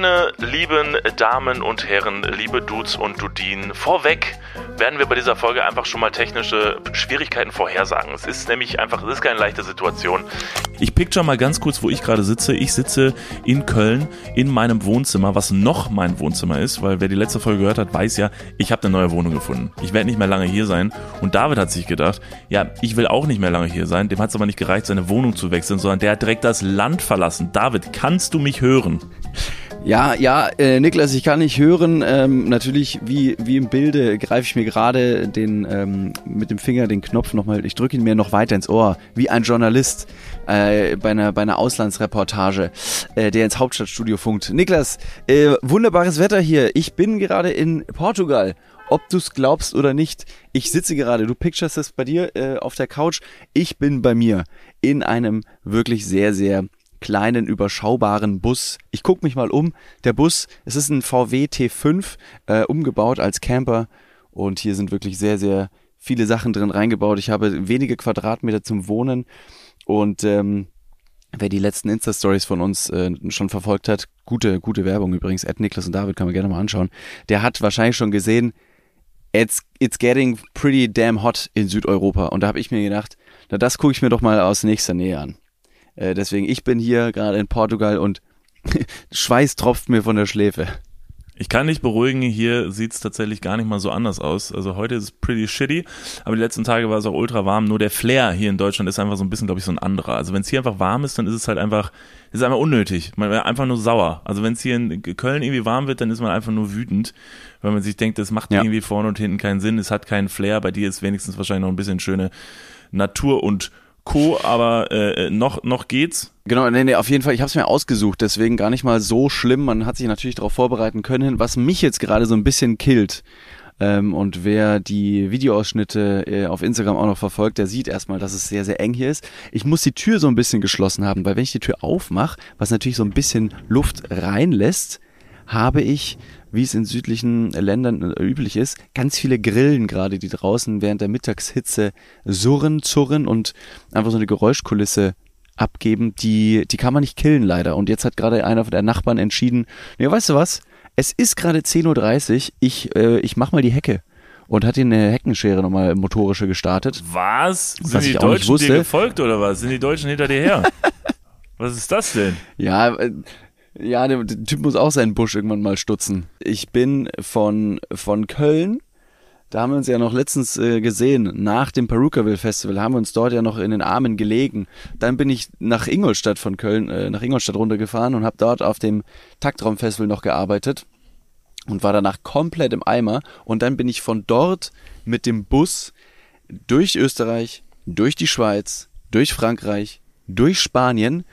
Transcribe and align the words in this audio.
Meine 0.00 0.32
lieben 0.38 0.96
Damen 1.18 1.60
und 1.60 1.86
Herren, 1.86 2.22
liebe 2.22 2.62
Dudes 2.62 2.96
und 2.96 3.20
Dudinen, 3.20 3.74
vorweg 3.74 4.38
werden 4.78 4.98
wir 4.98 5.04
bei 5.04 5.14
dieser 5.14 5.36
Folge 5.36 5.62
einfach 5.62 5.84
schon 5.84 6.00
mal 6.00 6.08
technische 6.08 6.80
Schwierigkeiten 6.92 7.52
vorhersagen. 7.52 8.14
Es 8.14 8.24
ist 8.24 8.48
nämlich 8.48 8.80
einfach, 8.80 9.02
es 9.02 9.12
ist 9.12 9.20
keine 9.20 9.38
leichte 9.38 9.62
Situation. 9.62 10.24
Ich 10.78 10.94
picture 10.94 11.22
mal 11.22 11.36
ganz 11.36 11.60
kurz, 11.60 11.82
wo 11.82 11.90
ich 11.90 12.00
gerade 12.00 12.22
sitze. 12.22 12.54
Ich 12.54 12.72
sitze 12.72 13.12
in 13.44 13.66
Köln 13.66 14.08
in 14.34 14.48
meinem 14.48 14.86
Wohnzimmer, 14.86 15.34
was 15.34 15.50
noch 15.50 15.90
mein 15.90 16.18
Wohnzimmer 16.18 16.60
ist, 16.60 16.80
weil 16.80 17.02
wer 17.02 17.08
die 17.08 17.14
letzte 17.14 17.38
Folge 17.38 17.58
gehört 17.58 17.76
hat, 17.76 17.92
weiß 17.92 18.16
ja, 18.16 18.30
ich 18.56 18.72
habe 18.72 18.84
eine 18.84 18.92
neue 18.92 19.10
Wohnung 19.10 19.34
gefunden. 19.34 19.70
Ich 19.82 19.92
werde 19.92 20.06
nicht 20.06 20.18
mehr 20.18 20.28
lange 20.28 20.46
hier 20.46 20.64
sein. 20.64 20.94
Und 21.20 21.34
David 21.34 21.58
hat 21.58 21.70
sich 21.70 21.86
gedacht, 21.86 22.22
ja, 22.48 22.70
ich 22.80 22.96
will 22.96 23.06
auch 23.06 23.26
nicht 23.26 23.38
mehr 23.38 23.50
lange 23.50 23.66
hier 23.66 23.84
sein. 23.84 24.08
Dem 24.08 24.18
hat 24.18 24.30
es 24.30 24.34
aber 24.34 24.46
nicht 24.46 24.58
gereicht, 24.58 24.86
seine 24.86 25.10
Wohnung 25.10 25.36
zu 25.36 25.50
wechseln, 25.50 25.78
sondern 25.78 25.98
der 25.98 26.12
hat 26.12 26.22
direkt 26.22 26.44
das 26.44 26.62
Land 26.62 27.02
verlassen. 27.02 27.50
David, 27.52 27.92
kannst 27.92 28.32
du 28.32 28.38
mich 28.38 28.62
hören? 28.62 29.00
Ja, 29.82 30.14
ja, 30.14 30.48
äh, 30.58 30.78
Niklas, 30.78 31.14
ich 31.14 31.24
kann 31.24 31.38
nicht 31.38 31.58
hören. 31.58 32.04
Ähm, 32.06 32.48
natürlich, 32.50 33.00
wie, 33.02 33.34
wie 33.42 33.56
im 33.56 33.70
Bilde, 33.70 34.18
greife 34.18 34.42
ich 34.42 34.54
mir 34.54 34.64
gerade 34.64 35.26
den 35.26 35.66
ähm, 35.68 36.12
mit 36.26 36.50
dem 36.50 36.58
Finger 36.58 36.86
den 36.86 37.00
Knopf 37.00 37.32
nochmal, 37.32 37.64
ich 37.64 37.74
drücke 37.74 37.96
ihn 37.96 38.02
mir 38.02 38.14
noch 38.14 38.30
weiter 38.30 38.54
ins 38.54 38.68
Ohr, 38.68 38.98
wie 39.14 39.30
ein 39.30 39.42
Journalist 39.42 40.06
äh, 40.46 40.96
bei, 40.96 41.12
einer, 41.12 41.32
bei 41.32 41.42
einer 41.42 41.58
Auslandsreportage, 41.58 42.70
äh, 43.14 43.30
der 43.30 43.46
ins 43.46 43.58
Hauptstadtstudio 43.58 44.18
funkt. 44.18 44.52
Niklas, 44.52 44.98
äh, 45.26 45.54
wunderbares 45.62 46.18
Wetter 46.18 46.40
hier. 46.40 46.76
Ich 46.76 46.92
bin 46.92 47.18
gerade 47.18 47.50
in 47.50 47.86
Portugal. 47.86 48.54
Ob 48.90 49.08
du 49.08 49.16
es 49.18 49.30
glaubst 49.30 49.74
oder 49.74 49.94
nicht, 49.94 50.24
ich 50.52 50.72
sitze 50.72 50.96
gerade, 50.96 51.26
du 51.26 51.34
picturest 51.34 51.78
es 51.78 51.92
bei 51.92 52.04
dir 52.04 52.34
äh, 52.34 52.58
auf 52.58 52.74
der 52.74 52.88
Couch, 52.88 53.20
ich 53.54 53.78
bin 53.78 54.02
bei 54.02 54.16
mir 54.16 54.44
in 54.80 55.04
einem 55.04 55.42
wirklich 55.62 56.06
sehr, 56.06 56.34
sehr 56.34 56.64
kleinen, 57.00 57.46
überschaubaren 57.46 58.40
Bus. 58.40 58.78
Ich 58.90 59.02
gucke 59.02 59.24
mich 59.24 59.36
mal 59.36 59.50
um. 59.50 59.72
Der 60.04 60.12
Bus, 60.12 60.46
es 60.64 60.76
ist 60.76 60.90
ein 60.90 61.02
VW 61.02 61.46
T5, 61.46 62.16
äh, 62.46 62.64
umgebaut 62.64 63.18
als 63.18 63.40
Camper. 63.40 63.88
Und 64.30 64.60
hier 64.60 64.74
sind 64.74 64.92
wirklich 64.92 65.18
sehr, 65.18 65.38
sehr 65.38 65.70
viele 65.98 66.26
Sachen 66.26 66.52
drin 66.52 66.70
reingebaut. 66.70 67.18
Ich 67.18 67.30
habe 67.30 67.68
wenige 67.68 67.96
Quadratmeter 67.96 68.62
zum 68.62 68.88
Wohnen. 68.88 69.26
Und 69.84 70.24
ähm, 70.24 70.68
wer 71.36 71.48
die 71.48 71.58
letzten 71.58 71.88
Insta-Stories 71.88 72.44
von 72.44 72.60
uns 72.60 72.88
äh, 72.90 73.10
schon 73.28 73.48
verfolgt 73.48 73.88
hat, 73.88 74.08
gute, 74.24 74.60
gute 74.60 74.84
Werbung 74.84 75.12
übrigens, 75.14 75.44
Ed 75.44 75.60
Niklas 75.60 75.86
und 75.86 75.92
David, 75.92 76.16
kann 76.16 76.26
man 76.26 76.34
gerne 76.34 76.48
mal 76.48 76.58
anschauen, 76.58 76.90
der 77.28 77.42
hat 77.42 77.60
wahrscheinlich 77.60 77.96
schon 77.96 78.10
gesehen, 78.10 78.52
it's, 79.32 79.62
it's 79.78 79.98
getting 79.98 80.38
pretty 80.54 80.92
damn 80.92 81.22
hot 81.22 81.50
in 81.54 81.68
Südeuropa. 81.68 82.26
Und 82.26 82.42
da 82.42 82.48
habe 82.48 82.60
ich 82.60 82.70
mir 82.70 82.82
gedacht, 82.82 83.16
na 83.50 83.58
das 83.58 83.78
gucke 83.78 83.92
ich 83.92 84.02
mir 84.02 84.08
doch 84.08 84.20
mal 84.20 84.40
aus 84.40 84.64
nächster 84.64 84.94
Nähe 84.94 85.18
an. 85.18 85.36
Äh, 85.96 86.14
deswegen, 86.14 86.48
ich 86.48 86.64
bin 86.64 86.78
hier 86.78 87.12
gerade 87.12 87.38
in 87.38 87.48
Portugal 87.48 87.98
und 87.98 88.20
Schweiß 89.12 89.56
tropft 89.56 89.88
mir 89.88 90.02
von 90.02 90.16
der 90.16 90.26
Schläfe. 90.26 90.68
Ich 91.40 91.48
kann 91.48 91.68
dich 91.68 91.80
beruhigen, 91.80 92.20
hier 92.20 92.70
sieht 92.70 92.92
es 92.92 93.00
tatsächlich 93.00 93.40
gar 93.40 93.56
nicht 93.56 93.66
mal 93.66 93.80
so 93.80 93.90
anders 93.90 94.20
aus. 94.20 94.52
Also 94.52 94.76
heute 94.76 94.96
ist 94.96 95.04
es 95.04 95.10
pretty 95.10 95.48
shitty, 95.48 95.86
aber 96.26 96.36
die 96.36 96.42
letzten 96.42 96.64
Tage 96.64 96.90
war 96.90 96.98
es 96.98 97.06
auch 97.06 97.14
ultra 97.14 97.46
warm. 97.46 97.64
Nur 97.64 97.78
der 97.78 97.88
Flair 97.88 98.30
hier 98.32 98.50
in 98.50 98.58
Deutschland 98.58 98.90
ist 98.90 98.98
einfach 98.98 99.16
so 99.16 99.24
ein 99.24 99.30
bisschen, 99.30 99.46
glaube 99.46 99.58
ich, 99.58 99.64
so 99.64 99.72
ein 99.72 99.78
anderer. 99.78 100.16
Also 100.16 100.34
wenn 100.34 100.42
es 100.42 100.48
hier 100.48 100.58
einfach 100.58 100.78
warm 100.78 101.02
ist, 101.02 101.16
dann 101.16 101.26
ist 101.26 101.32
es 101.32 101.48
halt 101.48 101.56
einfach, 101.56 101.92
ist 102.30 102.42
einfach 102.42 102.58
unnötig. 102.58 103.12
Man 103.16 103.30
wäre 103.30 103.46
einfach 103.46 103.64
nur 103.64 103.78
sauer. 103.78 104.20
Also 104.26 104.42
wenn 104.42 104.52
es 104.52 104.60
hier 104.60 104.76
in 104.76 105.00
Köln 105.00 105.42
irgendwie 105.42 105.64
warm 105.64 105.86
wird, 105.86 106.02
dann 106.02 106.10
ist 106.10 106.20
man 106.20 106.30
einfach 106.30 106.52
nur 106.52 106.74
wütend, 106.74 107.14
weil 107.62 107.72
man 107.72 107.80
sich 107.80 107.96
denkt, 107.96 108.18
das 108.18 108.30
macht 108.30 108.52
ja. 108.52 108.60
irgendwie 108.60 108.82
vorne 108.82 109.08
und 109.08 109.16
hinten 109.16 109.38
keinen 109.38 109.60
Sinn, 109.60 109.78
es 109.78 109.90
hat 109.90 110.06
keinen 110.06 110.28
Flair. 110.28 110.60
Bei 110.60 110.72
dir 110.72 110.90
ist 110.90 111.00
wenigstens 111.00 111.38
wahrscheinlich 111.38 111.62
noch 111.62 111.72
ein 111.72 111.76
bisschen 111.76 112.00
schöne 112.00 112.30
Natur 112.90 113.42
und 113.42 113.70
Co., 114.04 114.38
aber 114.42 114.90
äh, 114.90 115.30
noch, 115.30 115.62
noch 115.62 115.88
geht's. 115.88 116.32
Genau, 116.44 116.68
nee, 116.70 116.84
nee, 116.84 116.94
auf 116.94 117.10
jeden 117.10 117.22
Fall, 117.22 117.34
ich 117.34 117.40
habe 117.40 117.48
es 117.48 117.54
mir 117.54 117.66
ausgesucht, 117.66 118.20
deswegen 118.20 118.56
gar 118.56 118.70
nicht 118.70 118.84
mal 118.84 119.00
so 119.00 119.28
schlimm. 119.28 119.64
Man 119.64 119.86
hat 119.86 119.96
sich 119.96 120.06
natürlich 120.06 120.34
darauf 120.34 120.52
vorbereiten 120.52 121.02
können, 121.02 121.38
was 121.38 121.56
mich 121.56 121.82
jetzt 121.82 122.00
gerade 122.00 122.26
so 122.26 122.34
ein 122.34 122.44
bisschen 122.44 122.78
killt. 122.78 123.22
Ähm, 123.80 124.14
und 124.14 124.44
wer 124.44 124.78
die 124.78 125.30
Videoausschnitte 125.30 126.24
äh, 126.26 126.46
auf 126.46 126.62
Instagram 126.62 126.96
auch 126.96 127.06
noch 127.06 127.18
verfolgt, 127.18 127.58
der 127.58 127.66
sieht 127.66 127.88
erstmal, 127.88 128.18
dass 128.18 128.34
es 128.34 128.48
sehr, 128.48 128.64
sehr 128.64 128.78
eng 128.78 128.92
hier 128.92 129.10
ist. 129.10 129.26
Ich 129.52 129.64
muss 129.64 129.82
die 129.82 129.92
Tür 129.92 130.20
so 130.20 130.28
ein 130.28 130.34
bisschen 130.34 130.60
geschlossen 130.60 131.04
haben, 131.04 131.24
weil 131.24 131.36
wenn 131.36 131.42
ich 131.42 131.52
die 131.52 131.60
Tür 131.60 131.76
aufmache, 131.80 132.38
was 132.58 132.70
natürlich 132.70 132.96
so 132.96 133.04
ein 133.04 133.10
bisschen 133.10 133.54
Luft 133.68 134.02
reinlässt, 134.10 135.00
habe 135.46 135.80
ich 135.80 136.18
wie 136.52 136.62
es 136.62 136.74
in 136.74 136.84
südlichen 136.84 137.50
Ländern 137.50 138.02
äh, 138.02 138.22
üblich 138.22 138.56
ist, 138.56 138.76
ganz 138.94 139.18
viele 139.18 139.38
Grillen 139.38 139.86
gerade, 139.86 140.18
die 140.18 140.28
draußen 140.28 140.82
während 140.82 141.00
der 141.00 141.08
Mittagshitze 141.08 141.92
surren, 142.24 142.82
zurren 142.82 143.26
und 143.26 143.52
einfach 143.92 144.10
so 144.10 144.16
eine 144.16 144.26
Geräuschkulisse 144.26 145.14
abgeben, 145.56 146.14
die, 146.16 146.66
die 146.68 146.76
kann 146.76 146.94
man 146.94 147.02
nicht 147.02 147.16
killen 147.16 147.42
leider. 147.42 147.76
Und 147.76 147.88
jetzt 147.88 148.04
hat 148.04 148.16
gerade 148.16 148.44
einer 148.44 148.64
der 148.64 148.82
Nachbarn 148.82 149.18
entschieden, 149.18 149.66
ja, 149.98 150.10
weißt 150.10 150.30
du 150.30 150.34
was, 150.34 150.62
es 150.96 151.12
ist 151.12 151.36
gerade 151.36 151.60
10.30 151.60 152.34
Uhr, 152.34 152.52
ich, 152.60 152.96
äh, 152.96 153.20
ich 153.20 153.36
mach 153.36 153.52
mal 153.52 153.62
die 153.62 153.70
Hecke 153.70 154.02
und 154.48 154.64
hat 154.64 154.76
ihn 154.76 154.92
eine 154.92 155.12
Heckenschere 155.12 155.62
nochmal 155.62 155.94
motorische 155.94 156.48
gestartet. 156.48 157.04
Was? 157.12 157.74
Sind 157.74 157.94
was 157.94 158.04
die 158.04 158.14
Deutschen 158.14 158.56
dir 158.56 158.78
gefolgt 158.78 159.20
oder 159.20 159.40
was? 159.40 159.60
Sind 159.60 159.70
die 159.70 159.78
Deutschen 159.78 160.08
hinter 160.08 160.26
dir 160.26 160.40
her? 160.40 160.62
was 161.58 161.76
ist 161.76 161.92
das 161.92 162.14
denn? 162.14 162.36
Ja, 162.56 162.96
äh, 162.96 163.12
ja, 163.78 164.08
der, 164.08 164.24
der, 164.24 164.44
Typ 164.44 164.60
muss 164.60 164.76
auch 164.76 164.90
seinen 164.90 165.14
Busch 165.14 165.34
irgendwann 165.34 165.62
mal 165.62 165.76
stutzen. 165.76 166.26
Ich 166.40 166.70
bin 166.70 167.08
von, 167.20 167.80
von 167.92 168.26
Köln, 168.26 168.80
da 169.50 169.62
haben 169.62 169.70
wir 169.70 169.76
uns 169.76 169.88
ja 169.88 169.98
noch 169.98 170.12
letztens 170.12 170.56
äh, 170.56 170.80
gesehen, 170.80 171.32
nach 171.34 171.72
dem 171.72 171.88
Perukaville 171.88 172.36
Festival, 172.36 172.80
haben 172.80 172.94
wir 172.94 172.98
uns 172.98 173.12
dort 173.12 173.32
ja 173.32 173.42
noch 173.42 173.58
in 173.58 173.72
den 173.72 173.82
Armen 173.82 174.16
gelegen. 174.16 174.68
Dann 174.98 175.16
bin 175.16 175.28
ich 175.28 175.48
nach 175.58 175.88
Ingolstadt 175.88 176.38
von 176.38 176.56
Köln, 176.56 176.88
äh, 176.88 177.10
nach 177.10 177.22
Ingolstadt 177.22 177.56
runtergefahren 177.56 178.14
und 178.14 178.24
habe 178.24 178.36
dort 178.38 178.62
auf 178.62 178.78
dem 178.78 179.02
Taktraum 179.40 179.76
Festival 179.76 180.06
noch 180.06 180.22
gearbeitet 180.22 180.86
und 181.66 181.82
war 181.82 181.92
danach 181.92 182.22
komplett 182.22 182.72
im 182.72 182.86
Eimer. 182.86 183.20
Und 183.44 183.62
dann 183.62 183.76
bin 183.76 183.88
ich 183.88 184.02
von 184.02 184.24
dort 184.26 184.70
mit 185.04 185.26
dem 185.26 185.44
Bus 185.44 185.92
durch 186.68 186.94
Österreich, 186.94 187.64
durch 187.86 188.14
die 188.14 188.28
Schweiz, 188.28 188.88
durch 189.10 189.32
Frankreich, 189.32 190.00
durch 190.28 190.60
Spanien 190.60 191.24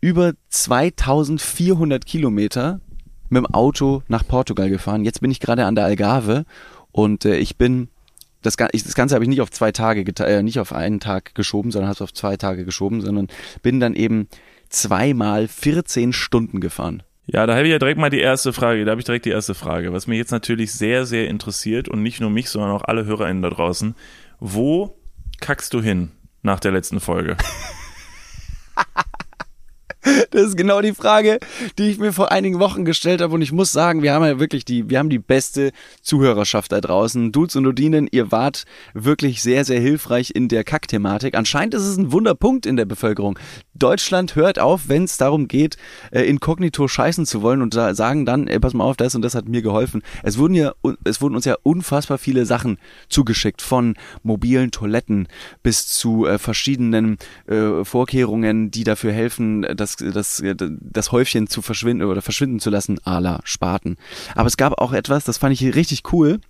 über 0.00 0.32
2400 0.48 2.04
Kilometer 2.06 2.80
mit 3.28 3.38
dem 3.38 3.46
Auto 3.46 4.02
nach 4.08 4.26
Portugal 4.26 4.70
gefahren. 4.70 5.04
Jetzt 5.04 5.20
bin 5.20 5.30
ich 5.30 5.40
gerade 5.40 5.64
an 5.66 5.74
der 5.74 5.84
Algarve 5.84 6.44
und 6.92 7.24
äh, 7.24 7.36
ich 7.36 7.56
bin 7.56 7.88
das, 8.42 8.56
das 8.56 8.94
Ganze 8.94 9.14
habe 9.14 9.24
ich 9.24 9.28
nicht 9.28 9.42
auf 9.42 9.50
zwei 9.50 9.70
Tage, 9.70 10.04
äh, 10.24 10.42
nicht 10.42 10.58
auf 10.58 10.72
einen 10.72 11.00
Tag 11.00 11.34
geschoben, 11.34 11.70
sondern 11.70 11.88
habe 11.88 11.96
es 11.96 12.02
auf 12.02 12.14
zwei 12.14 12.36
Tage 12.36 12.64
geschoben, 12.64 13.02
sondern 13.02 13.28
bin 13.62 13.80
dann 13.80 13.94
eben 13.94 14.28
zweimal 14.70 15.46
14 15.46 16.12
Stunden 16.12 16.60
gefahren. 16.60 17.02
Ja, 17.26 17.46
da 17.46 17.54
habe 17.54 17.66
ich 17.66 17.70
ja 17.70 17.78
direkt 17.78 17.98
mal 17.98 18.10
die 18.10 18.20
erste 18.20 18.52
Frage. 18.52 18.84
Da 18.84 18.92
habe 18.92 19.00
ich 19.00 19.04
direkt 19.04 19.26
die 19.26 19.30
erste 19.30 19.54
Frage, 19.54 19.92
was 19.92 20.06
mich 20.06 20.18
jetzt 20.18 20.32
natürlich 20.32 20.72
sehr, 20.72 21.06
sehr 21.06 21.28
interessiert 21.28 21.88
und 21.88 22.02
nicht 22.02 22.20
nur 22.20 22.30
mich, 22.30 22.48
sondern 22.48 22.70
auch 22.70 22.82
alle 22.82 23.04
HörerInnen 23.04 23.42
da 23.42 23.50
draußen. 23.50 23.94
Wo 24.40 24.96
kackst 25.40 25.74
du 25.74 25.82
hin 25.82 26.10
nach 26.42 26.60
der 26.60 26.72
letzten 26.72 26.98
Folge? 26.98 27.36
Das 30.30 30.42
ist 30.42 30.56
genau 30.56 30.80
die 30.80 30.92
Frage, 30.92 31.38
die 31.78 31.90
ich 31.90 31.98
mir 31.98 32.12
vor 32.12 32.30
einigen 32.30 32.60
Wochen 32.60 32.84
gestellt 32.84 33.20
habe. 33.20 33.34
Und 33.34 33.42
ich 33.42 33.52
muss 33.52 33.72
sagen, 33.72 34.02
wir 34.02 34.12
haben 34.12 34.24
ja 34.24 34.38
wirklich 34.38 34.64
die, 34.64 34.88
wir 34.88 34.98
haben 34.98 35.10
die 35.10 35.18
beste 35.18 35.72
Zuhörerschaft 36.02 36.72
da 36.72 36.80
draußen. 36.80 37.32
Dudes 37.32 37.56
und 37.56 37.64
Dudinen, 37.64 38.08
ihr 38.10 38.30
wart 38.30 38.64
wirklich 38.94 39.42
sehr, 39.42 39.64
sehr 39.64 39.80
hilfreich 39.80 40.32
in 40.34 40.48
der 40.48 40.64
Kackthematik. 40.64 41.34
Anscheinend 41.34 41.74
ist 41.74 41.82
es 41.82 41.96
ein 41.96 42.12
Wunderpunkt 42.12 42.66
in 42.66 42.76
der 42.76 42.84
Bevölkerung. 42.84 43.38
Deutschland 43.74 44.36
hört 44.36 44.58
auf, 44.58 44.88
wenn 44.88 45.04
es 45.04 45.16
darum 45.16 45.48
geht, 45.48 45.76
äh, 46.12 46.22
inkognito 46.22 46.86
scheißen 46.86 47.24
zu 47.26 47.42
wollen 47.42 47.62
und 47.62 47.74
da 47.74 47.94
sagen 47.94 48.26
dann, 48.26 48.46
ey, 48.46 48.60
pass 48.60 48.74
mal 48.74 48.84
auf, 48.84 48.96
das 48.96 49.14
und 49.14 49.22
das 49.22 49.34
hat 49.34 49.48
mir 49.48 49.62
geholfen. 49.62 50.02
Es 50.22 50.38
wurden 50.38 50.54
ja, 50.54 50.72
es 51.04 51.22
wurden 51.22 51.34
uns 51.34 51.46
ja 51.46 51.56
unfassbar 51.62 52.18
viele 52.18 52.44
Sachen 52.44 52.78
zugeschickt, 53.08 53.62
von 53.62 53.94
mobilen 54.22 54.70
Toiletten 54.70 55.28
bis 55.62 55.88
zu 55.88 56.26
äh, 56.26 56.38
verschiedenen 56.38 57.16
äh, 57.46 57.84
Vorkehrungen, 57.84 58.70
die 58.70 58.84
dafür 58.84 59.12
helfen, 59.12 59.62
dass 59.74 59.89
das, 59.96 60.42
das, 60.42 60.42
das 60.80 61.12
Häufchen 61.12 61.46
zu 61.46 61.62
verschwinden 61.62 62.06
oder 62.06 62.22
verschwinden 62.22 62.60
zu 62.60 62.70
lassen, 62.70 62.98
à 63.00 63.20
la 63.20 63.40
Spaten. 63.44 63.96
Aber 64.34 64.46
es 64.46 64.56
gab 64.56 64.80
auch 64.80 64.92
etwas, 64.92 65.24
das 65.24 65.38
fand 65.38 65.52
ich 65.52 65.74
richtig 65.74 66.12
cool. 66.12 66.40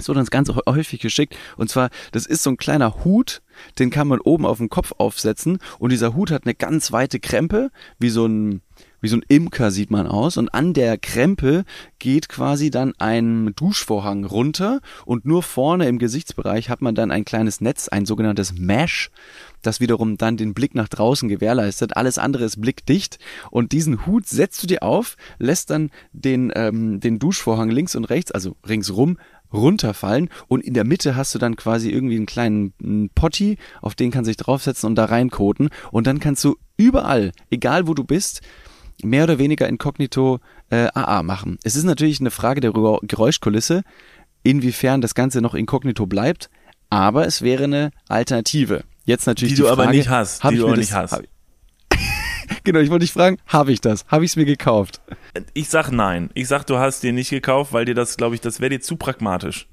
Es 0.00 0.08
wurde 0.08 0.20
uns 0.20 0.30
ganz 0.30 0.50
häufig 0.66 1.00
geschickt. 1.00 1.36
Und 1.56 1.68
zwar, 1.68 1.90
das 2.12 2.26
ist 2.26 2.42
so 2.42 2.50
ein 2.50 2.56
kleiner 2.56 3.04
Hut, 3.04 3.42
den 3.78 3.90
kann 3.90 4.08
man 4.08 4.20
oben 4.20 4.46
auf 4.46 4.58
den 4.58 4.70
Kopf 4.70 4.92
aufsetzen. 4.96 5.58
Und 5.78 5.90
dieser 5.90 6.14
Hut 6.14 6.30
hat 6.30 6.44
eine 6.44 6.54
ganz 6.54 6.90
weite 6.90 7.20
Krempe, 7.20 7.70
wie 7.98 8.08
so 8.08 8.26
ein, 8.26 8.62
wie 9.02 9.08
so 9.08 9.16
ein 9.16 9.24
Imker 9.28 9.70
sieht 9.70 9.90
man 9.90 10.06
aus. 10.06 10.38
Und 10.38 10.54
an 10.54 10.72
der 10.72 10.96
Krempe 10.96 11.64
geht 11.98 12.30
quasi 12.30 12.70
dann 12.70 12.94
ein 12.98 13.52
Duschvorhang 13.56 14.24
runter. 14.24 14.80
Und 15.04 15.26
nur 15.26 15.42
vorne 15.42 15.86
im 15.86 15.98
Gesichtsbereich 15.98 16.70
hat 16.70 16.80
man 16.80 16.94
dann 16.94 17.10
ein 17.10 17.26
kleines 17.26 17.60
Netz, 17.60 17.88
ein 17.88 18.06
sogenanntes 18.06 18.54
Mesh 18.54 19.10
das 19.62 19.80
wiederum 19.80 20.16
dann 20.16 20.36
den 20.36 20.54
Blick 20.54 20.74
nach 20.74 20.88
draußen 20.88 21.28
gewährleistet. 21.28 21.96
Alles 21.96 22.18
andere 22.18 22.44
ist 22.44 22.60
blickdicht 22.60 23.18
und 23.50 23.72
diesen 23.72 24.06
Hut 24.06 24.26
setzt 24.26 24.62
du 24.62 24.66
dir 24.66 24.82
auf, 24.82 25.16
lässt 25.38 25.70
dann 25.70 25.90
den, 26.12 26.52
ähm, 26.54 27.00
den 27.00 27.18
Duschvorhang 27.18 27.70
links 27.70 27.94
und 27.94 28.04
rechts, 28.04 28.32
also 28.32 28.56
ringsrum, 28.66 29.18
runterfallen 29.52 30.28
und 30.48 30.64
in 30.64 30.74
der 30.74 30.84
Mitte 30.84 31.16
hast 31.16 31.34
du 31.34 31.38
dann 31.38 31.56
quasi 31.56 31.90
irgendwie 31.90 32.16
einen 32.16 32.26
kleinen 32.26 33.10
Potti, 33.14 33.58
auf 33.82 33.94
den 33.94 34.10
kannst 34.10 34.28
du 34.28 34.30
dich 34.30 34.36
draufsetzen 34.36 34.88
und 34.88 34.94
da 34.94 35.06
reinkoten 35.06 35.70
und 35.90 36.06
dann 36.06 36.20
kannst 36.20 36.44
du 36.44 36.56
überall, 36.76 37.32
egal 37.50 37.86
wo 37.86 37.94
du 37.94 38.04
bist, 38.04 38.42
mehr 39.02 39.24
oder 39.24 39.38
weniger 39.38 39.68
inkognito 39.68 40.40
äh, 40.70 40.88
AA 40.94 41.22
machen. 41.22 41.58
Es 41.64 41.74
ist 41.74 41.84
natürlich 41.84 42.20
eine 42.20 42.30
Frage 42.30 42.60
der 42.60 42.72
Geräuschkulisse, 42.72 43.82
inwiefern 44.42 45.00
das 45.00 45.14
Ganze 45.14 45.40
noch 45.40 45.54
inkognito 45.54 46.06
bleibt, 46.06 46.50
aber 46.90 47.26
es 47.26 47.42
wäre 47.42 47.64
eine 47.64 47.90
Alternative. 48.08 48.84
Jetzt 49.04 49.26
natürlich 49.26 49.52
die, 49.54 49.56
die 49.56 49.62
du 49.62 49.68
Frage, 49.68 49.82
aber 49.82 49.90
nicht 49.92 50.08
hast, 50.08 50.44
die 50.44 50.54
ich 50.54 50.60
du 50.60 50.68
das- 50.68 50.78
nicht 50.78 50.92
hast. 50.92 51.20
Genau, 52.64 52.80
ich 52.80 52.90
wollte 52.90 53.04
dich 53.04 53.12
fragen, 53.12 53.38
habe 53.46 53.72
ich 53.72 53.80
das? 53.80 54.04
Habe 54.08 54.24
ich 54.24 54.32
es 54.32 54.36
mir 54.36 54.44
gekauft? 54.44 55.00
Ich 55.54 55.68
sag 55.70 55.90
nein. 55.92 56.30
Ich 56.34 56.48
sag, 56.48 56.64
du 56.66 56.78
hast 56.78 57.02
dir 57.02 57.12
nicht 57.12 57.30
gekauft, 57.30 57.72
weil 57.72 57.84
dir 57.84 57.94
das, 57.94 58.16
glaube 58.16 58.34
ich, 58.34 58.40
das 58.40 58.60
wäre 58.60 58.70
dir 58.70 58.80
zu 58.80 58.96
pragmatisch. 58.96 59.66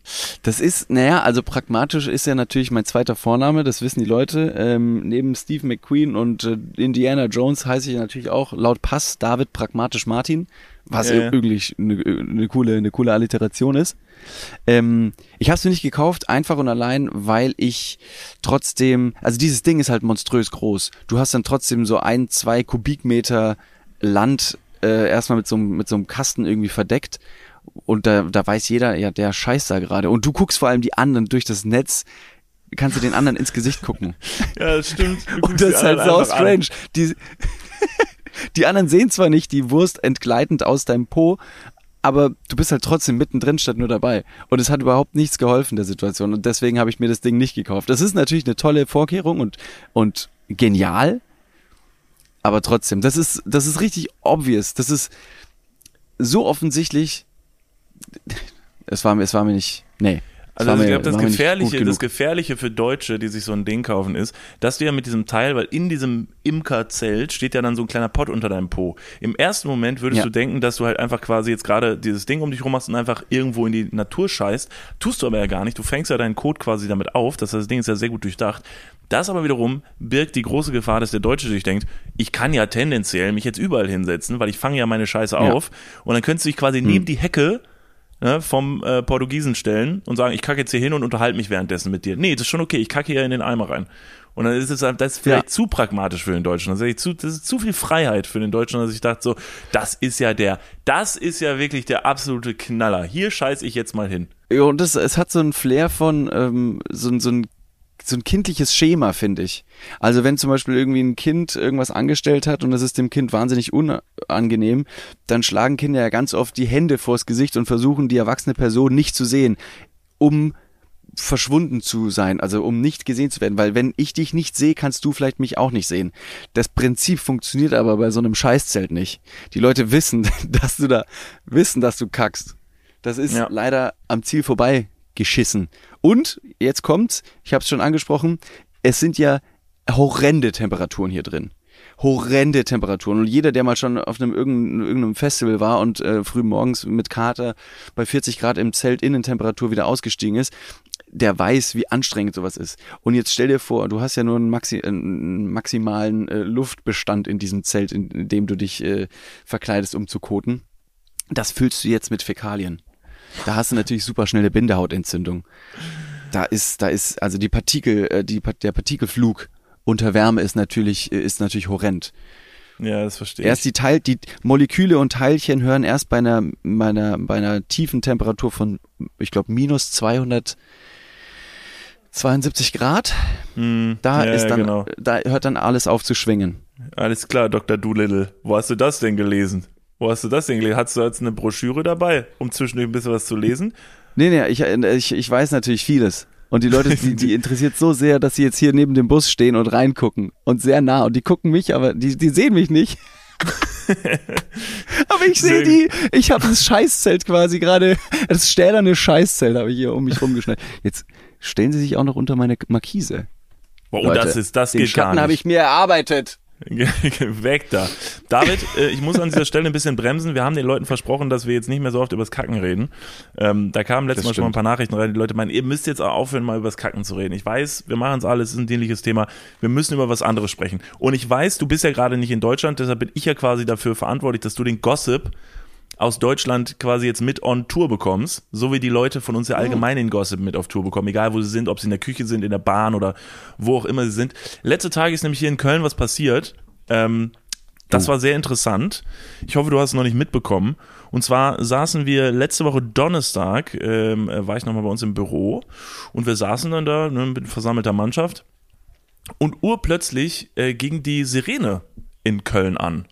Das 0.44 0.60
ist, 0.62 0.90
naja, 0.90 1.22
also 1.24 1.42
pragmatisch 1.44 2.08
ist 2.08 2.28
ja 2.28 2.36
natürlich 2.36 2.70
mein 2.72 2.86
zweiter 2.86 3.16
Vorname, 3.16 3.64
das 3.64 3.82
wissen 3.82 4.00
die 4.00 4.06
Leute. 4.06 4.54
Ähm, 4.58 5.08
neben 5.08 5.34
Steve 5.36 5.66
McQueen 5.66 6.16
und 6.16 6.44
äh, 6.44 6.58
Indiana 6.78 7.26
Jones 7.26 7.66
heiße 7.66 7.92
ich 7.92 7.98
natürlich 7.98 8.30
auch 8.30 8.54
laut 8.54 8.82
Pass 8.82 9.18
David 9.18 9.52
Pragmatisch 9.54 10.06
Martin, 10.06 10.48
was 10.90 11.10
Ja, 11.10 11.16
ja. 11.16 11.22
irgendwie 11.32 11.62
eine, 11.78 12.04
eine, 12.30 12.48
coole, 12.48 12.78
eine 12.78 12.92
coole 12.92 13.14
Alliteration 13.14 13.76
ist. 13.76 13.96
Ähm, 14.66 15.14
ich 15.40 15.50
habe 15.50 15.56
es 15.58 15.64
mir 15.64 15.72
nicht 15.72 15.82
gekauft, 15.82 16.30
einfach 16.30 16.58
und 16.58 16.68
allein, 16.68 17.10
weil 17.14 17.54
ich 17.58 18.00
trotzdem, 18.42 19.14
also 19.22 19.38
dieses 19.38 19.64
Ding 19.64 19.80
ist 19.80 19.90
halt 19.90 20.04
monströs 20.04 20.52
groß. 20.52 20.92
Du 21.08 21.20
hast 21.20 21.34
dann 21.34 21.44
trotzdem 21.44 21.86
so 21.86 21.98
ein, 22.00 22.30
zwei 22.30 22.64
Kubikmeter 22.64 23.58
Land 24.00 24.58
äh, 24.84 25.10
erstmal 25.10 25.38
mit 25.38 25.48
so, 25.48 25.56
einem- 25.56 25.78
mit 25.78 25.88
so 25.88 25.96
einem 25.96 26.08
Kasten 26.08 26.46
irgendwie 26.46 26.70
verdeckt. 26.70 27.20
Und 27.86 28.06
da, 28.06 28.24
da 28.24 28.46
weiß 28.46 28.70
jeder, 28.70 28.96
ja, 28.96 29.12
der 29.12 29.34
scheißt 29.34 29.70
da 29.72 29.80
gerade. 29.80 30.10
Und 30.10 30.26
du 30.26 30.32
guckst 30.32 30.58
vor 30.60 30.70
allem 30.70 30.82
die 30.82 30.94
anderen 30.94 31.26
durch 31.26 31.44
das 31.46 31.66
Netz, 31.66 32.06
kannst 32.76 32.96
du 32.98 33.02
den 33.02 33.14
anderen 33.14 33.36
ins 33.38 33.54
Gesicht 33.54 33.82
gucken. 33.82 34.16
Ja, 34.60 34.78
das 34.78 34.92
stimmt. 34.92 35.20
Und 35.42 35.60
das 35.62 35.70
ist 35.70 35.84
halt 35.84 36.00
so 36.06 36.24
strange. 36.26 36.66
Die, 36.96 37.14
die 38.56 38.66
anderen 38.66 38.88
sehen 38.88 39.10
zwar 39.10 39.30
nicht 39.30 39.52
die 39.52 39.70
Wurst 39.70 40.04
entgleitend 40.04 40.66
aus 40.66 40.86
deinem 40.86 41.08
Po, 41.08 41.38
aber 42.02 42.32
du 42.48 42.56
bist 42.56 42.72
halt 42.72 42.84
trotzdem 42.84 43.18
mittendrin 43.18 43.60
statt 43.60 43.78
nur 43.78 43.88
dabei. 43.88 44.24
Und 44.50 44.60
es 44.62 44.70
hat 44.70 44.82
überhaupt 44.82 45.16
nichts 45.16 45.38
geholfen 45.38 45.76
der 45.76 45.86
Situation. 45.86 46.34
Und 46.34 46.46
deswegen 46.46 46.80
habe 46.80 46.90
ich 46.90 47.00
mir 47.00 47.08
das 47.10 47.22
Ding 47.22 47.38
nicht 47.38 47.54
gekauft. 47.54 47.90
Das 47.90 48.02
ist 48.02 48.16
natürlich 48.16 48.46
eine 48.46 48.56
tolle 48.56 48.86
Vorkehrung 48.86 49.40
und, 49.40 49.58
und 49.94 50.30
genial. 50.48 51.22
Aber 52.44 52.62
trotzdem, 52.62 53.02
das 53.02 53.18
ist, 53.18 53.42
das 53.46 53.66
ist 53.66 53.82
richtig 53.82 54.08
obvious. 54.22 54.74
Das 54.74 54.90
ist 54.90 55.12
so 56.18 56.46
offensichtlich. 56.46 57.26
Es 58.86 59.04
war 59.04 59.18
es 59.20 59.34
war 59.34 59.44
mir 59.44 59.54
nicht, 59.54 59.84
nee. 60.00 60.22
Also 60.60 60.72
war 60.72 60.80
ich 60.82 60.88
glaube, 60.88 61.04
das 61.04 61.18
Gefährliche, 61.18 61.86
das. 61.86 62.00
Gefährliche 62.00 62.58
für 62.58 62.72
Deutsche, 62.72 63.20
die 63.20 63.28
sich 63.28 63.44
so 63.44 63.54
ein 63.54 63.64
Ding 63.64 63.84
kaufen, 63.84 64.16
ist, 64.16 64.36
dass 64.60 64.78
du 64.80 64.86
ja 64.86 64.92
mit 64.92 65.06
diesem 65.06 65.26
Teil, 65.26 65.56
weil 65.56 65.68
in 65.72 65.88
diesem 65.90 66.28
Imkerzelt 66.44 67.32
steht 67.34 67.54
ja 67.56 67.62
dann 67.62 67.76
so 67.76 67.84
ein 67.84 67.88
kleiner 67.88 68.10
Pott 68.10 68.30
unter 68.30 68.50
deinem 68.50 68.70
Po. 68.70 68.96
Im 69.22 69.36
ersten 69.36 69.68
Moment 69.68 70.02
würdest 70.02 70.20
Ja. 70.20 70.24
du 70.26 70.30
denken, 70.32 70.60
dass 70.62 70.78
du 70.78 70.86
halt 70.86 71.00
einfach 71.00 71.22
quasi 71.22 71.52
jetzt 71.52 71.64
gerade 71.64 71.98
dieses 71.98 72.26
Ding 72.26 72.42
um 72.42 72.52
dich 72.52 72.64
rum 72.66 72.76
hast 72.76 72.90
und 72.90 72.96
einfach 72.96 73.24
irgendwo 73.30 73.66
in 73.68 73.72
die 73.72 73.88
Natur 73.92 74.28
scheißt. 74.30 74.70
Tust 75.00 75.22
du 75.22 75.28
aber 75.28 75.38
ja 75.38 75.46
gar 75.46 75.64
nicht. 75.64 75.78
Du 75.78 75.84
fängst 75.84 76.10
ja 76.12 76.18
deinen 76.18 76.36
Code 76.36 76.60
quasi 76.60 76.88
damit 76.88 77.14
auf. 77.16 77.38
Das 77.38 77.54
heißt, 77.54 77.62
das 77.62 77.68
Ding 77.68 77.80
ist 77.80 77.88
ja 77.88 77.96
sehr 77.96 78.10
gut 78.10 78.24
durchdacht. 78.24 78.64
Das 79.10 79.30
aber 79.30 79.44
wiederum 79.44 79.84
birgt 80.00 80.36
die 80.36 80.42
große 80.42 80.72
Gefahr, 80.72 81.00
dass 81.00 81.12
der 81.12 81.22
Deutsche 81.22 81.48
sich 81.48 81.64
denkt, 81.64 81.88
ich 82.18 82.32
kann 82.34 82.54
ja 82.54 82.66
tendenziell 82.66 83.32
mich 83.32 83.46
jetzt 83.46 83.58
überall 83.58 83.88
hinsetzen, 83.88 84.40
weil 84.40 84.50
ich 84.50 84.58
fange 84.58 84.78
ja 84.78 84.86
meine 84.86 85.08
Scheiße 85.08 85.36
Ja. 85.36 85.54
auf. 85.54 85.72
Und 86.04 86.14
dann 86.16 86.22
könntest 86.24 86.46
du 86.46 86.50
dich 86.50 86.58
quasi 86.58 86.82
neben 86.82 87.06
die 87.06 87.16
Hecke 87.18 87.62
ne, 88.22 88.42
vom 88.42 88.84
äh, 88.84 89.02
Portugiesen 89.04 89.56
stellen 89.56 90.02
und 90.06 90.16
sagen, 90.16 90.34
ich 90.34 90.42
kacke 90.42 90.60
jetzt 90.62 90.72
hier 90.72 90.80
hin 90.80 90.94
und 90.94 91.04
unterhalte 91.04 91.38
mich 91.38 91.50
währenddessen 91.50 91.92
mit 91.92 92.06
dir. 92.06 92.18
Nee, 92.18 92.36
das 92.36 92.42
ist 92.44 92.48
schon 92.50 92.62
okay, 92.62 92.78
ich 92.78 92.90
kacke 92.90 93.12
hier 93.12 93.24
in 93.24 93.32
den 93.32 93.42
Eimer 93.42 93.70
rein. 93.70 93.88
Und 94.36 94.46
dann 94.46 94.54
ist 94.54 94.70
es 94.70 94.84
halt- 94.84 95.02
das 95.02 95.14
ist 95.14 95.24
vielleicht 95.24 95.46
Ja. 95.46 95.50
zu 95.50 95.66
pragmatisch 95.66 96.24
für 96.24 96.32
den 96.32 96.44
Deutschen. 96.44 96.70
Das 96.72 96.80
ist, 96.82 97.00
zu, 97.00 97.14
das 97.14 97.32
ist 97.34 97.48
zu 97.48 97.58
viel 97.58 97.74
Freiheit 97.74 98.28
für 98.28 98.40
den 98.40 98.52
Deutschen, 98.52 98.80
dass 98.80 98.94
ich 98.94 99.02
dachte 99.02 99.24
so, 99.24 99.36
das 99.72 99.96
ist 99.96 100.20
ja 100.20 100.36
der, 100.36 100.60
das 100.86 101.16
ist 101.16 101.40
ja 101.40 101.58
wirklich 101.58 101.86
der 101.86 102.06
absolute 102.06 102.54
Knaller. 102.54 103.04
Hier 103.04 103.32
scheiß 103.32 103.64
ich 103.64 103.74
jetzt 103.74 103.96
mal 103.96 104.08
hin. 104.08 104.28
Ja, 104.52 104.62
und 104.62 104.80
das, 104.80 104.96
es 104.96 105.18
hat 105.18 105.32
so 105.32 105.40
ein 105.40 105.54
Flair 105.54 105.90
von 105.90 106.30
ähm, 106.32 106.82
so, 106.92 107.18
so 107.18 107.32
ein 107.32 107.48
so 108.04 108.16
ein 108.16 108.24
kindliches 108.24 108.74
Schema, 108.76 109.14
finde 109.14 109.44
ich. 109.44 109.66
Also 110.00 110.24
wenn 110.24 110.38
zum 110.38 110.50
Beispiel 110.50 110.76
irgendwie 110.76 111.02
ein 111.02 111.16
Kind 111.16 111.56
irgendwas 111.56 111.92
angestellt 111.92 112.48
hat 112.48 112.64
und 112.64 112.72
es 112.74 112.82
ist 112.82 112.98
dem 112.98 113.10
Kind 113.10 113.34
wahnsinnig 113.34 113.74
unangenehm, 113.74 114.86
dann 115.28 115.44
schlagen 115.44 115.78
Kinder 115.78 116.02
ja 116.02 116.10
ganz 116.10 116.34
oft 116.34 116.56
die 116.58 116.68
Hände 116.68 116.98
vors 116.98 117.26
Gesicht 117.26 117.58
und 117.58 117.66
versuchen 117.66 118.08
die 118.08 118.18
erwachsene 118.18 118.54
Person 118.54 118.94
nicht 118.96 119.16
zu 119.16 119.26
sehen, 119.26 119.58
um 120.18 120.54
verschwunden 121.16 121.82
zu 121.82 122.10
sein, 122.10 122.40
also 122.40 122.64
um 122.64 122.80
nicht 122.80 123.06
gesehen 123.06 123.32
zu 123.32 123.42
werden, 123.42 123.58
weil 123.58 123.74
wenn 123.74 123.94
ich 123.98 124.14
dich 124.14 124.34
nicht 124.34 124.56
sehe, 124.56 124.76
kannst 124.76 125.04
du 125.04 125.12
vielleicht 125.14 125.40
mich 125.40 125.58
auch 125.58 125.72
nicht 125.72 125.88
sehen. 125.88 126.12
Das 126.54 126.70
Prinzip 126.70 127.20
funktioniert 127.20 127.74
aber 127.74 127.98
bei 127.98 128.12
so 128.12 128.20
einem 128.20 128.36
Scheißzelt 128.36 128.92
nicht. 128.92 129.20
Die 129.54 129.60
Leute 129.60 129.92
wissen, 129.92 130.28
dass 130.48 130.78
du 130.78 130.88
da 130.88 131.06
wissen, 131.46 131.82
dass 131.82 131.98
du 131.98 132.08
kackst. 132.08 132.56
Das 133.02 133.18
ist 133.18 133.34
Ja. 133.34 133.48
leider 133.50 133.94
am 134.08 134.22
Ziel 134.24 134.44
vorbei 134.44 134.90
geschissen. 135.18 135.68
Und 136.00 136.40
jetzt 136.60 136.84
kommt's, 136.84 137.24
ich 137.44 137.54
habe 137.54 137.62
es 137.62 137.68
schon 137.68 137.82
angesprochen, 137.82 138.40
es 138.84 139.02
sind 139.02 139.18
ja 139.18 139.40
horrende 139.90 140.54
Temperaturen 140.54 141.12
hier 141.12 141.24
drin. 141.24 141.52
Horrende 142.00 142.64
Temperaturen. 142.64 143.20
Und 143.20 143.28
jeder, 143.28 143.52
der 143.52 143.64
mal 143.64 143.76
schon 143.76 143.98
auf 143.98 144.22
einem 144.22 144.34
irgendeinem, 144.34 145.16
Festival 145.16 145.60
war 145.60 145.80
und 145.80 146.00
äh, 146.02 146.24
früh 146.24 146.44
morgens 146.44 146.86
mit 146.86 147.10
Kater 147.10 147.56
bei 147.96 148.06
40 148.06 148.40
Grad 148.40 148.58
im 148.58 148.74
Zelt 148.74 149.02
Innentemperatur 149.02 149.72
wieder 149.72 149.86
ausgestiegen 149.86 150.38
ist, 150.38 150.54
der 151.08 151.38
weiß, 151.38 151.76
wie 151.76 151.90
anstrengend 151.90 152.36
sowas 152.36 152.58
ist. 152.58 152.80
Und 153.02 153.16
jetzt 153.16 153.32
stell 153.32 153.48
dir 153.48 153.60
vor, 153.60 153.90
du 153.90 154.02
hast 154.02 154.16
ja 154.16 154.24
nur 154.24 154.36
einen, 154.36 154.50
Maxi 154.50 154.82
einen 154.82 155.52
maximalen 155.52 156.28
äh, 156.28 156.40
Luftbestand 156.40 157.28
in 157.28 157.40
diesem 157.40 157.64
Zelt, 157.64 157.92
in, 157.92 158.10
in 158.10 158.28
dem 158.28 158.48
du 158.48 158.56
dich 158.56 158.84
äh, 158.84 159.08
verkleidest, 159.46 159.96
um 159.96 160.08
zu 160.08 160.20
koten. 160.20 160.64
Das 161.30 161.52
füllst 161.52 161.84
du 161.84 161.90
jetzt 161.90 162.12
mit 162.12 162.24
Fäkalien. 162.24 162.82
Da 163.46 163.56
hast 163.56 163.72
du 163.72 163.76
natürlich 163.76 164.04
super 164.04 164.28
schnelle 164.28 164.52
Bindehautentzündung. 164.52 165.46
Da 166.32 166.44
ist, 166.44 166.82
da 166.82 166.90
ist, 166.90 167.22
also 167.22 167.38
die 167.38 167.50
Partikel, 167.50 168.08
äh, 168.12 168.24
die, 168.24 168.42
der 168.42 168.72
Partikelflug 168.72 169.50
unter 169.84 170.14
Wärme 170.14 170.42
ist 170.42 170.56
natürlich, 170.56 171.12
äh, 171.12 171.22
ist 171.22 171.40
natürlich 171.40 171.70
horrend. 171.70 172.14
Ja, 172.80 173.04
das 173.04 173.18
verstehe 173.18 173.46
ich. 173.46 173.50
Erst 173.50 173.66
die 173.66 173.72
Teil, 173.72 174.00
die 174.00 174.20
Moleküle 174.44 175.00
und 175.00 175.14
Teilchen 175.14 175.62
hören 175.62 175.84
erst 175.84 176.10
bei 176.10 176.20
einer, 176.20 176.44
bei 176.64 176.90
einer, 176.90 177.18
bei 177.18 177.38
einer 177.38 177.68
tiefen 177.68 178.02
Temperatur 178.02 178.52
von, 178.52 178.80
ich 179.18 179.32
glaube, 179.32 179.52
minus 179.52 179.92
272 179.92 182.74
Grad. 182.74 183.14
Hm, 183.56 183.98
Da 184.02 184.26
ja, 184.26 184.34
ist 184.34 184.48
dann, 184.48 184.62
genau. 184.62 184.86
da 184.98 185.20
hört 185.26 185.46
dann 185.46 185.58
alles 185.58 185.88
auf 185.88 186.04
zu 186.04 186.14
schwingen. 186.14 186.58
Alles 186.96 187.28
klar, 187.28 187.50
Dr. 187.50 187.78
Doolittle. 187.78 188.34
Wo 188.44 188.56
hast 188.56 188.70
du 188.70 188.76
das 188.76 189.00
denn 189.00 189.18
gelesen? 189.18 189.66
Wo 190.00 190.12
hast 190.12 190.24
du 190.24 190.28
das 190.28 190.46
denn 190.46 190.60
gelesen? 190.60 190.78
Hast 190.78 190.96
du 190.96 191.02
jetzt 191.02 191.22
eine 191.22 191.32
Broschüre 191.32 191.84
dabei, 191.84 192.28
um 192.38 192.52
zwischendurch 192.52 192.88
ein 192.88 192.92
bisschen 192.92 193.12
was 193.12 193.26
zu 193.26 193.36
lesen? 193.36 193.74
Nee, 194.16 194.30
nee, 194.30 194.48
ich, 194.48 194.62
ich, 194.62 195.12
ich 195.12 195.30
weiß 195.30 195.52
natürlich 195.52 195.84
vieles. 195.84 196.28
Und 196.50 196.64
die 196.64 196.70
Leute, 196.70 196.96
die, 196.96 197.16
die 197.16 197.34
interessiert 197.36 197.78
so 197.78 197.94
sehr, 197.94 198.20
dass 198.20 198.36
sie 198.36 198.44
jetzt 198.44 198.58
hier 198.58 198.74
neben 198.74 198.94
dem 198.94 199.08
Bus 199.08 199.30
stehen 199.30 199.56
und 199.56 199.68
reingucken. 199.68 200.32
Und 200.44 200.62
sehr 200.62 200.82
nah. 200.82 201.06
Und 201.06 201.16
die 201.16 201.22
gucken 201.22 201.52
mich, 201.52 201.76
aber 201.76 201.94
die, 201.94 202.16
die 202.16 202.30
sehen 202.30 202.54
mich 202.54 202.70
nicht. 202.70 202.98
aber 205.10 205.26
ich 205.26 205.42
sehe 205.42 205.64
die. 205.64 205.90
Ich 206.12 206.32
habe 206.32 206.48
das 206.48 206.64
Scheißzelt 206.66 207.26
quasi 207.26 207.60
gerade. 207.60 207.98
Das 208.28 208.50
stählerne 208.50 208.96
Scheißzelt 208.96 209.58
habe 209.58 209.72
ich 209.72 209.78
hier 209.78 209.94
um 209.94 210.06
mich 210.06 210.22
rumgeschnallt. 210.22 210.60
Jetzt 210.84 211.06
stellen 211.40 211.72
sie 211.72 211.80
sich 211.80 211.98
auch 211.98 212.04
noch 212.04 212.16
unter 212.16 212.36
meine 212.36 212.56
Markise. 212.68 213.28
Oh, 213.92 214.04
Leute, 214.04 214.20
das 214.20 214.36
ist, 214.36 214.56
das 214.56 214.72
Den 214.72 214.82
geht 214.82 214.94
gar 214.94 215.08
Schatten 215.08 215.20
habe 215.20 215.34
ich 215.34 215.46
mir 215.46 215.60
erarbeitet. 215.60 216.40
Weg 217.44 217.70
da. 217.70 217.88
David, 218.30 218.60
äh, 218.78 218.88
ich 218.88 219.02
muss 219.02 219.20
an 219.20 219.30
dieser 219.30 219.46
Stelle 219.46 219.68
ein 219.68 219.74
bisschen 219.74 219.96
bremsen. 219.96 220.34
Wir 220.34 220.44
haben 220.44 220.56
den 220.56 220.66
Leuten 220.66 220.86
versprochen, 220.86 221.30
dass 221.30 221.46
wir 221.46 221.54
jetzt 221.54 221.70
nicht 221.70 221.82
mehr 221.82 221.92
so 221.92 222.02
oft 222.02 222.12
übers 222.14 222.32
Kacken 222.32 222.60
reden. 222.60 222.90
Ähm, 223.38 223.72
da 223.72 223.84
kamen 223.84 224.08
letztes 224.08 224.24
Das 224.24 224.32
Mal 224.32 224.34
schon 224.34 224.44
mal 224.44 224.50
ein 224.50 224.54
paar 224.54 224.64
Nachrichten 224.64 224.96
rein. 224.96 225.14
Die 225.14 225.20
Leute 225.20 225.36
meinen, 225.36 225.52
ihr 225.52 225.62
müsst 225.62 225.86
jetzt 225.86 226.02
auch 226.02 226.14
aufhören, 226.14 226.44
mal 226.44 226.58
übers 226.58 226.76
Kacken 226.76 227.04
zu 227.04 227.16
reden. 227.16 227.34
Ich 227.36 227.46
weiß, 227.46 227.84
wir 227.88 227.96
machen 227.96 228.18
es 228.18 228.26
alles, 228.26 228.50
es 228.50 228.54
ist 228.56 228.60
ein 228.60 228.68
dienliches 228.68 229.04
Thema. 229.04 229.28
Wir 229.60 229.70
müssen 229.70 229.94
über 229.94 230.10
was 230.10 230.24
anderes 230.24 230.50
sprechen. 230.50 230.80
Und 230.98 231.14
ich 231.14 231.30
weiß, 231.30 231.60
du 231.60 231.68
bist 231.68 231.84
ja 231.84 231.92
gerade 231.92 232.18
nicht 232.18 232.32
in 232.32 232.40
Deutschland, 232.40 232.80
deshalb 232.80 233.00
bin 233.00 233.12
ich 233.14 233.26
ja 233.26 233.36
quasi 233.36 233.66
dafür 233.66 233.96
verantwortlich, 233.96 234.42
dass 234.42 234.56
du 234.56 234.64
den 234.64 234.82
Gossip 234.82 235.32
aus 235.98 236.20
Deutschland 236.20 236.80
quasi 236.80 237.08
jetzt 237.08 237.22
mit 237.22 237.42
on 237.44 237.68
Tour 237.68 237.88
bekommst, 237.90 238.48
so 238.52 238.72
wie 238.72 238.80
die 238.80 238.90
Leute 238.90 239.22
von 239.22 239.36
uns 239.36 239.48
ja 239.48 239.56
allgemein 239.56 239.98
den 239.98 240.10
Gossip 240.10 240.40
mit 240.40 240.56
auf 240.56 240.68
Tour 240.68 240.84
bekommen, 240.84 241.08
egal 241.08 241.34
wo 241.34 241.42
sie 241.42 241.50
sind, 241.50 241.70
ob 241.70 241.80
sie 241.80 241.88
in 241.88 241.92
der 241.92 242.00
Küche 242.00 242.26
sind, 242.26 242.44
in 242.44 242.52
der 242.52 242.60
Bahn 242.60 242.96
oder 242.96 243.16
wo 243.58 243.78
auch 243.78 243.86
immer 243.86 244.06
sie 244.06 244.12
sind. 244.12 244.34
Letzte 244.62 244.90
Tage 244.90 245.14
ist 245.14 245.24
nämlich 245.24 245.40
hier 245.40 245.50
in 245.50 245.58
Köln 245.58 245.84
was 245.84 245.96
passiert. 245.96 246.54
Ähm, 246.90 247.32
das 247.90 248.08
war 248.08 248.20
sehr 248.20 248.36
interessant. 248.36 249.04
Ich 249.46 249.56
hoffe, 249.56 249.70
du 249.70 249.80
hast 249.80 249.92
es 249.92 249.94
noch 249.94 250.04
nicht 250.04 250.16
mitbekommen. 250.16 250.76
Und 251.10 251.24
zwar 251.24 251.64
saßen 251.64 252.06
wir 252.06 252.32
letzte 252.32 252.66
Woche 252.66 252.82
Donnerstag, 252.82 253.74
ähm, 253.76 254.30
äh, 254.30 254.46
war 254.46 254.58
ich 254.58 254.66
nochmal 254.66 254.84
bei 254.84 254.90
uns 254.90 255.04
im 255.04 255.14
Büro 255.14 255.62
und 256.12 256.26
wir 256.26 256.36
saßen 256.36 256.70
dann 256.70 256.86
da 256.86 257.10
ne, 257.10 257.28
mit 257.28 257.48
versammelter 257.48 257.94
Mannschaft 257.94 258.46
und 259.38 259.56
urplötzlich 259.62 260.52
äh, 260.56 260.74
ging 260.74 261.04
die 261.04 261.24
Sirene 261.24 261.82
in 262.24 262.44
Köln 262.44 262.78
an. 262.78 263.08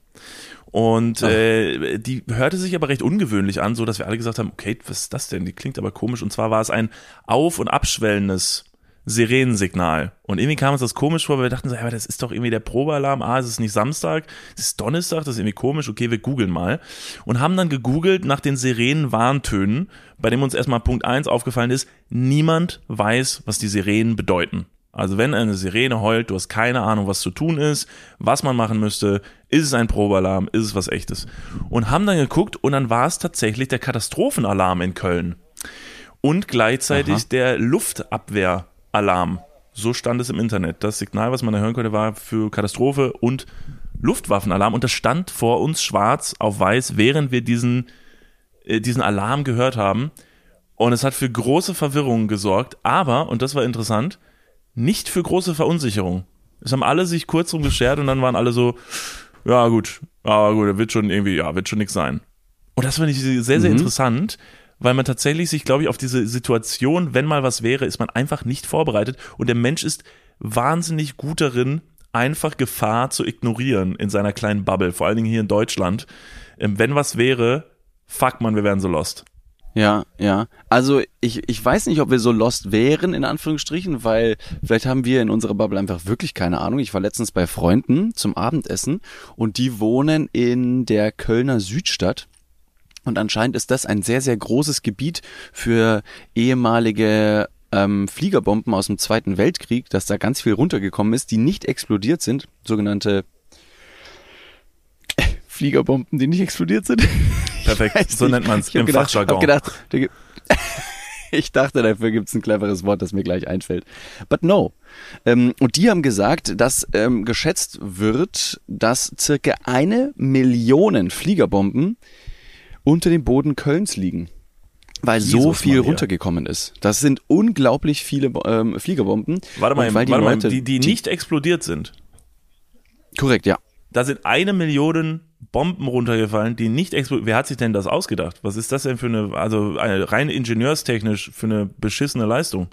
Und 0.75 1.21
äh, 1.21 1.99
die 1.99 2.25
hörte 2.29 2.57
sich 2.57 2.75
aber 2.75 2.89
recht 2.89 3.01
ungewöhnlich 3.01 3.61
an, 3.61 3.75
so 3.75 3.85
dass 3.85 3.97
wir 3.97 4.07
alle 4.07 4.17
gesagt 4.17 4.39
haben, 4.39 4.51
okay, 4.51 4.77
was 4.85 5.03
ist 5.03 5.13
das 5.13 5.29
denn? 5.29 5.45
Die 5.45 5.53
klingt 5.53 5.79
aber 5.79 5.91
komisch. 5.91 6.21
Und 6.21 6.33
zwar 6.33 6.51
war 6.51 6.59
es 6.59 6.69
ein 6.69 6.89
auf- 7.25 7.59
und 7.59 7.69
abschwellendes 7.69 8.65
Sirenensignal. 9.05 10.11
Und 10.23 10.37
irgendwie 10.37 10.57
kam 10.57 10.73
uns 10.73 10.81
das 10.81 10.93
komisch 10.93 11.27
vor, 11.27 11.37
weil 11.37 11.45
wir 11.45 11.49
dachten 11.49 11.69
so, 11.69 11.75
ja, 11.75 11.81
aber 11.81 11.91
das 11.91 12.05
ist 12.05 12.21
doch 12.21 12.33
irgendwie 12.33 12.49
der 12.49 12.59
Probealarm. 12.59 13.21
Ah, 13.21 13.39
es 13.39 13.47
ist 13.47 13.61
nicht 13.61 13.71
Samstag, 13.71 14.25
es 14.57 14.65
ist 14.65 14.81
Donnerstag, 14.81 15.19
das 15.19 15.35
ist 15.35 15.37
irgendwie 15.37 15.53
komisch. 15.53 15.87
Okay, 15.87 16.11
wir 16.11 16.17
googeln 16.17 16.51
mal. 16.51 16.81
Und 17.23 17.39
haben 17.39 17.55
dann 17.55 17.69
gegoogelt 17.69 18.25
nach 18.25 18.41
den 18.41 18.57
Sirenen-Warntönen, 18.57 19.89
bei 20.17 20.29
dem 20.29 20.43
uns 20.43 20.53
erstmal 20.53 20.81
Punkt 20.81 21.05
eins 21.05 21.29
aufgefallen 21.29 21.71
ist, 21.71 21.87
niemand 22.09 22.81
weiß, 22.89 23.43
was 23.45 23.59
die 23.59 23.69
Sirenen 23.69 24.17
bedeuten. 24.17 24.65
Also 24.95 25.17
wenn 25.17 25.33
eine 25.33 25.55
Sirene 25.55 25.99
heult, 26.01 26.29
du 26.29 26.35
hast 26.35 26.47
keine 26.47 26.81
Ahnung, 26.81 27.05
was 27.05 27.19
zu 27.19 27.29
tun 27.29 27.57
ist, 27.57 27.85
was 28.17 28.43
man 28.43 28.55
machen 28.55 28.79
müsste, 28.79 29.21
ist 29.49 29.63
es 29.63 29.73
ein 29.73 29.87
Probealarm, 29.87 30.49
ist 30.53 30.63
es 30.63 30.73
was 30.73 30.87
echtes. 30.87 31.27
Und 31.69 31.91
haben 31.91 32.05
dann 32.05 32.15
geguckt 32.15 32.55
und 32.55 32.71
dann 32.71 32.89
war 32.89 33.05
es 33.05 33.19
tatsächlich 33.19 33.67
der 33.67 33.79
Katastrophenalarm 33.79 34.81
in 34.81 34.93
Köln. 34.93 35.35
Und 36.21 36.47
gleichzeitig 36.47 37.13
Aha. 37.13 37.23
der 37.29 37.59
Luftabwehr 37.59 38.67
Alarm. 38.93 39.39
So 39.73 39.93
stand 39.93 40.21
es 40.21 40.29
im 40.29 40.39
Internet. 40.39 40.77
Das 40.79 40.97
Signal, 40.97 41.33
was 41.33 41.43
man 41.43 41.53
da 41.53 41.59
hören 41.59 41.73
konnte, 41.73 41.91
war 41.91 42.15
für 42.15 42.49
Katastrophe 42.49 43.11
und 43.11 43.45
Luftwaffenalarm. 44.01 44.73
Und 44.73 44.85
das 44.85 44.91
stand 44.91 45.29
vor 45.29 45.59
uns 45.59 45.83
schwarz 45.83 46.35
auf 46.39 46.57
weiß, 46.61 46.95
während 46.95 47.31
wir 47.31 47.41
diesen, 47.41 47.89
äh, 48.63 48.79
diesen 48.79 49.01
Alarm 49.01 49.43
gehört 49.43 49.75
haben. 49.75 50.11
Und 50.75 50.93
es 50.93 51.03
hat 51.03 51.13
für 51.13 51.29
große 51.29 51.73
Verwirrung 51.73 52.29
gesorgt, 52.29 52.77
aber, 52.83 53.27
und 53.27 53.41
das 53.41 53.55
war 53.55 53.63
interessant, 53.63 54.19
nicht 54.75 55.09
für 55.09 55.23
große 55.23 55.55
Verunsicherung. 55.55 56.25
Es 56.61 56.71
haben 56.71 56.83
alle 56.83 57.05
sich 57.05 57.27
kurz 57.27 57.51
drum 57.51 57.63
geschert 57.63 57.99
und 57.99 58.07
dann 58.07 58.21
waren 58.21 58.35
alle 58.35 58.51
so, 58.51 58.75
ja 59.45 59.67
gut, 59.67 60.01
aber 60.23 60.53
gut, 60.53 60.77
wird 60.77 60.91
schon 60.91 61.09
irgendwie, 61.09 61.35
ja, 61.35 61.55
wird 61.55 61.69
schon 61.69 61.79
nichts 61.79 61.93
sein. 61.93 62.21
Und 62.75 62.85
das 62.85 62.97
fand 62.97 63.09
ich 63.09 63.19
sehr, 63.19 63.43
sehr 63.43 63.59
mhm. 63.59 63.77
interessant, 63.77 64.37
weil 64.79 64.93
man 64.93 65.05
tatsächlich 65.05 65.49
sich, 65.49 65.63
glaube 65.63 65.83
ich, 65.83 65.89
auf 65.89 65.97
diese 65.97 66.27
Situation, 66.27 67.13
wenn 67.13 67.25
mal 67.25 67.43
was 67.43 67.63
wäre, 67.63 67.85
ist 67.85 67.99
man 67.99 68.09
einfach 68.09 68.43
nicht 68.45 68.65
vorbereitet 68.65 69.17
und 69.37 69.47
der 69.47 69.55
Mensch 69.55 69.83
ist 69.83 70.03
wahnsinnig 70.39 71.17
gut 71.17 71.39
darin, 71.41 71.81
einfach 72.11 72.57
Gefahr 72.57 73.09
zu 73.09 73.25
ignorieren 73.25 73.95
in 73.95 74.09
seiner 74.09 74.33
kleinen 74.33 74.65
Bubble, 74.65 74.91
vor 74.91 75.07
allen 75.07 75.17
Dingen 75.17 75.29
hier 75.29 75.41
in 75.41 75.47
Deutschland. 75.47 76.07
Ähm, 76.57 76.79
wenn 76.79 76.95
was 76.95 77.17
wäre, 77.17 77.71
fuck 78.05 78.41
man, 78.41 78.55
wir 78.55 78.63
wären 78.63 78.79
so 78.79 78.87
lost. 78.87 79.25
Ja, 79.75 80.05
ja. 80.17 80.47
Also 80.69 81.01
ich, 81.19 81.49
ich 81.49 81.63
weiß 81.63 81.87
nicht, 81.87 81.99
ob 81.99 82.09
wir 82.09 82.19
so 82.19 82.31
lost 82.31 82.71
wären, 82.71 83.13
in 83.13 83.25
Anführungsstrichen, 83.25 84.05
weil 84.05 84.37
vielleicht 84.63 84.85
haben 84.85 85.03
wir 85.03 85.21
in 85.21 85.29
unserer 85.29 85.53
Bubble 85.53 85.77
einfach 85.77 86.05
wirklich 86.05 86.33
keine 86.33 86.61
Ahnung. 86.61 86.79
Ich 86.79 86.93
war 86.93 87.01
letztens 87.01 87.33
bei 87.33 87.45
Freunden 87.45 88.15
zum 88.15 88.37
Abendessen 88.37 89.01
und 89.35 89.57
die 89.57 89.79
wohnen 89.79 90.29
in 90.31 90.85
der 90.85 91.11
Kölner 91.11 91.59
Südstadt 91.59 92.27
und 93.03 93.19
anscheinend 93.19 93.55
ist 93.55 93.69
das 93.69 93.85
ein 93.85 94.01
sehr, 94.01 94.21
sehr 94.21 94.35
großes 94.35 94.81
Gebiet 94.81 95.21
für 95.53 96.03
ehemalige 96.33 97.49
ähm, 97.71 98.07
Fliegerbomben 98.07 98.73
aus 98.73 98.87
dem 98.87 98.97
Zweiten 98.97 99.37
Weltkrieg, 99.37 99.89
dass 99.89 100.05
da 100.05 100.17
ganz 100.17 100.41
viel 100.41 100.53
runtergekommen 100.53 101.13
ist, 101.13 101.31
die 101.31 101.37
nicht 101.37 101.65
explodiert 101.65 102.21
sind, 102.21 102.47
sogenannte 102.65 103.25
Fliegerbomben, 105.47 106.17
die 106.17 106.27
nicht 106.27 106.41
explodiert 106.41 106.85
sind. 106.85 107.07
Perfekt, 107.65 108.11
so 108.11 108.27
nennt 108.27 108.47
man 108.47 108.59
es 108.59 108.73
im 108.73 108.85
gedacht, 108.85 109.11
Fachjargon. 109.11 109.39
Gedacht, 109.39 109.71
ich 111.31 111.51
dachte, 111.51 111.83
dafür 111.83 112.11
gibt 112.11 112.27
es 112.27 112.35
ein 112.35 112.41
cleveres 112.41 112.83
Wort, 112.83 113.01
das 113.01 113.13
mir 113.13 113.23
gleich 113.23 113.47
einfällt. 113.47 113.85
But 114.29 114.43
no. 114.43 114.73
Ähm, 115.25 115.53
und 115.59 115.75
die 115.75 115.89
haben 115.89 116.01
gesagt, 116.01 116.59
dass 116.59 116.87
ähm, 116.93 117.25
geschätzt 117.25 117.79
wird, 117.81 118.61
dass 118.67 119.13
circa 119.19 119.55
eine 119.63 120.13
Million 120.15 121.09
Fliegerbomben 121.09 121.97
unter 122.83 123.09
dem 123.09 123.23
Boden 123.23 123.55
Kölns 123.55 123.97
liegen. 123.97 124.29
Weil 125.01 125.21
Jesus 125.21 125.43
so 125.43 125.53
viel 125.53 125.79
runtergekommen 125.79 126.45
ist. 126.45 126.73
Das 126.79 126.99
sind 126.99 127.21
unglaublich 127.27 128.03
viele 128.03 128.31
ähm, 128.45 128.79
Fliegerbomben. 128.79 129.39
Warte 129.57 129.75
mal, 129.75 129.93
weil 129.93 130.05
die, 130.05 130.11
warte 130.11 130.23
Leute, 130.23 130.47
mal 130.47 130.49
die, 130.49 130.63
die 130.63 130.79
nicht 130.79 131.07
explodiert 131.07 131.63
sind. 131.63 131.91
Korrekt, 133.17 133.45
ja. 133.45 133.57
Da 133.91 134.03
sind 134.03 134.25
eine 134.25 134.53
Million 134.53 135.21
Bomben 135.51 135.87
runtergefallen, 135.87 136.55
die 136.55 136.69
nicht 136.69 136.93
explodiert. 136.93 137.25
Wer 137.25 137.37
hat 137.37 137.47
sich 137.47 137.57
denn 137.57 137.73
das 137.73 137.87
ausgedacht? 137.87 138.39
Was 138.41 138.55
ist 138.55 138.71
das 138.71 138.83
denn 138.83 138.97
für 138.97 139.07
eine, 139.07 139.33
also 139.35 139.77
eine 139.77 140.11
rein 140.11 140.29
ingenieurstechnisch 140.29 141.31
für 141.33 141.45
eine 141.47 141.65
beschissene 141.65 142.25
Leistung? 142.25 142.67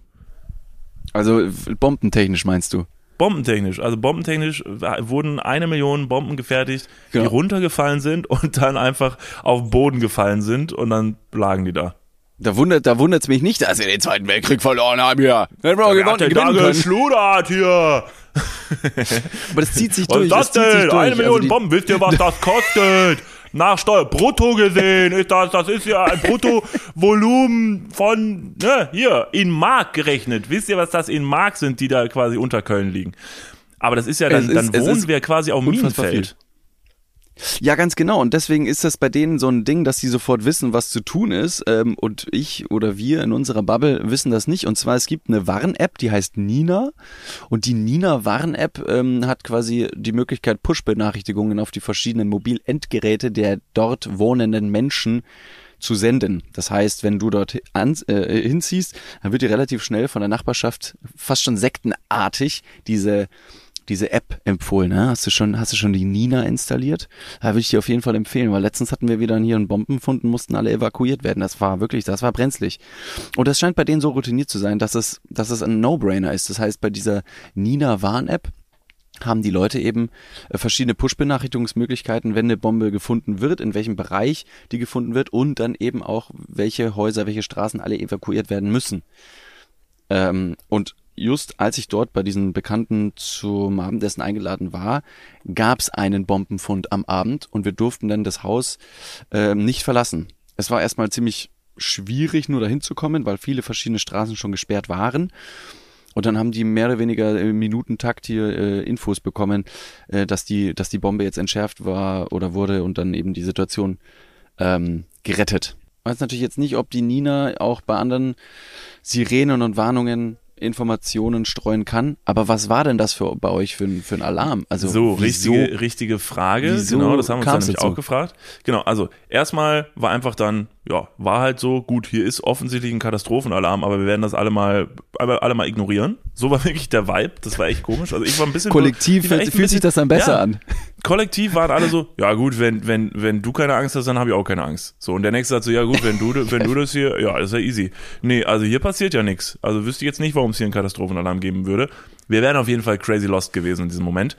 Also 1.12 1.48
bombentechnisch 1.78 2.44
meinst 2.44 2.72
du? 2.72 2.86
bombentechnisch. 3.22 3.78
Also 3.78 3.96
bombentechnisch 3.96 4.64
wurden 4.66 5.38
eine 5.38 5.68
Million 5.68 6.08
Bomben 6.08 6.36
gefertigt, 6.36 6.88
die 7.12 7.18
ja. 7.18 7.26
runtergefallen 7.26 8.00
sind 8.00 8.26
und 8.26 8.56
dann 8.56 8.76
einfach 8.76 9.16
auf 9.44 9.60
den 9.60 9.70
Boden 9.70 10.00
gefallen 10.00 10.42
sind 10.42 10.72
und 10.72 10.90
dann 10.90 11.16
lagen 11.30 11.64
die 11.64 11.72
da. 11.72 11.94
Da 12.38 12.56
wundert 12.56 12.86
da 12.86 12.98
wundert's 12.98 13.28
mich 13.28 13.42
nicht, 13.42 13.62
dass 13.62 13.78
wir 13.78 13.86
den 13.86 14.00
Zweiten 14.00 14.26
Weltkrieg 14.26 14.60
verloren 14.62 15.00
haben 15.00 15.20
hier. 15.20 15.48
Hätten 15.62 15.78
wir 15.78 15.94
gewonnen, 15.94 16.06
hat 16.06 16.18
gewinnen 16.18 16.56
können. 16.56 16.74
Schludert 16.74 17.48
hier. 17.48 17.68
Aber 19.52 19.60
das 19.60 19.72
zieht 19.74 19.94
sich 19.94 20.06
durch. 20.06 20.30
Was 20.30 20.46
ist 20.46 20.56
das, 20.56 20.64
das 20.64 20.80
denn? 20.82 20.90
Eine 20.90 21.16
Million 21.16 21.36
also 21.36 21.48
Bomben, 21.48 21.70
wisst 21.70 21.88
ihr, 21.88 22.00
was 22.00 22.16
das 22.16 22.40
kostet? 22.40 23.22
nach 23.52 23.78
Steuer 23.78 24.04
brutto 24.04 24.54
gesehen 24.54 25.12
ist 25.12 25.30
das, 25.30 25.50
das 25.50 25.68
ist 25.68 25.86
ja 25.86 26.04
ein 26.04 26.20
Bruttovolumen 26.20 27.90
von, 27.90 28.54
ne, 28.60 28.88
hier, 28.92 29.28
in 29.32 29.50
Mark 29.50 29.92
gerechnet. 29.92 30.50
Wisst 30.50 30.68
ihr, 30.68 30.76
was 30.76 30.90
das 30.90 31.08
in 31.08 31.22
Mark 31.22 31.56
sind, 31.56 31.80
die 31.80 31.88
da 31.88 32.08
quasi 32.08 32.36
unter 32.36 32.62
Köln 32.62 32.92
liegen? 32.92 33.12
Aber 33.78 33.96
das 33.96 34.06
ist 34.06 34.20
ja, 34.20 34.28
dann, 34.28 34.48
ist, 34.48 34.54
dann 34.54 34.80
wohnen 34.80 35.08
wir 35.08 35.20
quasi 35.20 35.52
auf 35.52 35.62
dem 35.62 35.70
Minenfeld. 35.70 36.36
Ja, 37.60 37.74
ganz 37.74 37.96
genau. 37.96 38.20
Und 38.20 38.34
deswegen 38.34 38.66
ist 38.66 38.84
das 38.84 38.96
bei 38.96 39.08
denen 39.08 39.38
so 39.38 39.48
ein 39.48 39.64
Ding, 39.64 39.84
dass 39.84 39.98
sie 39.98 40.08
sofort 40.08 40.44
wissen, 40.44 40.72
was 40.72 40.90
zu 40.90 41.00
tun 41.00 41.32
ist. 41.32 41.64
Ähm, 41.66 41.96
und 41.98 42.26
ich 42.30 42.70
oder 42.70 42.96
wir 42.98 43.22
in 43.22 43.32
unserer 43.32 43.62
Bubble 43.62 44.00
wissen 44.04 44.30
das 44.30 44.46
nicht. 44.46 44.66
Und 44.66 44.76
zwar, 44.76 44.96
es 44.96 45.06
gibt 45.06 45.28
eine 45.28 45.46
Warn-App, 45.46 45.98
die 45.98 46.10
heißt 46.10 46.36
Nina. 46.36 46.90
Und 47.48 47.66
die 47.66 47.74
Nina-Warn-App 47.74 48.84
ähm, 48.88 49.26
hat 49.26 49.44
quasi 49.44 49.88
die 49.94 50.12
Möglichkeit, 50.12 50.62
Push-Benachrichtigungen 50.62 51.58
auf 51.58 51.70
die 51.70 51.80
verschiedenen 51.80 52.28
Mobilendgeräte 52.28 53.30
der 53.30 53.60
dort 53.74 54.18
wohnenden 54.18 54.68
Menschen 54.70 55.22
zu 55.82 55.94
senden. 55.94 56.42
Das 56.52 56.70
heißt, 56.70 57.02
wenn 57.02 57.18
du 57.18 57.28
dort 57.28 57.58
an, 57.72 57.96
äh, 58.06 58.48
hinziehst, 58.48 58.98
dann 59.22 59.32
wird 59.32 59.42
dir 59.42 59.50
relativ 59.50 59.82
schnell 59.82 60.08
von 60.08 60.20
der 60.20 60.28
Nachbarschaft 60.28 60.96
fast 61.16 61.42
schon 61.42 61.56
sektenartig 61.56 62.62
diese 62.86 63.28
diese 63.88 64.12
App 64.12 64.40
empfohlen. 64.44 64.90
Ne? 64.90 65.08
Hast 65.08 65.26
du 65.26 65.30
schon, 65.30 65.58
hast 65.58 65.72
du 65.72 65.76
schon 65.76 65.92
die 65.92 66.04
Nina 66.04 66.42
installiert? 66.42 67.08
Da 67.40 67.48
würde 67.48 67.60
ich 67.60 67.70
dir 67.70 67.78
auf 67.78 67.88
jeden 67.88 68.02
Fall 68.02 68.14
empfehlen, 68.14 68.52
weil 68.52 68.62
letztens 68.62 68.92
hatten 68.92 69.08
wir 69.08 69.20
wieder 69.20 69.38
hier 69.38 69.56
einen 69.56 69.68
Bombenfund 69.68 70.24
und 70.24 70.30
mussten 70.30 70.54
alle 70.54 70.72
evakuiert 70.72 71.24
werden. 71.24 71.40
Das 71.40 71.60
war 71.60 71.80
wirklich, 71.80 72.04
das 72.04 72.22
war 72.22 72.32
brenzlig. 72.32 72.80
Und 73.36 73.48
das 73.48 73.58
scheint 73.58 73.76
bei 73.76 73.84
denen 73.84 74.00
so 74.00 74.10
routiniert 74.10 74.48
zu 74.48 74.58
sein, 74.58 74.78
dass 74.78 74.94
es, 74.94 75.20
dass 75.28 75.50
es 75.50 75.62
ein 75.62 75.80
No-Brainer 75.80 76.32
ist. 76.32 76.50
Das 76.50 76.58
heißt, 76.58 76.80
bei 76.80 76.90
dieser 76.90 77.22
Nina 77.54 78.02
Warn-App 78.02 78.48
haben 79.20 79.42
die 79.42 79.50
Leute 79.50 79.78
eben 79.78 80.10
äh, 80.50 80.58
verschiedene 80.58 80.94
Push-Benachrichtigungsmöglichkeiten, 80.94 82.34
wenn 82.34 82.46
eine 82.46 82.56
Bombe 82.56 82.90
gefunden 82.90 83.40
wird, 83.40 83.60
in 83.60 83.74
welchem 83.74 83.96
Bereich 83.96 84.46
die 84.72 84.78
gefunden 84.78 85.14
wird 85.14 85.30
und 85.30 85.60
dann 85.60 85.74
eben 85.78 86.02
auch, 86.02 86.30
welche 86.34 86.96
Häuser, 86.96 87.26
welche 87.26 87.42
Straßen 87.42 87.80
alle 87.80 87.98
evakuiert 87.98 88.50
werden 88.50 88.70
müssen. 88.70 89.02
Ähm, 90.10 90.56
und 90.68 90.94
just 91.14 91.60
als 91.60 91.78
ich 91.78 91.88
dort 91.88 92.12
bei 92.12 92.22
diesen 92.22 92.52
Bekannten 92.52 93.12
zum 93.16 93.80
Abendessen 93.80 94.22
eingeladen 94.22 94.72
war, 94.72 95.02
gab 95.54 95.80
es 95.80 95.90
einen 95.90 96.26
Bombenfund 96.26 96.92
am 96.92 97.04
Abend 97.04 97.48
und 97.50 97.64
wir 97.64 97.72
durften 97.72 98.08
dann 98.08 98.24
das 98.24 98.42
Haus 98.42 98.78
äh, 99.30 99.54
nicht 99.54 99.82
verlassen. 99.82 100.28
Es 100.56 100.70
war 100.70 100.80
erstmal 100.80 101.10
ziemlich 101.10 101.50
schwierig, 101.76 102.48
nur 102.48 102.60
dahin 102.60 102.80
zu 102.80 102.94
kommen, 102.94 103.26
weil 103.26 103.38
viele 103.38 103.62
verschiedene 103.62 103.98
Straßen 103.98 104.36
schon 104.36 104.52
gesperrt 104.52 104.88
waren. 104.88 105.32
Und 106.14 106.26
dann 106.26 106.36
haben 106.36 106.52
die 106.52 106.64
mehr 106.64 106.86
oder 106.86 106.98
weniger 106.98 107.40
im 107.40 107.58
Minutentakt 107.58 108.26
hier 108.26 108.46
äh, 108.48 108.82
Infos 108.82 109.20
bekommen, 109.20 109.64
äh, 110.08 110.26
dass 110.26 110.44
die, 110.44 110.74
dass 110.74 110.90
die 110.90 110.98
Bombe 110.98 111.24
jetzt 111.24 111.38
entschärft 111.38 111.84
war 111.84 112.32
oder 112.32 112.52
wurde 112.52 112.82
und 112.82 112.98
dann 112.98 113.14
eben 113.14 113.32
die 113.32 113.42
Situation 113.42 113.98
ähm, 114.58 115.04
gerettet. 115.22 115.76
Ich 116.04 116.10
weiß 116.10 116.20
natürlich 116.20 116.42
jetzt 116.42 116.58
nicht, 116.58 116.76
ob 116.76 116.90
die 116.90 117.00
Nina 117.00 117.54
auch 117.58 117.80
bei 117.80 117.96
anderen 117.96 118.34
Sirenen 119.02 119.62
und 119.62 119.76
Warnungen 119.76 120.36
Informationen 120.62 121.44
streuen 121.44 121.84
kann. 121.84 122.16
Aber 122.24 122.48
was 122.48 122.68
war 122.68 122.84
denn 122.84 122.98
das 122.98 123.12
für 123.12 123.36
bei 123.36 123.50
euch 123.50 123.76
für, 123.76 123.88
für 123.88 124.14
ein 124.14 124.22
Alarm? 124.22 124.64
Also 124.68 124.88
so 124.88 125.18
wieso, 125.20 125.52
richtige 125.52 125.80
richtige 125.80 126.18
Frage. 126.18 126.82
Genau, 126.88 127.16
das 127.16 127.28
haben 127.28 127.44
wir 127.44 127.54
uns 127.54 127.66
nämlich 127.66 127.82
auch 127.82 127.94
gefragt. 127.94 128.34
Genau, 128.64 128.80
also 128.80 129.08
erstmal 129.28 129.88
war 129.94 130.10
einfach 130.10 130.34
dann 130.34 130.68
ja, 130.88 131.08
war 131.16 131.40
halt 131.40 131.60
so, 131.60 131.80
gut, 131.80 132.08
hier 132.08 132.24
ist 132.24 132.42
offensichtlich 132.42 132.92
ein 132.92 132.98
Katastrophenalarm, 132.98 133.84
aber 133.84 134.00
wir 134.00 134.06
werden 134.06 134.22
das 134.22 134.34
alle 134.34 134.50
mal, 134.50 134.88
alle 135.16 135.54
mal 135.54 135.68
ignorieren. 135.68 136.18
So 136.34 136.50
war 136.50 136.64
wirklich 136.64 136.88
der 136.88 137.06
Vibe, 137.06 137.34
das 137.40 137.58
war 137.58 137.68
echt 137.68 137.84
komisch. 137.84 138.12
Also 138.12 138.24
ich 138.24 138.36
war 138.38 138.46
ein 138.46 138.52
bisschen. 138.52 138.72
Kollektiv 138.72 139.28
fühlt, 139.28 139.70
sich 139.70 139.80
das 139.80 139.94
dann 139.94 140.08
besser 140.08 140.32
ja, 140.32 140.38
an. 140.40 140.58
Kollektiv 141.04 141.54
waren 141.54 141.70
alle 141.72 141.88
so, 141.88 142.08
ja 142.16 142.32
gut, 142.34 142.60
wenn, 142.60 142.86
wenn, 142.86 143.10
wenn 143.14 143.42
du 143.42 143.50
keine 143.52 143.74
Angst 143.74 143.96
hast, 143.96 144.06
dann 144.06 144.18
habe 144.18 144.30
ich 144.30 144.34
auch 144.36 144.44
keine 144.44 144.62
Angst. 144.62 144.94
So, 145.00 145.14
und 145.14 145.22
der 145.22 145.32
nächste 145.32 145.54
sagt 145.54 145.64
so, 145.64 145.72
ja 145.72 145.82
gut, 145.82 146.04
wenn 146.04 146.18
du, 146.18 146.32
wenn 146.50 146.62
du 146.62 146.74
das 146.74 146.92
hier, 146.92 147.20
ja, 147.20 147.38
ist 147.38 147.52
ja 147.52 147.58
easy. 147.58 147.90
Nee, 148.22 148.44
also 148.44 148.64
hier 148.64 148.78
passiert 148.78 149.12
ja 149.12 149.22
nichts. 149.24 149.58
Also 149.62 149.84
wüsste 149.84 150.04
ich 150.04 150.06
jetzt 150.06 150.20
nicht, 150.20 150.36
warum 150.36 150.52
es 150.52 150.58
hier 150.58 150.66
einen 150.66 150.72
Katastrophenalarm 150.74 151.40
geben 151.40 151.66
würde. 151.66 151.88
Wir 152.28 152.40
wären 152.40 152.56
auf 152.56 152.68
jeden 152.68 152.82
Fall 152.82 152.98
crazy 152.98 153.26
lost 153.26 153.52
gewesen 153.52 153.82
in 153.82 153.88
diesem 153.88 154.04
Moment. 154.04 154.36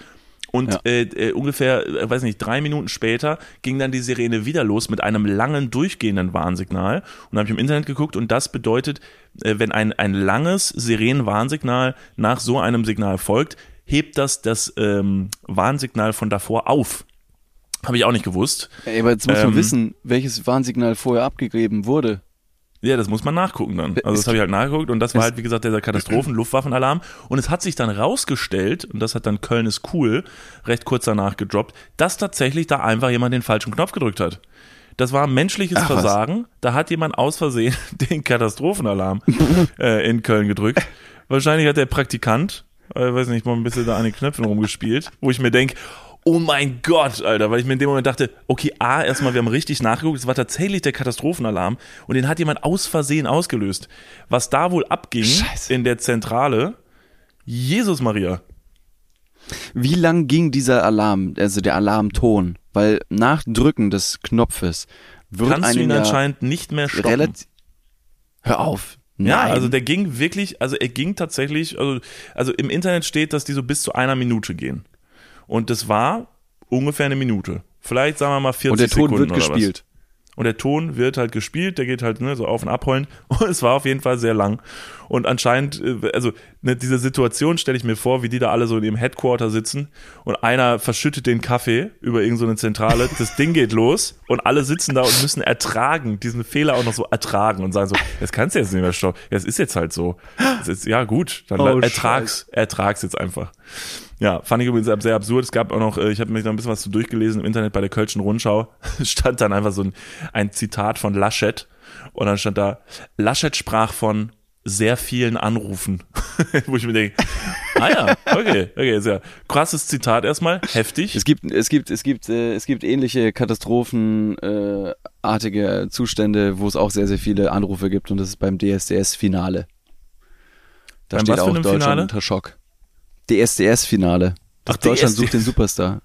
Und 0.53 0.71
Ja. 0.71 0.79
äh, 0.85 1.01
äh, 1.01 1.31
ungefähr, 1.33 1.85
äh, 1.85 2.09
weiß 2.09 2.21
nicht, 2.23 2.37
drei 2.37 2.61
Minuten 2.61 2.87
später 2.87 3.39
ging 3.63 3.79
dann 3.79 3.91
die 3.91 3.99
Sirene 3.99 4.45
wieder 4.45 4.63
los 4.63 4.87
mit 4.89 5.03
einem 5.03 5.25
langen, 5.25 5.69
durchgehenden 5.71 6.33
Warnsignal. 6.33 7.01
Und 7.31 7.39
habe 7.39 7.47
ich 7.47 7.51
im 7.51 7.57
Internet 7.57 7.87
geguckt 7.87 8.15
und 8.15 8.31
das 8.31 8.49
bedeutet, 8.51 9.01
äh, 9.43 9.55
wenn 9.57 9.71
ein, 9.71 9.91
ein 9.93 10.13
langes 10.13 10.69
Sirenenwarnsignal 10.69 11.95
nach 12.15 12.39
so 12.39 12.59
einem 12.59 12.85
Signal 12.85 13.17
folgt, 13.17 13.57
hebt 13.85 14.17
das 14.17 14.41
das 14.41 14.73
ähm, 14.77 15.29
Warnsignal 15.43 16.13
von 16.13 16.29
davor 16.29 16.69
auf. 16.69 17.05
Habe 17.85 17.97
ich 17.97 18.05
auch 18.05 18.11
nicht 18.11 18.23
gewusst. 18.23 18.69
Ey, 18.85 19.01
aber 19.01 19.11
jetzt 19.11 19.27
muss 19.27 19.37
Ähm, 19.39 19.45
man 19.47 19.55
wissen, 19.55 19.95
welches 20.03 20.47
Warnsignal 20.47 20.95
vorher 20.95 21.25
abgegeben 21.25 21.85
wurde. 21.85 22.21
Ja, 22.81 22.97
das 22.97 23.07
muss 23.09 23.23
man 23.23 23.33
nachgucken 23.33 23.77
dann. 23.77 23.95
Also 24.03 24.17
das 24.17 24.27
habe 24.27 24.35
ich 24.35 24.41
halt 24.41 24.51
nachgeguckt 24.51 24.89
und 24.89 24.99
das 24.99 25.15
war 25.15 25.23
halt, 25.23 25.37
wie 25.37 25.41
gesagt, 25.41 25.63
dieser 25.63 25.79
Katastrophen-Luftwaffenalarm. 25.79 26.99
Und 27.29 27.39
es 27.39 27.49
hat 27.49 27.61
sich 27.61 27.75
dann 27.75 27.89
rausgestellt, 27.89 28.83
und 28.83 28.99
das 28.99 29.15
hat 29.15 29.25
dann 29.25 29.39
Köln 29.39 29.65
ist 29.65 29.93
cool, 29.93 30.25
recht 30.65 30.83
kurz 30.83 31.05
danach 31.05 31.37
gedroppt, 31.37 31.73
dass 31.95 32.17
tatsächlich 32.17 32.67
da 32.67 32.81
einfach 32.81 33.09
jemand 33.09 33.33
den 33.33 33.41
falschen 33.41 33.73
Knopf 33.73 33.93
gedrückt 33.93 34.19
hat. 34.19 34.41
Das 34.97 35.13
war 35.13 35.27
menschliches 35.27 35.77
Ach, 35.77 35.89
was. 35.89 36.01
Versagen. 36.01 36.45
Da 36.59 36.73
hat 36.73 36.89
jemand 36.89 37.17
aus 37.17 37.37
Versehen 37.37 37.75
den 38.11 38.23
Katastrophenalarm 38.23 39.21
äh, 39.79 40.07
in 40.09 40.21
Köln 40.21 40.49
gedrückt. 40.49 40.85
Wahrscheinlich 41.29 41.67
hat 41.69 41.77
der 41.77 41.85
Praktikant, 41.85 42.65
äh, 42.95 43.13
weiß 43.13 43.27
nicht, 43.29 43.45
mal 43.45 43.53
ein 43.53 43.63
bisschen 43.63 43.85
da 43.85 43.97
an 43.97 44.03
den 44.03 44.13
Knöpfen 44.13 44.45
rumgespielt, 44.45 45.11
wo 45.21 45.31
ich 45.31 45.39
mir 45.39 45.51
denke, 45.51 45.75
oh 46.25 46.39
mein 46.39 46.79
Gott, 46.81 47.21
Alter, 47.21 47.51
weil 47.51 47.59
ich 47.59 47.65
mir 47.65 47.73
in 47.73 47.79
dem 47.79 47.89
Moment 47.89 48.07
dachte, 48.07 48.29
okay, 48.47 48.73
A, 48.79 49.03
erstmal, 49.03 49.33
wir 49.33 49.39
haben 49.39 49.47
richtig 49.47 49.81
nachgeguckt, 49.81 50.19
es 50.19 50.27
war 50.27 50.35
tatsächlich 50.35 50.81
der 50.81 50.91
Katastrophenalarm 50.91 51.77
und 52.07 52.15
den 52.15 52.27
hat 52.27 52.39
jemand 52.39 52.63
aus 52.63 52.87
Versehen 52.87 53.27
ausgelöst. 53.27 53.89
Was 54.29 54.49
da 54.49 54.71
wohl 54.71 54.85
abging 54.85 55.25
Scheiße. 55.25 55.73
in 55.73 55.83
der 55.83 55.97
Zentrale, 55.97 56.75
Jesus 57.45 58.01
Maria. 58.01 58.41
Wie 59.73 59.95
lang 59.95 60.27
ging 60.27 60.51
dieser 60.51 60.85
Alarm, 60.85 61.33
also 61.37 61.59
der 61.59 61.75
Alarmton? 61.75 62.57
Weil 62.71 63.01
nach 63.09 63.43
Drücken 63.45 63.89
des 63.89 64.21
Knopfes 64.21 64.87
wird 65.29 65.49
Kannst 65.49 65.75
du 65.75 65.81
ihn 65.81 65.89
ja 65.89 65.97
anscheinend 65.97 66.41
nicht 66.41 66.71
mehr 66.71 66.87
stoppen. 66.87 67.33
Hör 68.41 68.59
auf. 68.59 68.97
Ja, 69.17 69.43
Nein. 69.43 69.51
also 69.51 69.67
der 69.67 69.81
ging 69.81 70.17
wirklich, 70.17 70.61
also 70.61 70.75
er 70.75 70.89
ging 70.89 71.15
tatsächlich, 71.15 71.79
also, 71.79 71.99
also 72.33 72.51
im 72.53 72.69
Internet 72.69 73.05
steht, 73.05 73.33
dass 73.33 73.43
die 73.43 73.53
so 73.53 73.61
bis 73.61 73.83
zu 73.83 73.93
einer 73.93 74.15
Minute 74.15 74.55
gehen. 74.55 74.85
Und 75.45 75.69
das 75.69 75.87
war 75.87 76.27
ungefähr 76.69 77.05
eine 77.05 77.15
Minute. 77.15 77.63
Vielleicht 77.79 78.17
sagen 78.17 78.33
wir 78.33 78.39
mal 78.39 78.53
40 78.53 78.71
Und 78.71 78.79
der 78.79 78.89
Ton 78.89 79.09
Sekunden 79.09 79.19
wird 79.19 79.33
gespielt. 79.33 79.83
Und 80.35 80.45
der 80.45 80.57
Ton 80.57 80.97
wird 80.97 81.17
halt 81.17 81.31
gespielt, 81.31 81.77
der 81.77 81.85
geht 81.85 82.01
halt 82.01 82.21
ne, 82.21 82.35
so 82.35 82.45
auf 82.45 82.63
und 82.63 82.69
abheulen. 82.69 83.07
Und 83.27 83.49
es 83.49 83.61
war 83.61 83.73
auf 83.73 83.85
jeden 83.85 84.01
Fall 84.01 84.17
sehr 84.17 84.33
lang. 84.33 84.61
Und 85.09 85.27
anscheinend, 85.27 85.81
äh, 85.81 86.11
also 86.13 86.31
ne, 86.61 86.75
diese 86.75 86.97
Situation 86.97 87.57
stelle 87.57 87.77
ich 87.77 87.83
mir 87.83 87.95
vor, 87.95 88.23
wie 88.23 88.29
die 88.29 88.39
da 88.39 88.51
alle 88.51 88.67
so 88.67 88.77
in 88.77 88.83
ihrem 88.83 88.95
Headquarter 88.95 89.49
sitzen 89.49 89.89
und 90.23 90.43
einer 90.43 90.79
verschüttet 90.79 91.27
den 91.27 91.41
Kaffee 91.41 91.91
über 92.01 92.21
irgendeine 92.21 92.51
so 92.51 92.55
Zentrale, 92.55 93.09
das 93.17 93.35
Ding 93.35 93.53
geht 93.53 93.73
los 93.73 94.19
und 94.27 94.45
alle 94.45 94.63
sitzen 94.63 94.95
da 94.95 95.01
und 95.01 95.21
müssen 95.21 95.41
ertragen, 95.41 96.19
diesen 96.19 96.43
Fehler 96.43 96.75
auch 96.75 96.83
noch 96.83 96.93
so 96.93 97.05
ertragen 97.11 97.63
und 97.63 97.73
sagen 97.73 97.89
so, 97.89 97.95
das 98.19 98.31
kannst 98.31 98.55
du 98.55 98.59
jetzt 98.59 98.73
nicht 98.73 98.81
mehr 98.81 98.93
stoppen. 98.93 99.19
Ja, 99.29 99.37
es 99.37 99.45
ist 99.45 99.59
jetzt 99.59 99.75
halt 99.75 99.93
so. 99.93 100.17
Ist, 100.65 100.85
ja 100.85 101.03
gut, 101.03 101.43
dann 101.49 101.59
Oh, 101.59 101.79
ertrag's, 101.79 102.47
ertrag's 102.51 103.01
jetzt 103.03 103.19
einfach. 103.19 103.51
Ja, 104.23 104.41
fand 104.41 104.63
ich 104.63 104.69
übrigens 104.69 104.87
sehr 105.03 105.15
absurd. 105.15 105.43
Es 105.43 105.51
gab 105.51 105.73
auch 105.73 105.79
noch, 105.79 105.97
äh, 105.97 106.09
ich 106.09 106.21
habe 106.21 106.31
mich 106.31 106.45
da 106.45 106.49
ein 106.49 106.55
bisschen 106.55 106.71
was 106.71 106.81
zu 106.81 106.89
durchgelesen 106.89 107.41
im 107.41 107.45
Internet 107.45 107.73
bei 107.73 107.81
der 107.81 107.89
Kölschen 107.89 108.21
Rundschau. 108.21 108.69
stand 109.03 109.41
dann 109.41 109.51
einfach 109.51 109.73
so 109.73 109.83
ein, 109.83 109.93
ein 110.31 110.53
Zitat 110.53 110.97
von 110.97 111.13
Laschet. 111.13 111.67
Und 112.13 112.27
dann 112.27 112.37
stand 112.37 112.57
da, 112.57 112.79
Laschet 113.17 113.53
sprach 113.53 113.91
von 113.91 114.31
sehr 114.63 114.95
vielen 114.95 115.35
Anrufen. 115.35 116.03
Wo 116.67 116.77
ich 116.77 116.87
mir 116.87 116.93
denke, 116.93 117.17
ah 117.75 117.89
ja, 117.89 118.15
okay, 118.31 118.69
okay, 118.77 119.01
sehr 119.01 119.21
krasses 119.49 119.87
Zitat 119.87 120.23
erstmal, 120.23 120.61
heftig. 120.71 121.17
Es 121.17 121.25
gibt, 121.25 121.51
es 121.51 121.67
gibt, 121.67 121.91
es 121.91 122.03
gibt, 122.03 122.29
äh, 122.29 122.53
es 122.53 122.65
gibt 122.65 122.85
ähnliche 122.85 123.33
katastrophenartige 123.33 125.81
äh, 125.81 125.89
Zustände, 125.89 126.59
wo 126.59 126.67
es 126.69 126.77
auch 126.77 126.91
sehr, 126.91 127.07
sehr 127.07 127.17
viele 127.17 127.51
Anrufe 127.51 127.89
gibt 127.89 128.09
und 128.09 128.15
das 128.15 128.29
ist 128.29 128.37
beim 128.37 128.57
DSDS-Finale. 128.57 129.67
Da 131.09 131.17
Beim 131.17 131.25
steht 131.25 131.33
was 131.33 131.39
für 131.39 131.43
auch 131.43 131.49
einem 131.49 131.63
Deutschland 131.63 131.83
Finale? 131.83 132.01
unter 132.03 132.21
Schock. 132.21 132.57
DSDS-Finale. 133.29 134.35
Ach, 134.65 134.77
Deutschland 134.77 135.13
DSDS. 135.13 135.15
sucht 135.15 135.33
den 135.33 135.41
Superstar. 135.41 136.01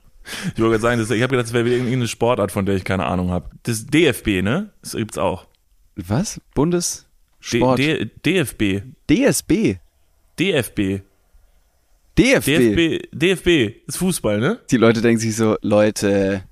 Ich 0.54 0.60
wollte 0.60 0.72
gerade 0.72 0.82
sagen, 0.82 1.00
das, 1.00 1.10
ich 1.10 1.22
habe 1.22 1.30
gedacht, 1.30 1.46
das 1.46 1.52
wäre 1.52 1.64
wieder 1.64 1.76
irgendeine 1.76 2.08
Sportart, 2.08 2.52
von 2.52 2.66
der 2.66 2.76
ich 2.76 2.84
keine 2.84 3.06
Ahnung 3.06 3.30
habe. 3.30 3.48
Das 3.62 3.86
DFB, 3.86 4.42
ne? 4.42 4.70
Das 4.82 4.92
gibt's 4.92 5.18
auch. 5.18 5.46
Was? 5.96 6.34
D 6.34 6.40
Bundessport? 6.54 7.78
D 7.78 8.10
DFB. 8.24 8.82
DSB. 9.08 9.76
DFB. 10.38 11.02
DFB. 12.18 12.46
DFB. 12.46 13.08
DFB 13.12 13.48
ist 13.86 13.96
Fußball, 13.96 14.38
ne? 14.40 14.60
Die 14.70 14.76
Leute 14.76 15.00
denken 15.00 15.20
sich 15.20 15.34
so, 15.36 15.56
Leute, 15.62 16.42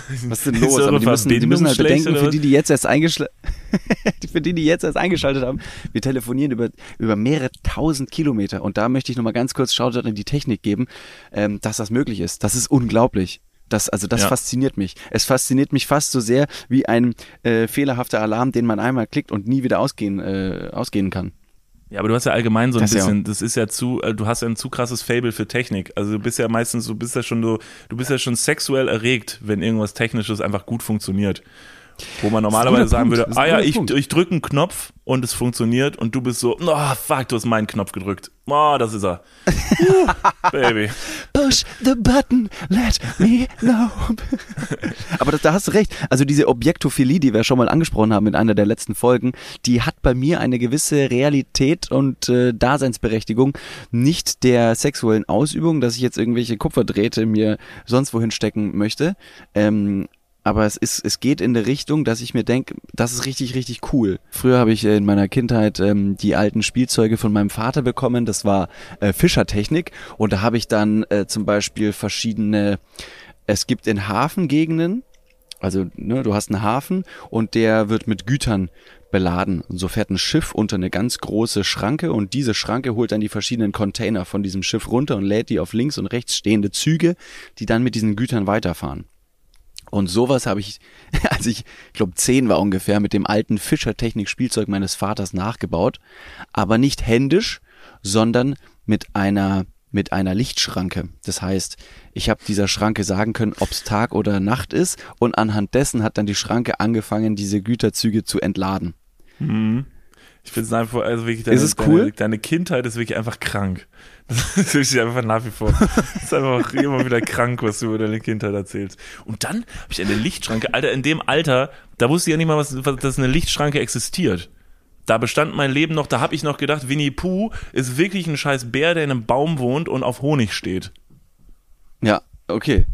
was 0.28 0.38
ist 0.38 0.46
denn 0.46 0.54
Ist 0.54 0.60
los? 0.62 0.74
eure 0.76 0.88
Aber 0.88 0.98
die 0.98 1.06
müssen, 1.06 1.28
die 1.28 1.46
müssen 1.46 1.66
halt 1.66 1.76
bedenken, 1.78 2.16
für 2.16 2.30
die, 2.30 2.38
die 2.38 2.50
jetzt 2.50 2.70
erst 2.70 2.86
eingeschaltet 2.86 3.32
für 4.32 4.40
die, 4.40 4.52
die 4.54 4.64
jetzt 4.64 4.84
erst 4.84 4.96
eingeschaltet 4.96 5.44
haben, 5.44 5.60
wir 5.92 6.00
telefonieren 6.00 6.52
über, 6.52 6.68
über 6.98 7.16
mehrere 7.16 7.50
tausend 7.62 8.10
Kilometer. 8.10 8.62
Und 8.62 8.76
da 8.78 8.88
möchte 8.88 9.12
ich 9.12 9.16
nochmal 9.16 9.32
ganz 9.32 9.54
kurz 9.54 9.74
Shoutout 9.74 10.06
in 10.08 10.14
die 10.14 10.24
Technik 10.24 10.62
geben, 10.62 10.86
ähm, 11.32 11.60
dass 11.60 11.76
das 11.78 11.90
möglich 11.90 12.20
ist. 12.20 12.44
Das 12.44 12.54
ist 12.54 12.70
unglaublich. 12.70 13.40
Das, 13.68 13.88
also 13.88 14.06
das 14.06 14.22
Ja. 14.22 14.28
fasziniert 14.28 14.76
mich. 14.76 14.94
Es 15.10 15.24
fasziniert 15.24 15.72
mich 15.72 15.86
fast 15.86 16.12
so 16.12 16.20
sehr 16.20 16.46
wie 16.68 16.86
ein 16.86 17.14
äh, 17.42 17.66
fehlerhafter 17.68 18.20
Alarm, 18.20 18.52
den 18.52 18.66
man 18.66 18.78
einmal 18.78 19.06
klickt 19.06 19.32
und 19.32 19.46
nie 19.48 19.62
wieder 19.62 19.78
ausgehen, 19.78 20.20
äh, 20.20 20.68
ausgehen 20.72 21.10
kann. 21.10 21.32
Ja, 21.92 21.98
aber 22.00 22.08
du 22.08 22.14
hast 22.14 22.24
ja 22.24 22.32
allgemein 22.32 22.72
so 22.72 22.78
ein 22.78 22.82
Das 22.84 22.92
ja- 22.94 23.00
bisschen, 23.00 23.22
das 23.24 23.42
ist 23.42 23.54
ja 23.54 23.68
zu, 23.68 24.00
äh, 24.02 24.14
du 24.14 24.26
hast 24.26 24.40
ja 24.40 24.48
ein 24.48 24.56
zu 24.56 24.70
krasses 24.70 25.02
Fable 25.02 25.30
für 25.30 25.46
Technik. 25.46 25.92
Also 25.94 26.12
du 26.12 26.18
bist 26.18 26.38
ja 26.38 26.48
meistens, 26.48 26.86
du 26.86 26.94
bist 26.94 27.14
ja 27.14 27.22
schon 27.22 27.42
so, 27.42 27.58
du 27.90 27.96
bist 27.96 28.08
ja 28.10 28.16
schon 28.18 28.34
sexuell 28.34 28.88
erregt, 28.88 29.38
wenn 29.42 29.62
irgendwas 29.62 29.92
Technisches 29.92 30.40
einfach 30.40 30.64
gut 30.64 30.82
funktioniert. 30.82 31.42
Wo 32.20 32.30
man 32.30 32.42
normalerweise 32.42 32.88
sagen 32.88 33.10
Punkt. 33.10 33.26
würde, 33.26 33.36
ah 33.36 33.46
ja, 33.46 33.60
ich, 33.60 33.76
ich 33.76 34.08
drücke 34.08 34.32
einen 34.32 34.42
Knopf 34.42 34.92
und 35.04 35.24
es 35.24 35.32
funktioniert 35.32 35.96
und 35.96 36.14
du 36.14 36.20
bist 36.20 36.40
so, 36.40 36.56
oh 36.60 36.94
fuck, 36.94 37.28
du 37.28 37.36
hast 37.36 37.44
meinen 37.44 37.66
Knopf 37.66 37.92
gedrückt. 37.92 38.30
Oh, 38.46 38.76
das 38.78 38.92
ist 38.92 39.04
er. 39.04 39.22
Baby. 40.52 40.90
Push 41.32 41.64
the 41.80 41.94
button, 41.96 42.48
let 42.68 42.98
me 43.18 43.46
know. 43.58 43.88
Aber 45.18 45.32
das, 45.32 45.42
da 45.42 45.52
hast 45.52 45.68
du 45.68 45.72
recht. 45.72 45.94
Also 46.10 46.24
diese 46.24 46.48
Objektophilie, 46.48 47.20
die 47.20 47.32
wir 47.32 47.44
schon 47.44 47.58
mal 47.58 47.68
angesprochen 47.68 48.12
haben 48.12 48.26
in 48.26 48.34
einer 48.34 48.54
der 48.54 48.66
letzten 48.66 48.94
Folgen, 48.94 49.32
die 49.66 49.82
hat 49.82 50.02
bei 50.02 50.14
mir 50.14 50.40
eine 50.40 50.58
gewisse 50.58 51.10
Realität 51.10 51.90
und 51.90 52.28
äh, 52.28 52.52
Daseinsberechtigung. 52.52 53.56
Nicht 53.90 54.42
der 54.42 54.74
sexuellen 54.74 55.28
Ausübung, 55.28 55.80
dass 55.80 55.96
ich 55.96 56.02
jetzt 56.02 56.18
irgendwelche 56.18 56.56
Kupferdrähte 56.56 57.26
mir 57.26 57.58
sonst 57.86 58.14
wohin 58.14 58.30
stecken 58.30 58.76
möchte. 58.76 59.16
Ähm, 59.54 60.08
aber 60.44 60.66
es 60.66 60.76
ist, 60.76 61.04
es 61.04 61.20
geht 61.20 61.40
in 61.40 61.54
der 61.54 61.66
Richtung, 61.66 62.04
dass 62.04 62.20
ich 62.20 62.34
mir 62.34 62.44
denke, 62.44 62.74
das 62.92 63.12
ist 63.12 63.26
richtig, 63.26 63.54
richtig 63.54 63.80
cool. 63.92 64.18
Früher 64.30 64.58
habe 64.58 64.72
ich 64.72 64.84
in 64.84 65.04
meiner 65.04 65.28
Kindheit 65.28 65.78
ähm, 65.80 66.16
die 66.16 66.34
alten 66.34 66.62
Spielzeuge 66.62 67.16
von 67.16 67.32
meinem 67.32 67.50
Vater 67.50 67.82
bekommen. 67.82 68.26
Das 68.26 68.44
war 68.44 68.68
äh, 69.00 69.12
Fischertechnik 69.12 69.92
und 70.16 70.32
da 70.32 70.40
habe 70.40 70.56
ich 70.56 70.68
dann 70.68 71.04
äh, 71.10 71.26
zum 71.26 71.44
Beispiel 71.44 71.92
verschiedene. 71.92 72.78
Es 73.46 73.66
gibt 73.66 73.86
in 73.86 74.08
Hafengegenden, 74.08 75.02
also 75.60 75.86
ne, 75.96 76.22
du 76.22 76.34
hast 76.34 76.50
einen 76.50 76.62
Hafen 76.62 77.04
und 77.30 77.54
der 77.54 77.88
wird 77.88 78.06
mit 78.06 78.26
Gütern 78.26 78.70
beladen. 79.10 79.60
Und 79.60 79.78
so 79.78 79.86
fährt 79.86 80.10
ein 80.10 80.18
Schiff 80.18 80.52
unter 80.52 80.76
eine 80.76 80.90
ganz 80.90 81.18
große 81.18 81.62
Schranke 81.62 82.12
und 82.12 82.34
diese 82.34 82.54
Schranke 82.54 82.96
holt 82.96 83.12
dann 83.12 83.20
die 83.20 83.28
verschiedenen 83.28 83.70
Container 83.70 84.24
von 84.24 84.42
diesem 84.42 84.64
Schiff 84.64 84.90
runter 84.90 85.16
und 85.16 85.24
lädt 85.24 85.50
die 85.50 85.60
auf 85.60 85.72
links 85.72 85.98
und 85.98 86.06
rechts 86.06 86.36
stehende 86.36 86.70
Züge, 86.70 87.14
die 87.58 87.66
dann 87.66 87.82
mit 87.84 87.94
diesen 87.94 88.16
Gütern 88.16 88.48
weiterfahren. 88.48 89.04
Und 89.92 90.06
sowas 90.06 90.46
habe 90.46 90.60
ich, 90.60 90.80
als 91.30 91.46
ich, 91.46 91.64
ich 91.88 91.92
glaube, 91.92 92.14
zehn 92.14 92.48
war 92.48 92.58
ungefähr, 92.60 92.98
mit 92.98 93.12
dem 93.12 93.26
alten 93.26 93.58
Fischertechnik-Spielzeug 93.58 94.66
meines 94.66 94.94
Vaters 94.94 95.34
nachgebaut. 95.34 96.00
Aber 96.52 96.78
nicht 96.78 97.06
händisch, 97.06 97.60
sondern 98.02 98.56
mit 98.86 99.14
einer, 99.14 99.66
mit 99.90 100.12
einer 100.14 100.34
Lichtschranke. 100.34 101.10
Das 101.24 101.42
heißt, 101.42 101.76
ich 102.14 102.30
habe 102.30 102.42
dieser 102.48 102.68
Schranke 102.68 103.04
sagen 103.04 103.34
können, 103.34 103.52
ob 103.60 103.70
es 103.70 103.84
Tag 103.84 104.14
oder 104.14 104.40
Nacht 104.40 104.72
ist. 104.72 104.98
Und 105.20 105.36
anhand 105.36 105.74
dessen 105.74 106.02
hat 106.02 106.16
dann 106.16 106.26
die 106.26 106.34
Schranke 106.34 106.80
angefangen, 106.80 107.36
diese 107.36 107.60
Güterzüge 107.60 108.24
zu 108.24 108.40
entladen. 108.40 108.94
Ich 110.44 110.50
finde 110.50 110.66
es 110.66 110.72
einfach, 110.72 111.02
also 111.02 111.26
wirklich, 111.26 111.46
Ist 111.46 111.62
es 111.62 111.76
cool? 111.86 112.00
Deine, 112.00 112.12
deine 112.12 112.38
Kindheit 112.38 112.84
ist 112.84 112.96
wirklich 112.96 113.16
einfach 113.16 113.38
krank. 113.40 113.86
Das 114.28 114.56
ist 114.56 114.74
wirklich 114.74 115.00
einfach 115.00 115.22
nach 115.22 115.44
wie 115.44 115.50
vor. 115.50 115.72
Das 115.72 116.22
ist 116.22 116.34
einfach 116.34 116.72
immer 116.72 117.04
wieder 117.04 117.20
krank, 117.20 117.62
was 117.62 117.80
du 117.80 117.86
über 117.86 117.98
deine 117.98 118.18
Kindheit 118.18 118.54
erzählst. 118.54 118.98
Und 119.24 119.44
dann 119.44 119.56
habe 119.56 119.90
ich 119.90 120.00
eine 120.00 120.14
Lichtschranke, 120.14 120.72
Alter, 120.72 120.90
in 120.90 121.02
dem 121.02 121.20
Alter, 121.20 121.70
da 121.98 122.08
wusste 122.08 122.30
ich 122.30 122.32
ja 122.32 122.36
nicht 122.38 122.46
mal, 122.46 122.56
was, 122.56 122.84
was 122.84 122.96
dass 122.96 123.18
eine 123.18 123.26
Lichtschranke 123.26 123.78
existiert. 123.78 124.50
Da 125.06 125.18
bestand 125.18 125.54
mein 125.54 125.70
Leben 125.70 125.94
noch, 125.94 126.06
da 126.06 126.20
habe 126.20 126.34
ich 126.34 126.42
noch 126.42 126.56
gedacht, 126.56 126.88
Winnie 126.88 127.10
Pooh 127.10 127.50
ist 127.72 127.96
wirklich 127.96 128.26
ein 128.26 128.36
scheiß 128.36 128.70
Bär, 128.70 128.94
der 128.94 129.04
in 129.04 129.10
einem 129.10 129.26
Baum 129.26 129.58
wohnt 129.58 129.88
und 129.88 130.02
auf 130.02 130.22
Honig 130.22 130.52
steht. 130.52 130.92
Ja, 132.00 132.22
okay. 132.48 132.86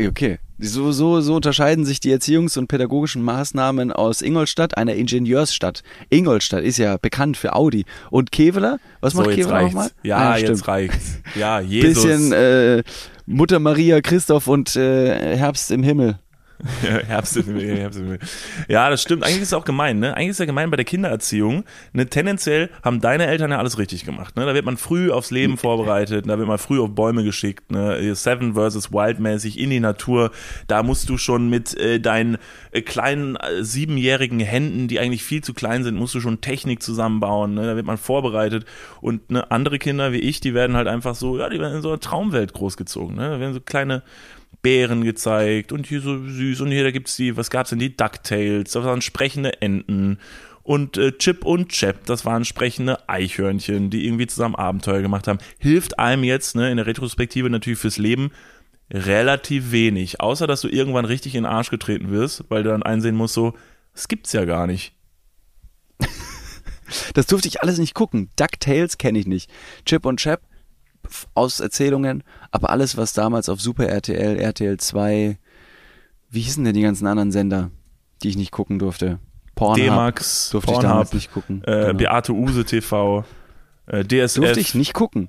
Okay. 0.00 0.38
So, 0.58 0.92
so, 0.92 1.20
so 1.20 1.34
unterscheiden 1.34 1.84
sich 1.84 1.98
die 1.98 2.14
Erziehungs- 2.14 2.56
und 2.56 2.68
pädagogischen 2.68 3.22
Maßnahmen 3.22 3.90
aus 3.90 4.22
Ingolstadt, 4.22 4.76
einer 4.76 4.94
Ingenieursstadt. 4.94 5.82
Ingolstadt 6.10 6.62
ist 6.62 6.78
ja 6.78 6.96
bekannt 6.96 7.36
für 7.36 7.54
Audi. 7.54 7.84
Und 8.10 8.30
Keveler, 8.30 8.78
was 9.00 9.14
macht 9.14 9.32
so, 9.32 9.48
reicht's. 9.48 9.74
nochmal? 9.74 9.90
Ja, 10.04 10.16
Ah, 10.18 10.36
jetzt 10.36 10.68
reicht's. 10.68 11.18
Ja, 11.34 11.60
Jesus. 11.60 12.04
Bisschen 12.04 12.32
äh, 12.32 12.82
Mutter 13.26 13.58
Maria, 13.58 14.00
Christoph 14.00 14.46
und 14.46 14.76
äh, 14.76 15.36
Herbst 15.36 15.70
im 15.72 15.82
Himmel. 15.82 16.18
Ja, 16.82 16.98
Herbst 17.06 17.36
in 17.36 17.52
mir, 17.52 17.76
Herbst 17.76 17.98
in 17.98 18.08
mir. 18.08 18.18
Ja, 18.68 18.90
das 18.90 19.02
stimmt. 19.02 19.24
Eigentlich 19.24 19.42
ist 19.42 19.48
es 19.48 19.54
auch 19.54 19.64
gemein, 19.64 19.98
ne? 19.98 20.16
Eigentlich 20.16 20.30
ist 20.30 20.36
es 20.36 20.40
ja 20.40 20.46
gemein 20.46 20.70
bei 20.70 20.76
der 20.76 20.84
Kindererziehung. 20.84 21.64
Ne? 21.92 22.06
Tendenziell 22.06 22.70
haben 22.82 23.00
deine 23.00 23.26
Eltern 23.26 23.50
ja 23.50 23.58
alles 23.58 23.78
richtig 23.78 24.04
gemacht. 24.04 24.36
Ne? 24.36 24.46
Da 24.46 24.54
wird 24.54 24.64
man 24.64 24.76
früh 24.76 25.10
aufs 25.10 25.30
Leben 25.30 25.56
vorbereitet, 25.56 26.28
da 26.28 26.38
wird 26.38 26.48
man 26.48 26.58
früh 26.58 26.80
auf 26.80 26.94
Bäume 26.94 27.24
geschickt, 27.24 27.70
ne? 27.70 28.14
Seven 28.14 28.54
versus 28.54 28.92
Wild 28.92 29.20
mäßig 29.20 29.58
in 29.58 29.70
die 29.70 29.80
Natur. 29.80 30.30
Da 30.66 30.82
musst 30.82 31.08
du 31.08 31.18
schon 31.18 31.50
mit 31.50 31.76
äh, 31.78 32.00
deinen 32.00 32.38
äh, 32.70 32.82
kleinen 32.82 33.36
äh, 33.36 33.62
siebenjährigen 33.62 34.40
Händen, 34.40 34.88
die 34.88 35.00
eigentlich 35.00 35.22
viel 35.22 35.42
zu 35.42 35.54
klein 35.54 35.84
sind, 35.84 35.96
musst 35.96 36.14
du 36.14 36.20
schon 36.20 36.40
Technik 36.40 36.82
zusammenbauen. 36.82 37.54
Ne? 37.54 37.66
Da 37.66 37.76
wird 37.76 37.86
man 37.86 37.98
vorbereitet. 37.98 38.64
Und 39.00 39.30
ne, 39.30 39.50
andere 39.50 39.78
Kinder 39.78 40.12
wie 40.12 40.18
ich, 40.18 40.40
die 40.40 40.54
werden 40.54 40.76
halt 40.76 40.88
einfach 40.88 41.14
so, 41.14 41.38
ja, 41.38 41.48
die 41.48 41.60
werden 41.60 41.76
in 41.76 41.82
so 41.82 41.88
einer 41.88 42.00
Traumwelt 42.00 42.52
großgezogen. 42.52 43.16
Ne? 43.16 43.30
Da 43.30 43.40
werden 43.40 43.54
so 43.54 43.60
kleine 43.60 44.02
Bären 44.64 45.04
gezeigt 45.04 45.70
und 45.70 45.86
hier 45.86 46.00
so 46.00 46.26
süß 46.26 46.62
und 46.62 46.72
hier 46.72 46.82
da 46.82 46.90
gibt's 46.90 47.16
die, 47.16 47.36
was 47.36 47.50
gab's 47.50 47.70
denn, 47.70 47.78
die 47.78 47.96
Ducktails, 47.96 48.72
das 48.72 48.84
waren 48.84 49.02
sprechende 49.02 49.62
Enten 49.62 50.18
und 50.64 50.96
äh, 50.96 51.12
Chip 51.18 51.44
und 51.44 51.68
Chap, 51.68 52.06
das 52.06 52.24
waren 52.24 52.46
sprechende 52.46 53.08
Eichhörnchen, 53.08 53.90
die 53.90 54.06
irgendwie 54.06 54.26
zusammen 54.26 54.54
Abenteuer 54.54 55.02
gemacht 55.02 55.28
haben. 55.28 55.38
Hilft 55.58 55.98
einem 55.98 56.24
jetzt, 56.24 56.56
ne, 56.56 56.70
in 56.70 56.78
der 56.78 56.86
Retrospektive 56.86 57.50
natürlich 57.50 57.78
fürs 57.78 57.98
Leben 57.98 58.32
relativ 58.90 59.70
wenig, 59.70 60.20
außer 60.20 60.46
dass 60.46 60.62
du 60.62 60.68
irgendwann 60.68 61.04
richtig 61.04 61.34
in 61.34 61.44
den 61.44 61.52
Arsch 61.52 61.70
getreten 61.70 62.10
wirst, 62.10 62.44
weil 62.48 62.62
du 62.62 62.70
dann 62.70 62.82
einsehen 62.82 63.14
musst, 63.14 63.34
so, 63.34 63.52
das 63.92 64.08
gibt's 64.08 64.32
ja 64.32 64.44
gar 64.46 64.66
nicht. 64.66 64.94
Das 67.14 67.26
durfte 67.26 67.48
ich 67.48 67.62
alles 67.62 67.78
nicht 67.78 67.94
gucken. 67.94 68.30
DuckTales 68.36 68.98
kenne 68.98 69.18
ich 69.18 69.26
nicht. 69.26 69.50
Chip 69.86 70.04
und 70.04 70.20
Chap 70.20 70.42
aus 71.34 71.60
Erzählungen, 71.60 72.22
aber 72.50 72.70
alles, 72.70 72.96
was 72.96 73.12
damals 73.12 73.48
auf 73.48 73.60
Super 73.60 73.86
RTL, 73.88 74.38
RTL 74.38 74.76
2, 74.78 75.38
wie 76.30 76.40
hießen 76.40 76.64
denn 76.64 76.74
die 76.74 76.82
ganzen 76.82 77.06
anderen 77.06 77.32
Sender, 77.32 77.70
die 78.22 78.28
ich 78.28 78.36
nicht 78.36 78.50
gucken 78.50 78.78
durfte? 78.78 79.18
Pornhub 79.54 79.76
D-Max, 79.84 80.50
durfte 80.50 80.72
Pornhub, 80.72 80.82
ich 80.84 80.90
damals 80.90 81.12
nicht 81.12 81.32
gucken. 81.32 81.62
Äh, 81.64 81.86
genau. 81.86 81.98
Beate 81.98 82.32
Use 82.32 82.64
TV, 82.64 83.24
äh, 83.86 84.04
DSF. 84.04 84.40
Durfte 84.40 84.60
ich 84.60 84.74
nicht 84.74 84.94
gucken. 84.94 85.28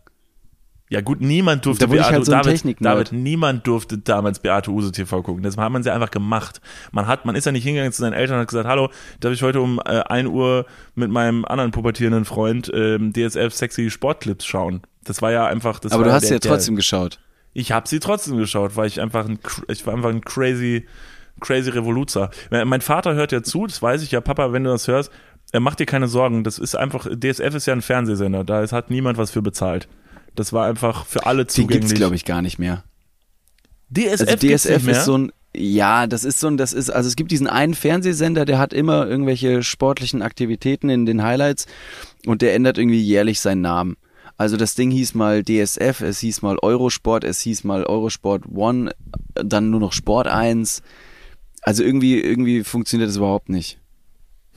Ja 0.88 1.02
gut, 1.02 1.20
niemand 1.20 1.66
durfte 1.66 1.88
da 1.88 1.92
Beate, 1.92 2.12
halt 2.12 2.26
so 2.26 2.32
David, 2.32 2.78
David, 2.80 3.12
niemand 3.12 3.66
durfte 3.66 3.98
damals 3.98 4.38
Beate 4.38 4.70
Use 4.70 4.92
TV 4.92 5.24
gucken. 5.24 5.42
Das 5.42 5.58
hat 5.58 5.72
man 5.72 5.82
sie 5.82 5.92
einfach 5.92 6.12
gemacht. 6.12 6.62
Man 6.92 7.08
hat, 7.08 7.26
man 7.26 7.36
ist 7.36 7.46
ja 7.46 7.52
nicht 7.52 7.64
hingegangen 7.64 7.92
zu 7.92 8.02
seinen 8.02 8.14
Eltern 8.14 8.36
und 8.36 8.42
hat 8.42 8.50
gesagt, 8.50 8.68
hallo, 8.68 8.90
darf 9.20 9.34
ich 9.34 9.42
heute 9.42 9.62
um 9.62 9.80
äh, 9.84 10.02
1 10.02 10.30
Uhr 10.30 10.68
mit 10.94 11.10
meinem 11.10 11.44
anderen 11.44 11.72
pubertierenden 11.72 12.24
Freund 12.24 12.72
ähm, 12.74 13.14
DSF 13.14 13.52
sexy 13.52 13.90
Sportclips 13.90 14.46
schauen. 14.46 14.82
Das 15.04 15.24
war 15.24 15.32
ja 15.32 15.48
einfach. 15.48 15.80
Das 15.80 15.92
Aber 15.92 16.04
du 16.04 16.14
hast 16.14 16.24
der, 16.24 16.34
ja 16.34 16.40
trotzdem 16.40 16.76
der, 16.76 16.80
geschaut. 16.80 17.20
Ich 17.54 17.72
habe 17.72 17.88
sie 17.88 18.00
trotzdem 18.00 18.38
geschaut, 18.38 18.76
weil 18.76 18.86
ich 18.86 19.02
einfach 19.02 19.28
ein, 19.28 19.40
ich 19.68 19.88
war 19.88 19.96
einfach 19.96 20.10
ein 20.10 20.22
crazy, 20.22 20.86
crazy 21.40 21.72
Revoluzer. 21.72 22.30
Mein 22.52 22.82
Vater 22.82 23.16
hört 23.16 23.32
ja 23.32 23.42
zu, 23.42 23.66
das 23.66 23.82
weiß 23.82 24.04
ich 24.04 24.12
ja, 24.12 24.22
Papa, 24.22 24.52
wenn 24.52 24.66
du 24.66 24.70
das 24.70 24.88
hörst, 24.88 25.10
er 25.52 25.62
macht 25.62 25.80
dir 25.80 25.86
keine 25.86 26.08
Sorgen. 26.08 26.44
Das 26.44 26.60
ist 26.60 26.76
einfach, 26.76 27.08
DSF 27.08 27.56
ist 27.56 27.66
ja 27.66 27.74
ein 27.74 27.82
Fernsehsender, 27.82 28.44
da 28.44 28.70
hat 28.70 28.92
niemand 28.92 29.18
was 29.18 29.32
für 29.32 29.42
bezahlt. 29.42 29.88
Das 30.36 30.54
war 30.54 30.68
einfach 30.68 31.06
für 31.06 31.26
alle 31.26 31.48
zugänglich. 31.48 31.74
Die 31.74 31.80
gibt's 31.88 31.94
glaube 31.94 32.16
ich 32.16 32.26
gar 32.26 32.42
nicht 32.42 32.60
mehr. 32.60 32.84
DSF, 33.90 34.22
also 34.22 34.36
DSF 34.36 34.88
ist 34.88 35.06
so 35.06 35.18
ein 35.18 35.32
ja, 35.58 36.06
das 36.08 36.26
ist 36.26 36.40
so 36.40 36.48
ein, 36.48 36.58
das 36.58 36.74
ist, 36.74 36.90
also 36.90 37.08
es 37.08 37.16
gibt 37.16 37.32
diesen 37.32 37.48
einen 37.48 37.76
Fernsehsender, 37.76 38.44
der 38.46 38.60
hat 38.60 38.74
immer 38.74 39.08
irgendwelche 39.08 39.64
sportlichen 39.64 40.22
Aktivitäten 40.22 40.90
in 40.90 41.06
den 41.06 41.24
Highlights 41.24 41.66
und 42.26 42.42
der 42.42 42.56
ändert 42.56 42.78
irgendwie 42.78 43.02
jährlich 43.02 43.40
seinen 43.40 43.62
Namen. 43.62 43.96
Also 44.38 44.58
das 44.58 44.76
Ding 44.76 44.92
hieß 44.92 45.14
mal 45.14 45.44
DSF, 45.44 46.02
es 46.02 46.20
hieß 46.20 46.42
mal 46.42 46.58
Eurosport, 46.62 47.24
es 47.24 47.40
hieß 47.42 47.64
mal 47.64 47.86
Eurosport 47.86 48.44
One, 48.54 48.92
dann 49.34 49.70
nur 49.70 49.80
noch 49.80 49.94
Sport 49.94 50.28
1. 50.28 50.82
Also 51.62 51.84
irgendwie, 51.84 52.20
irgendwie 52.20 52.64
funktioniert 52.64 53.10
das 53.10 53.18
überhaupt 53.18 53.48
nicht. 53.48 53.80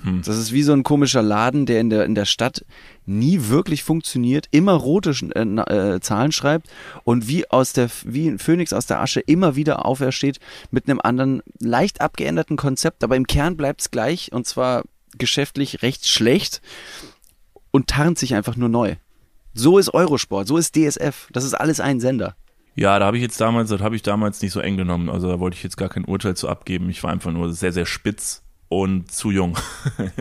Hm. 0.02 0.22
Das 0.24 0.36
ist 0.36 0.52
wie 0.52 0.64
so 0.64 0.72
ein 0.72 0.82
komischer 0.82 1.22
Laden, 1.22 1.64
der 1.64 1.80
in 1.80 1.90
der, 1.90 2.04
in 2.06 2.16
der 2.16 2.24
Stadt 2.24 2.64
nie 3.08 3.48
wirklich 3.48 3.82
funktioniert, 3.82 4.46
immer 4.50 4.72
rote 4.72 5.10
äh, 5.34 5.40
äh, 5.40 6.00
Zahlen 6.00 6.32
schreibt 6.32 6.68
und 7.04 7.26
wie 7.26 7.50
aus 7.50 7.72
der, 7.72 7.90
wie 8.04 8.28
ein 8.28 8.38
Phönix 8.38 8.72
aus 8.72 8.86
der 8.86 9.00
Asche 9.00 9.20
immer 9.20 9.56
wieder 9.56 9.84
aufersteht 9.86 10.38
mit 10.70 10.88
einem 10.88 11.00
anderen, 11.02 11.42
leicht 11.60 12.00
abgeänderten 12.00 12.56
Konzept, 12.56 13.02
aber 13.02 13.16
im 13.16 13.26
Kern 13.26 13.56
bleibt 13.56 13.80
es 13.80 13.90
gleich 13.90 14.32
und 14.32 14.46
zwar 14.46 14.84
geschäftlich 15.16 15.82
recht 15.82 16.06
schlecht 16.06 16.60
und 17.70 17.88
tarnt 17.88 18.18
sich 18.18 18.34
einfach 18.34 18.56
nur 18.56 18.68
neu. 18.68 18.96
So 19.54 19.78
ist 19.78 19.92
Eurosport, 19.92 20.46
so 20.46 20.56
ist 20.56 20.76
DSF. 20.76 21.28
Das 21.32 21.44
ist 21.44 21.54
alles 21.54 21.80
ein 21.80 22.00
Sender. 22.00 22.36
Ja, 22.76 22.98
da 23.00 23.06
habe 23.06 23.16
ich 23.16 23.22
jetzt 23.24 23.40
damals, 23.40 23.70
das 23.70 23.80
habe 23.80 23.96
ich 23.96 24.02
damals 24.02 24.40
nicht 24.40 24.52
so 24.52 24.60
eng 24.60 24.76
genommen. 24.76 25.08
Also 25.08 25.28
da 25.28 25.40
wollte 25.40 25.56
ich 25.56 25.64
jetzt 25.64 25.76
gar 25.76 25.88
kein 25.88 26.04
Urteil 26.04 26.36
zu 26.36 26.48
abgeben. 26.48 26.88
Ich 26.90 27.02
war 27.02 27.10
einfach 27.10 27.32
nur 27.32 27.52
sehr, 27.52 27.72
sehr 27.72 27.86
spitz 27.86 28.44
und 28.68 29.10
zu 29.10 29.30
jung. 29.30 29.58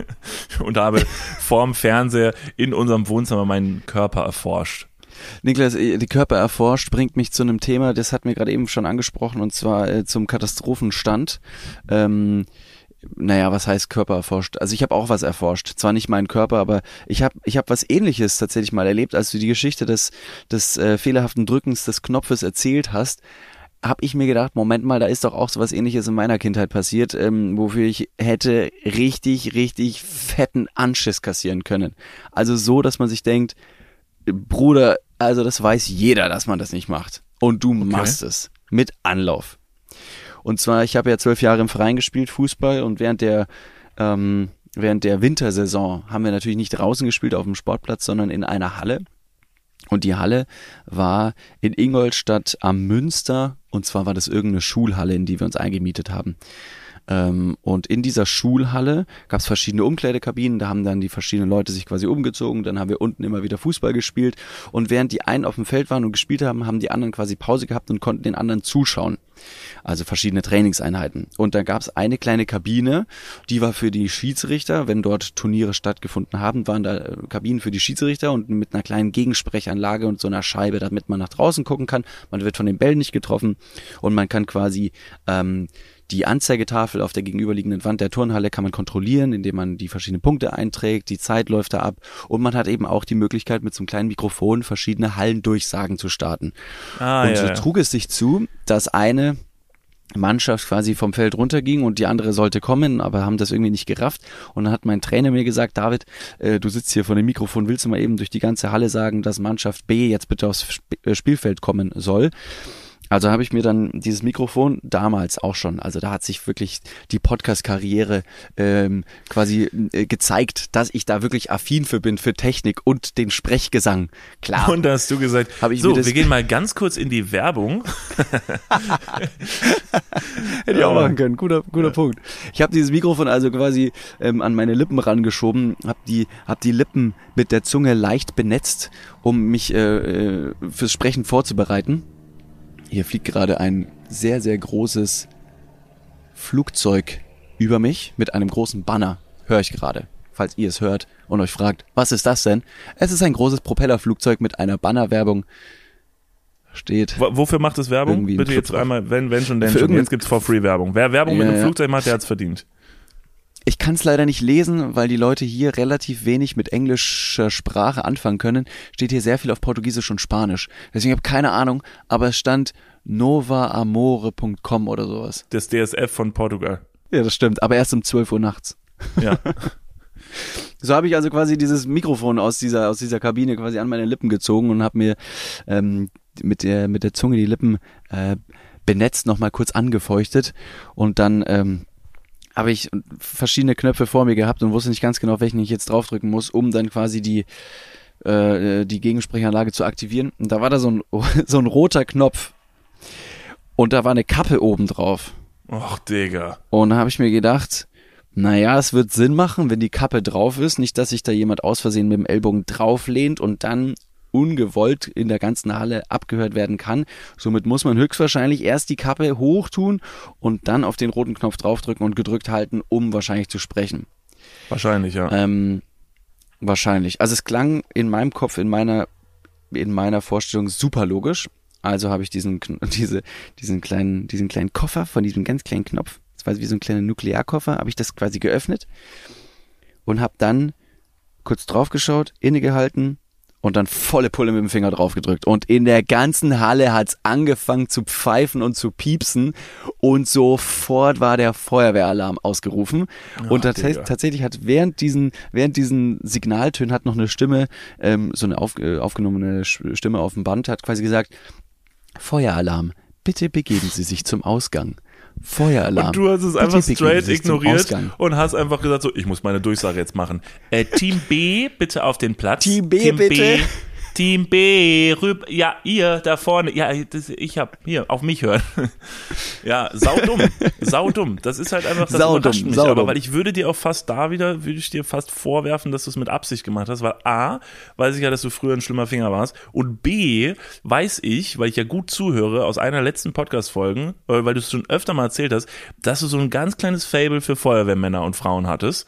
und 0.60 0.76
habe 0.76 1.04
vorm 1.38 1.74
Fernseher 1.74 2.34
in 2.56 2.74
unserem 2.74 3.08
Wohnzimmer 3.08 3.44
meinen 3.44 3.82
Körper 3.86 4.22
erforscht. 4.22 4.86
Niklas, 5.42 5.74
äh, 5.74 5.98
die 5.98 6.06
Körper 6.06 6.36
erforscht 6.36 6.90
bringt 6.90 7.16
mich 7.16 7.32
zu 7.32 7.42
einem 7.42 7.60
Thema, 7.60 7.94
das 7.94 8.12
hat 8.12 8.24
mir 8.24 8.34
gerade 8.34 8.52
eben 8.52 8.68
schon 8.68 8.86
angesprochen, 8.86 9.40
und 9.40 9.52
zwar 9.52 9.88
äh, 9.88 10.04
zum 10.04 10.26
Katastrophenstand. 10.26 11.40
Ähm, 11.88 12.46
naja, 13.14 13.52
was 13.52 13.66
heißt 13.66 13.90
Körper 13.90 14.16
erforscht? 14.16 14.58
Also 14.58 14.74
ich 14.74 14.82
habe 14.82 14.94
auch 14.94 15.08
was 15.08 15.22
erforscht. 15.22 15.74
Zwar 15.76 15.92
nicht 15.92 16.08
meinen 16.08 16.26
Körper, 16.26 16.56
aber 16.58 16.82
ich 17.06 17.22
habe 17.22 17.38
ich 17.44 17.56
hab 17.56 17.70
was 17.70 17.88
ähnliches 17.88 18.38
tatsächlich 18.38 18.72
mal 18.72 18.88
erlebt, 18.88 19.14
als 19.14 19.30
du 19.30 19.38
die 19.38 19.46
Geschichte 19.46 19.86
des, 19.86 20.10
des 20.50 20.76
äh, 20.76 20.98
fehlerhaften 20.98 21.46
Drückens 21.46 21.84
des 21.84 22.02
Knopfes 22.02 22.42
erzählt 22.42 22.92
hast 22.92 23.22
habe 23.84 24.04
ich 24.04 24.14
mir 24.14 24.26
gedacht, 24.26 24.56
Moment 24.56 24.84
mal, 24.84 25.00
da 25.00 25.06
ist 25.06 25.24
doch 25.24 25.34
auch 25.34 25.48
so 25.48 25.60
was 25.60 25.72
ähnliches 25.72 26.08
in 26.08 26.14
meiner 26.14 26.38
Kindheit 26.38 26.70
passiert, 26.70 27.14
ähm, 27.14 27.56
wofür 27.56 27.86
ich 27.86 28.10
hätte 28.18 28.70
richtig, 28.84 29.54
richtig 29.54 30.02
fetten 30.02 30.66
Anschiss 30.74 31.22
kassieren 31.22 31.64
können. 31.64 31.94
Also 32.32 32.56
so, 32.56 32.82
dass 32.82 32.98
man 32.98 33.08
sich 33.08 33.22
denkt, 33.22 33.54
Bruder, 34.26 34.96
also 35.18 35.44
das 35.44 35.62
weiß 35.62 35.88
jeder, 35.88 36.28
dass 36.28 36.46
man 36.46 36.58
das 36.58 36.72
nicht 36.72 36.88
macht. 36.88 37.22
Und 37.40 37.64
du 37.64 37.70
okay. 37.70 37.84
machst 37.84 38.22
es. 38.22 38.50
Mit 38.70 38.90
Anlauf. 39.02 39.58
Und 40.42 40.60
zwar, 40.60 40.84
ich 40.84 40.96
habe 40.96 41.10
ja 41.10 41.18
zwölf 41.18 41.40
Jahre 41.40 41.60
im 41.60 41.68
Verein 41.68 41.96
gespielt, 41.96 42.30
Fußball, 42.30 42.82
und 42.82 43.00
während 43.00 43.20
der 43.20 43.46
ähm, 43.96 44.50
während 44.74 45.04
der 45.04 45.20
Wintersaison 45.20 46.04
haben 46.08 46.24
wir 46.24 46.30
natürlich 46.30 46.56
nicht 46.56 46.70
draußen 46.70 47.06
gespielt 47.06 47.34
auf 47.34 47.44
dem 47.44 47.54
Sportplatz, 47.54 48.04
sondern 48.04 48.30
in 48.30 48.44
einer 48.44 48.78
Halle. 48.78 49.00
Und 49.88 50.04
die 50.04 50.14
Halle 50.14 50.46
war 50.86 51.34
in 51.60 51.72
Ingolstadt 51.72 52.56
am 52.60 52.86
Münster. 52.86 53.56
Und 53.70 53.86
zwar 53.86 54.06
war 54.06 54.14
das 54.14 54.28
irgendeine 54.28 54.60
Schulhalle, 54.60 55.14
in 55.14 55.26
die 55.26 55.40
wir 55.40 55.44
uns 55.44 55.56
eingemietet 55.56 56.10
haben. 56.10 56.36
Ähm, 57.08 57.56
und 57.62 57.86
in 57.86 58.02
dieser 58.02 58.26
Schulhalle 58.26 59.06
gab 59.28 59.40
es 59.40 59.46
verschiedene 59.46 59.84
Umkleidekabinen, 59.84 60.58
da 60.58 60.68
haben 60.68 60.84
dann 60.84 61.00
die 61.00 61.08
verschiedenen 61.08 61.48
Leute 61.48 61.72
sich 61.72 61.86
quasi 61.86 62.06
umgezogen, 62.06 62.62
dann 62.62 62.78
haben 62.78 62.90
wir 62.90 63.00
unten 63.00 63.24
immer 63.24 63.42
wieder 63.42 63.58
Fußball 63.58 63.92
gespielt 63.92 64.36
und 64.72 64.90
während 64.90 65.12
die 65.12 65.22
einen 65.22 65.44
auf 65.44 65.54
dem 65.54 65.64
Feld 65.64 65.90
waren 65.90 66.04
und 66.04 66.12
gespielt 66.12 66.42
haben, 66.42 66.66
haben 66.66 66.80
die 66.80 66.90
anderen 66.90 67.12
quasi 67.12 67.34
Pause 67.34 67.66
gehabt 67.66 67.90
und 67.90 68.00
konnten 68.00 68.22
den 68.22 68.34
anderen 68.34 68.62
zuschauen. 68.62 69.18
Also 69.84 70.04
verschiedene 70.04 70.42
Trainingseinheiten. 70.42 71.28
Und 71.36 71.54
da 71.54 71.62
gab 71.62 71.82
es 71.82 71.96
eine 71.96 72.18
kleine 72.18 72.44
Kabine, 72.44 73.06
die 73.48 73.60
war 73.60 73.72
für 73.72 73.92
die 73.92 74.08
Schiedsrichter, 74.08 74.88
wenn 74.88 75.00
dort 75.00 75.36
Turniere 75.36 75.74
stattgefunden 75.74 76.40
haben, 76.40 76.66
waren 76.66 76.82
da 76.82 76.96
äh, 76.96 77.16
Kabinen 77.28 77.60
für 77.60 77.70
die 77.70 77.80
Schiedsrichter 77.80 78.32
und 78.32 78.48
mit 78.48 78.74
einer 78.74 78.82
kleinen 78.82 79.12
Gegensprechanlage 79.12 80.06
und 80.06 80.20
so 80.20 80.28
einer 80.28 80.42
Scheibe, 80.42 80.80
damit 80.80 81.08
man 81.08 81.20
nach 81.20 81.28
draußen 81.28 81.64
gucken 81.64 81.86
kann. 81.86 82.04
Man 82.30 82.42
wird 82.42 82.56
von 82.56 82.66
den 82.66 82.78
Bällen 82.78 82.98
nicht 82.98 83.12
getroffen 83.12 83.56
und 84.00 84.14
man 84.14 84.28
kann 84.28 84.46
quasi 84.46 84.92
ähm, 85.26 85.68
die 86.10 86.26
Anzeigetafel 86.26 87.02
auf 87.02 87.12
der 87.12 87.22
gegenüberliegenden 87.22 87.84
Wand 87.84 88.00
der 88.00 88.10
Turnhalle 88.10 88.50
kann 88.50 88.64
man 88.64 88.72
kontrollieren, 88.72 89.32
indem 89.32 89.56
man 89.56 89.76
die 89.76 89.88
verschiedenen 89.88 90.22
Punkte 90.22 90.52
einträgt, 90.52 91.10
die 91.10 91.18
Zeit 91.18 91.48
läuft 91.48 91.74
da 91.74 91.80
ab 91.80 91.96
und 92.28 92.40
man 92.40 92.54
hat 92.54 92.68
eben 92.68 92.86
auch 92.86 93.04
die 93.04 93.14
Möglichkeit, 93.14 93.62
mit 93.62 93.74
so 93.74 93.80
einem 93.80 93.86
kleinen 93.86 94.08
Mikrofon 94.08 94.62
verschiedene 94.62 95.16
Hallendurchsagen 95.16 95.98
zu 95.98 96.08
starten. 96.08 96.52
Ah, 96.98 97.28
und 97.28 97.36
so 97.36 97.46
ja, 97.46 97.54
trug 97.54 97.76
es 97.78 97.90
sich 97.90 98.08
zu, 98.08 98.46
dass 98.66 98.88
eine 98.88 99.36
Mannschaft 100.16 100.68
quasi 100.68 100.94
vom 100.94 101.12
Feld 101.12 101.36
runterging 101.36 101.82
und 101.82 101.98
die 101.98 102.06
andere 102.06 102.32
sollte 102.32 102.60
kommen, 102.60 103.00
aber 103.00 103.24
haben 103.24 103.36
das 103.36 103.50
irgendwie 103.50 103.70
nicht 103.70 103.86
gerafft. 103.86 104.22
Und 104.54 104.64
dann 104.64 104.72
hat 104.72 104.86
mein 104.86 105.00
Trainer 105.00 105.30
mir 105.30 105.44
gesagt, 105.44 105.76
David, 105.76 106.04
äh, 106.38 106.58
du 106.58 106.68
sitzt 106.68 106.92
hier 106.92 107.04
vor 107.04 107.14
dem 107.14 107.26
Mikrofon, 107.26 107.68
willst 107.68 107.84
du 107.84 107.90
mal 107.90 108.00
eben 108.00 108.16
durch 108.16 108.30
die 108.30 108.38
ganze 108.38 108.72
Halle 108.72 108.88
sagen, 108.88 109.22
dass 109.22 109.38
Mannschaft 109.38 109.86
B 109.86 110.08
jetzt 110.08 110.28
bitte 110.28 110.48
aufs 110.48 110.62
Sp 110.64 110.96
äh, 111.04 111.14
Spielfeld 111.14 111.60
kommen 111.60 111.92
soll? 111.94 112.30
Also 113.08 113.30
habe 113.30 113.42
ich 113.42 113.52
mir 113.52 113.62
dann 113.62 113.90
dieses 113.94 114.22
Mikrofon 114.22 114.80
damals 114.82 115.38
auch 115.38 115.54
schon, 115.54 115.80
also 115.80 116.00
da 116.00 116.10
hat 116.10 116.22
sich 116.22 116.46
wirklich 116.46 116.80
die 117.10 117.18
Podcast-Karriere 117.18 118.22
ähm, 118.56 119.04
quasi 119.28 119.70
äh, 119.92 120.06
gezeigt, 120.06 120.76
dass 120.76 120.90
ich 120.92 121.06
da 121.06 121.22
wirklich 121.22 121.50
affin 121.50 121.84
für 121.84 122.00
bin, 122.00 122.18
für 122.18 122.34
Technik 122.34 122.80
und 122.84 123.16
den 123.18 123.30
Sprechgesang. 123.30 124.10
Klar. 124.42 124.68
Und 124.68 124.82
da 124.82 124.92
hast 124.92 125.10
du 125.10 125.18
gesagt, 125.18 125.50
ich 125.70 125.82
so, 125.82 125.96
wir 125.96 126.12
gehen 126.12 126.28
mal 126.28 126.44
ganz 126.44 126.74
kurz 126.74 126.96
in 126.96 127.08
die 127.08 127.32
Werbung. 127.32 127.84
Hätte 130.66 130.78
ich 130.78 130.84
auch 130.84 130.94
machen 130.94 131.16
können, 131.16 131.36
guter, 131.36 131.62
guter 131.62 131.88
ja. 131.88 131.94
Punkt. 131.94 132.20
Ich 132.52 132.60
habe 132.62 132.72
dieses 132.72 132.90
Mikrofon 132.90 133.28
also 133.28 133.50
quasi 133.50 133.92
ähm, 134.20 134.42
an 134.42 134.54
meine 134.54 134.74
Lippen 134.74 134.98
rangeschoben, 134.98 135.76
habe 135.86 135.98
die, 136.06 136.26
hab 136.46 136.60
die 136.60 136.72
Lippen 136.72 137.14
mit 137.36 137.52
der 137.52 137.62
Zunge 137.62 137.94
leicht 137.94 138.36
benetzt, 138.36 138.90
um 139.22 139.44
mich 139.44 139.72
äh, 139.72 139.78
äh 139.78 140.54
fürs 140.70 140.92
Sprechen 140.92 141.24
vorzubereiten 141.24 142.02
Hier 142.88 143.04
fliegt 143.04 143.24
gerade 143.26 143.60
ein 143.60 143.86
sehr, 144.08 144.40
sehr 144.40 144.56
großes 144.56 145.28
Flugzeug 146.34 147.20
über 147.58 147.78
mich 147.78 148.14
mit 148.16 148.34
einem 148.34 148.48
großen 148.48 148.84
Banner. 148.84 149.18
Höre 149.46 149.60
ich 149.60 149.70
gerade. 149.72 150.06
Falls 150.32 150.56
ihr 150.56 150.68
es 150.68 150.80
hört 150.80 151.08
und 151.26 151.40
euch 151.40 151.50
fragt, 151.50 151.84
was 151.94 152.12
ist 152.12 152.24
das 152.26 152.44
denn? 152.44 152.62
Es 152.96 153.10
ist 153.10 153.22
ein 153.22 153.32
großes 153.32 153.60
Propellerflugzeug 153.60 154.40
mit 154.40 154.58
einer 154.58 154.78
Bannerwerbung. 154.78 155.44
Steht. 156.72 157.18
Wo- 157.18 157.36
Wofür 157.36 157.58
macht 157.58 157.78
es 157.78 157.90
Werbung? 157.90 158.26
Bitte 158.26 158.52
jetzt 158.54 158.72
einmal, 158.72 159.10
wenn, 159.10 159.30
wenn 159.30 159.42
schon, 159.44 159.60
denn 159.60 159.70
Für 159.70 159.80
schon. 159.80 159.92
Jetzt 159.94 160.10
gibt's 160.10 160.26
for 160.26 160.40
free 160.40 160.62
Werbung. 160.62 160.94
Wer 160.94 161.12
Werbung 161.12 161.36
mit 161.36 161.44
Ja, 161.46 161.50
einem 161.50 161.58
ja. 161.60 161.64
Flugzeug 161.64 161.90
macht, 161.90 162.06
der 162.06 162.12
hat's 162.14 162.26
verdient. 162.26 162.66
Ich 163.68 163.76
kann 163.76 163.96
es 163.96 164.04
leider 164.04 164.24
nicht 164.24 164.40
lesen, 164.40 164.96
weil 164.96 165.08
die 165.08 165.18
Leute 165.18 165.44
hier 165.44 165.76
relativ 165.76 166.24
wenig 166.24 166.56
mit 166.56 166.72
englischer 166.72 167.50
Sprache 167.50 168.02
anfangen 168.02 168.38
können. 168.38 168.64
Steht 168.94 169.10
hier 169.10 169.20
sehr 169.20 169.36
viel 169.36 169.50
auf 169.50 169.60
Portugiesisch 169.60 170.10
und 170.10 170.22
Spanisch. 170.22 170.70
Deswegen 170.94 171.12
habe 171.12 171.20
ich 171.22 171.30
keine 171.30 171.50
Ahnung, 171.50 171.82
aber 172.08 172.28
es 172.28 172.38
stand 172.38 172.72
novaamore.com 173.04 174.88
oder 174.88 175.04
sowas. 175.04 175.44
Das 175.50 175.68
DSF 175.68 176.10
von 176.10 176.32
Portugal. 176.32 176.80
Ja, 177.10 177.22
das 177.22 177.34
stimmt, 177.34 177.62
aber 177.62 177.76
erst 177.76 177.92
um 177.92 178.02
12 178.02 178.32
Uhr 178.32 178.40
nachts. 178.40 178.78
Ja. 179.20 179.38
So 180.80 180.94
habe 180.94 181.08
ich 181.08 181.16
also 181.16 181.30
quasi 181.30 181.56
dieses 181.56 181.86
Mikrofon 181.86 182.38
aus 182.38 182.58
dieser, 182.58 182.90
aus 182.90 182.98
dieser 182.98 183.18
Kabine 183.18 183.56
quasi 183.56 183.78
an 183.78 183.88
meine 183.88 184.04
Lippen 184.04 184.28
gezogen 184.28 184.68
und 184.70 184.82
habe 184.82 184.98
mir 184.98 185.16
ähm, 185.66 186.10
mit, 186.42 186.62
der, 186.64 186.86
mit 186.86 187.02
der 187.02 187.14
Zunge 187.14 187.36
die 187.36 187.46
Lippen 187.46 187.78
äh, 188.10 188.36
benetzt 188.84 189.26
nochmal 189.26 189.50
kurz 189.50 189.70
angefeuchtet 189.70 190.54
und 190.94 191.18
dann 191.18 191.42
ähm, 191.46 191.86
habe 192.58 192.72
ich 192.72 192.90
verschiedene 193.20 193.76
Knöpfe 193.76 194.08
vor 194.08 194.24
mir 194.24 194.34
gehabt 194.34 194.64
und 194.64 194.72
wusste 194.72 194.90
nicht 194.90 195.00
ganz 195.00 195.20
genau, 195.20 195.38
welchen 195.38 195.60
ich 195.60 195.70
jetzt 195.70 195.90
draufdrücken 195.90 196.28
muss, 196.28 196.50
um 196.50 196.72
dann 196.72 196.90
quasi 196.90 197.22
die 197.22 197.44
äh, 198.24 198.84
die 198.84 199.00
Gegensprechanlage 199.00 199.70
zu 199.70 199.84
aktivieren. 199.84 200.32
Und 200.40 200.50
da 200.50 200.60
war 200.60 200.68
da 200.68 200.80
so 200.80 200.90
ein, 200.90 201.02
so 201.46 201.60
ein 201.60 201.66
roter 201.66 202.04
Knopf 202.04 202.52
und 203.76 203.92
da 203.92 204.02
war 204.02 204.10
eine 204.10 204.24
Kappe 204.24 204.60
oben 204.60 204.88
drauf. 204.88 205.34
Och, 205.70 206.00
Digga. 206.00 206.58
Und 206.70 206.90
da 206.90 206.96
habe 206.96 207.08
ich 207.08 207.20
mir 207.20 207.30
gedacht, 207.30 207.86
naja, 208.34 208.76
es 208.76 208.92
wird 208.92 209.12
Sinn 209.12 209.36
machen, 209.36 209.70
wenn 209.70 209.78
die 209.78 209.88
Kappe 209.88 210.20
drauf 210.20 210.58
ist. 210.58 210.80
Nicht, 210.80 210.98
dass 210.98 211.10
sich 211.10 211.22
da 211.22 211.30
jemand 211.30 211.62
aus 211.62 211.80
Versehen 211.80 212.08
mit 212.08 212.18
dem 212.18 212.26
Ellbogen 212.26 212.66
drauflehnt 212.66 213.38
und 213.38 213.62
dann 213.62 213.94
ungewollt 214.30 215.08
in 215.08 215.28
der 215.28 215.38
ganzen 215.38 215.78
Halle 215.78 216.02
abgehört 216.10 216.54
werden 216.54 216.76
kann. 216.76 217.04
Somit 217.36 217.66
muss 217.66 217.84
man 217.84 217.96
höchstwahrscheinlich 217.96 218.62
erst 218.62 218.90
die 218.90 218.96
Kappe 218.96 219.38
hochtun 219.38 220.00
und 220.40 220.68
dann 220.68 220.84
auf 220.84 220.96
den 220.96 221.10
roten 221.10 221.34
Knopf 221.34 221.56
draufdrücken 221.56 222.04
und 222.04 222.16
gedrückt 222.16 222.48
halten, 222.48 222.82
um 222.88 223.12
wahrscheinlich 223.12 223.48
zu 223.48 223.58
sprechen. 223.58 224.06
Wahrscheinlich, 224.68 225.14
ja. 225.14 225.30
Ähm, 225.32 225.82
wahrscheinlich. 226.60 227.20
Also 227.20 227.32
es 227.32 227.44
klang 227.44 227.82
in 227.94 228.08
meinem 228.08 228.32
Kopf, 228.32 228.58
in 228.58 228.68
meiner, 228.68 229.08
in 229.72 229.92
meiner 229.92 230.20
Vorstellung 230.20 230.68
super 230.68 231.06
logisch. 231.06 231.48
Also 231.82 232.10
habe 232.10 232.22
ich 232.22 232.30
diesen, 232.30 232.60
diese, 232.92 233.22
diesen 233.58 233.80
kleinen, 233.80 234.26
diesen 234.28 234.48
kleinen 234.48 234.72
Koffer 234.72 235.06
von 235.06 235.22
diesem 235.22 235.44
ganz 235.44 235.64
kleinen 235.64 235.84
Knopf, 235.84 236.20
das 236.36 236.46
war 236.46 236.56
wie 236.56 236.66
so 236.66 236.76
ein 236.76 236.80
kleiner 236.80 237.02
Nuklearkoffer, 237.02 237.76
habe 237.76 237.88
ich 237.88 237.96
das 237.96 238.14
quasi 238.14 238.38
geöffnet 238.38 238.86
und 240.04 240.20
habe 240.20 240.34
dann 240.38 240.72
kurz 241.44 241.66
draufgeschaut, 241.66 242.34
innegehalten 242.40 243.18
und 243.60 243.76
dann 243.76 243.86
volle 243.86 244.30
Pulle 244.30 244.52
mit 244.52 244.60
dem 244.60 244.70
Finger 244.70 244.90
draufgedrückt. 244.90 245.46
Und 245.46 245.64
in 245.64 245.84
der 245.84 246.02
ganzen 246.02 246.60
Halle 246.60 246.92
hat's 246.92 247.18
angefangen 247.22 247.88
zu 247.88 248.02
pfeifen 248.02 248.62
und 248.62 248.76
zu 248.76 248.90
piepsen 248.90 249.54
und 249.98 250.28
sofort 250.28 251.20
war 251.20 251.36
der 251.36 251.54
Feuerwehralarm 251.54 252.38
ausgerufen. 252.42 253.06
und 253.48 253.62
tats 253.62 253.82
Digga. 253.82 254.02
tatsächlich 254.02 254.42
hat 254.42 254.60
während 254.62 255.00
diesen, 255.00 255.32
während 255.52 255.76
diesen 255.76 256.18
Signaltönen 256.22 256.92
hat 256.92 257.04
noch 257.04 257.14
eine 257.14 257.28
Stimme, 257.28 257.66
ähm, 257.98 258.30
so 258.34 258.46
eine 258.46 258.58
auf, 258.58 258.78
äh, 258.78 258.98
aufgenommene 258.98 259.64
Stimme 259.64 260.18
auf 260.20 260.34
dem 260.34 260.44
Band, 260.44 260.68
hat 260.68 260.82
quasi 260.82 261.02
gesagt, 261.02 261.34
Feueralarm, 262.18 262.92
bitte 263.24 263.48
begeben 263.48 263.88
Sie 263.92 264.02
sich 264.02 264.24
zum 264.24 264.42
Ausgang. 264.42 264.96
Feueralarm. 265.42 266.08
Und 266.08 266.16
du 266.16 266.28
hast 266.28 266.42
es 266.42 266.54
bitte 266.54 266.56
einfach 266.56 266.82
straight 266.82 267.28
ignoriert 267.28 267.94
und 268.18 268.36
hast 268.36 268.54
einfach 268.54 268.80
gesagt, 268.80 269.02
so, 269.02 269.14
ich 269.14 269.26
muss 269.26 269.42
meine 269.42 269.60
Durchsage 269.60 269.98
jetzt 269.98 270.14
machen. 270.14 270.42
Äh, 270.70 270.84
Team 270.84 271.20
B, 271.28 271.68
bitte 271.68 272.04
auf 272.04 272.18
den 272.18 272.34
Platz. 272.34 272.64
Team 272.64 272.88
B, 272.88 273.12
bitte. 273.12 273.60
Team 274.14 274.48
B, 274.48 275.14
rüb, 275.20 275.44
ja, 275.48 275.76
ihr 275.84 276.18
da 276.18 276.36
vorne, 276.36 276.74
ja, 276.74 276.92
das, 277.04 277.28
ich 277.28 277.58
hab, 277.58 277.78
hier, 277.84 278.06
auf 278.08 278.22
mich 278.22 278.42
hören. 278.42 278.62
ja, 279.64 279.90
saudumm, 279.92 280.42
saudumm. 280.80 281.38
Das 281.42 281.58
ist 281.58 281.72
halt 281.72 281.86
einfach, 281.86 282.08
das 282.08 282.18
Saudumm, 282.18 282.38
überrascht 282.38 282.64
mich. 282.64 282.74
saudumm. 282.74 282.98
Aber 282.98 283.06
weil 283.08 283.18
ich 283.18 283.32
würde 283.32 283.52
dir 283.52 283.68
auch 283.68 283.76
fast 283.76 284.10
da 284.10 284.30
wieder, 284.30 284.64
würde 284.64 284.78
ich 284.78 284.90
dir 284.90 285.04
fast 285.04 285.30
vorwerfen, 285.30 285.92
dass 285.92 286.04
du 286.04 286.10
es 286.10 286.16
mit 286.16 286.28
Absicht 286.28 286.64
gemacht 286.64 286.88
hast, 286.88 287.02
weil 287.02 287.14
A, 287.24 287.60
weiß 287.96 288.16
ich 288.16 288.22
ja, 288.22 288.30
dass 288.30 288.42
du 288.42 288.50
früher 288.50 288.74
ein 288.74 288.80
schlimmer 288.80 289.06
Finger 289.06 289.30
warst 289.30 289.54
und 289.72 290.02
B, 290.02 290.54
weiß 290.82 291.20
ich, 291.22 291.58
weil 291.58 291.68
ich 291.68 291.76
ja 291.76 291.84
gut 291.84 292.10
zuhöre, 292.10 292.64
aus 292.64 292.78
einer 292.78 293.02
letzten 293.02 293.32
Podcast-Folgen, 293.32 294.14
weil 294.26 294.54
du 294.54 294.60
es 294.60 294.70
schon 294.70 294.84
öfter 294.88 295.14
mal 295.14 295.24
erzählt 295.24 295.52
hast, 295.52 295.68
dass 296.02 296.20
du 296.20 296.26
so 296.26 296.38
ein 296.38 296.50
ganz 296.50 296.76
kleines 296.76 297.04
Fable 297.04 297.40
für 297.40 297.56
Feuerwehrmänner 297.56 298.22
und 298.22 298.36
Frauen 298.36 298.66
hattest. 298.66 299.06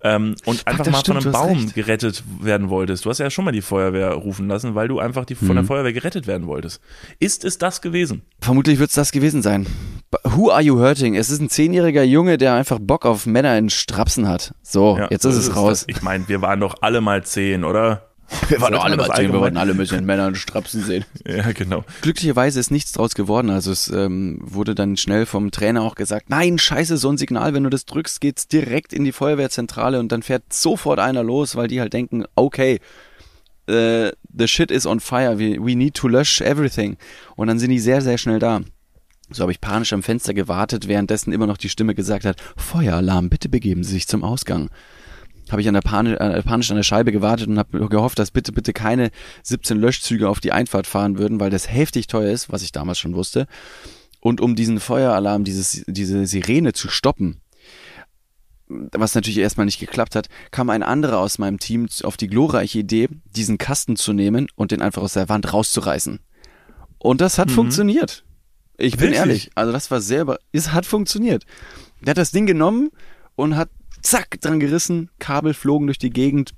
Ähm, 0.00 0.36
und 0.44 0.64
einfach 0.66 0.86
mal 0.86 0.98
stimmt, 1.00 1.24
von 1.24 1.24
einem 1.24 1.32
Baum 1.32 1.58
recht. 1.64 1.74
gerettet 1.74 2.22
werden 2.40 2.68
wolltest. 2.70 3.04
Du 3.04 3.10
hast 3.10 3.18
ja 3.18 3.30
schon 3.30 3.44
mal 3.44 3.50
die 3.52 3.62
Feuerwehr 3.62 4.10
rufen 4.12 4.46
lassen, 4.46 4.74
weil 4.76 4.86
du 4.86 5.00
einfach 5.00 5.24
die, 5.24 5.34
von 5.34 5.48
Mhm. 5.48 5.54
der 5.54 5.64
Feuerwehr 5.64 5.92
gerettet 5.92 6.26
werden 6.28 6.46
wolltest. 6.46 6.80
Ist 7.18 7.44
es 7.44 7.58
das 7.58 7.80
gewesen? 7.80 8.22
Vermutlich 8.40 8.78
wird 8.78 8.90
es 8.90 8.94
das 8.94 9.10
gewesen 9.10 9.42
sein. 9.42 9.66
Who 10.24 10.50
are 10.50 10.62
you 10.62 10.78
hurting? 10.78 11.16
Es 11.16 11.30
ist 11.30 11.40
ein 11.40 11.50
zehnjähriger 11.50 12.04
Junge, 12.04 12.38
der 12.38 12.54
einfach 12.54 12.78
Bock 12.80 13.04
auf 13.06 13.26
Männer 13.26 13.58
in 13.58 13.70
Strapsen 13.70 14.28
hat. 14.28 14.54
So, 14.62 14.96
Ja, 14.98 15.08
jetzt 15.10 15.24
ist 15.24 15.34
es 15.36 15.56
raus. 15.56 15.84
Das. 15.86 15.96
Ich 15.96 16.02
meine, 16.02 16.28
wir 16.28 16.40
waren 16.42 16.60
doch 16.60 16.76
alle 16.80 17.00
mal 17.00 17.24
zehn, 17.24 17.64
oder? 17.64 18.07
Wir 18.48 18.60
waren 18.60 18.72
doch 18.72 18.84
alle 18.84 18.96
mal 18.96 19.08
wir 19.08 19.32
wollten 19.32 19.56
alle 19.56 19.72
ein 19.72 19.76
bisschen 19.76 20.04
Männer 20.04 20.28
in 20.28 20.34
Strapsen 20.34 20.82
sehen. 20.82 21.04
Ja, 21.26 21.52
genau. 21.52 21.84
Glücklicherweise 22.00 22.58
ist 22.58 22.70
nichts 22.70 22.92
draus 22.92 23.14
geworden. 23.14 23.50
Also 23.50 23.70
es 23.70 23.88
ähm, 23.88 24.38
wurde 24.40 24.74
dann 24.74 24.96
schnell 24.96 25.26
vom 25.26 25.50
Trainer 25.50 25.82
auch 25.82 25.94
gesagt, 25.94 26.30
nein, 26.30 26.58
scheiße, 26.58 26.96
so 26.96 27.10
ein 27.10 27.18
Signal, 27.18 27.54
wenn 27.54 27.64
du 27.64 27.70
das 27.70 27.84
drückst, 27.84 28.20
geht's 28.20 28.48
direkt 28.48 28.92
in 28.92 29.04
die 29.04 29.12
Feuerwehrzentrale 29.12 30.00
und 30.00 30.10
dann 30.10 30.22
fährt 30.22 30.52
sofort 30.52 31.00
einer 31.00 31.22
los, 31.22 31.56
weil 31.56 31.68
die 31.68 31.80
halt 31.80 31.92
denken, 31.92 32.24
okay, 32.34 32.80
äh, 33.66 34.12
the 34.34 34.48
shit 34.48 34.70
is 34.70 34.86
on 34.86 35.00
fire, 35.00 35.38
we, 35.38 35.58
we 35.60 35.76
need 35.76 35.94
to 35.94 36.08
lösch 36.08 36.40
everything. 36.40 36.96
Und 37.36 37.48
dann 37.48 37.58
sind 37.58 37.70
die 37.70 37.80
sehr, 37.80 38.00
sehr 38.00 38.18
schnell 38.18 38.38
da. 38.38 38.62
So 39.30 39.42
habe 39.42 39.52
ich 39.52 39.60
panisch 39.60 39.92
am 39.92 40.02
Fenster 40.02 40.32
gewartet, 40.32 40.88
währenddessen 40.88 41.32
immer 41.32 41.46
noch 41.46 41.58
die 41.58 41.68
Stimme 41.68 41.94
gesagt 41.94 42.24
hat, 42.24 42.40
Feueralarm, 42.56 43.28
bitte 43.28 43.48
begeben 43.48 43.84
Sie 43.84 43.92
sich 43.92 44.08
zum 44.08 44.24
Ausgang. 44.24 44.70
Habe 45.50 45.60
ich 45.62 45.68
an 45.68 45.74
der 45.74 45.80
Pani 45.80 46.12
äh, 46.12 46.42
panisch 46.42 46.70
an 46.70 46.76
der 46.76 46.82
Scheibe 46.82 47.12
gewartet 47.12 47.48
und 47.48 47.58
habe 47.58 47.88
gehofft, 47.88 48.18
dass 48.18 48.30
bitte, 48.30 48.52
bitte 48.52 48.72
keine 48.72 49.10
17 49.42 49.78
Löschzüge 49.78 50.28
auf 50.28 50.40
die 50.40 50.52
Einfahrt 50.52 50.86
fahren 50.86 51.18
würden, 51.18 51.40
weil 51.40 51.50
das 51.50 51.70
heftig 51.70 52.06
teuer 52.06 52.30
ist, 52.32 52.50
was 52.52 52.62
ich 52.62 52.72
damals 52.72 52.98
schon 52.98 53.14
wusste. 53.14 53.46
Und 54.20 54.40
um 54.40 54.56
diesen 54.56 54.80
Feueralarm, 54.80 55.44
dieses, 55.44 55.84
diese 55.86 56.26
Sirene 56.26 56.72
zu 56.72 56.88
stoppen, 56.88 57.40
was 58.68 59.14
natürlich 59.14 59.38
erstmal 59.38 59.64
nicht 59.64 59.78
geklappt 59.80 60.14
hat, 60.14 60.28
kam 60.50 60.68
ein 60.68 60.82
anderer 60.82 61.18
aus 61.18 61.38
meinem 61.38 61.58
Team 61.58 61.88
auf 62.02 62.16
die 62.18 62.26
glorreiche 62.26 62.80
Idee, 62.80 63.08
diesen 63.24 63.56
Kasten 63.56 63.96
zu 63.96 64.12
nehmen 64.12 64.48
und 64.56 64.72
den 64.72 64.82
einfach 64.82 65.02
aus 65.02 65.14
der 65.14 65.28
Wand 65.30 65.52
rauszureißen. 65.52 66.20
Und 66.98 67.20
das 67.20 67.38
hat 67.38 67.50
funktioniert. 67.50 68.24
Ich 68.76 68.92
bin 68.92 69.00
Wirklich? 69.06 69.18
ehrlich, 69.18 69.50
also 69.54 69.72
das 69.72 69.90
war 69.90 70.00
sehr, 70.00 70.22
über- 70.22 70.38
es 70.52 70.72
hat 70.72 70.84
funktioniert. 70.84 71.44
Der 72.02 72.10
hat 72.10 72.18
das 72.18 72.30
Ding 72.30 72.44
genommen 72.46 72.90
und 73.36 73.56
hat 73.56 73.70
zack 74.02 74.40
dran 74.40 74.60
gerissen, 74.60 75.10
Kabel 75.18 75.54
flogen 75.54 75.86
durch 75.86 75.98
die 75.98 76.10
Gegend, 76.10 76.52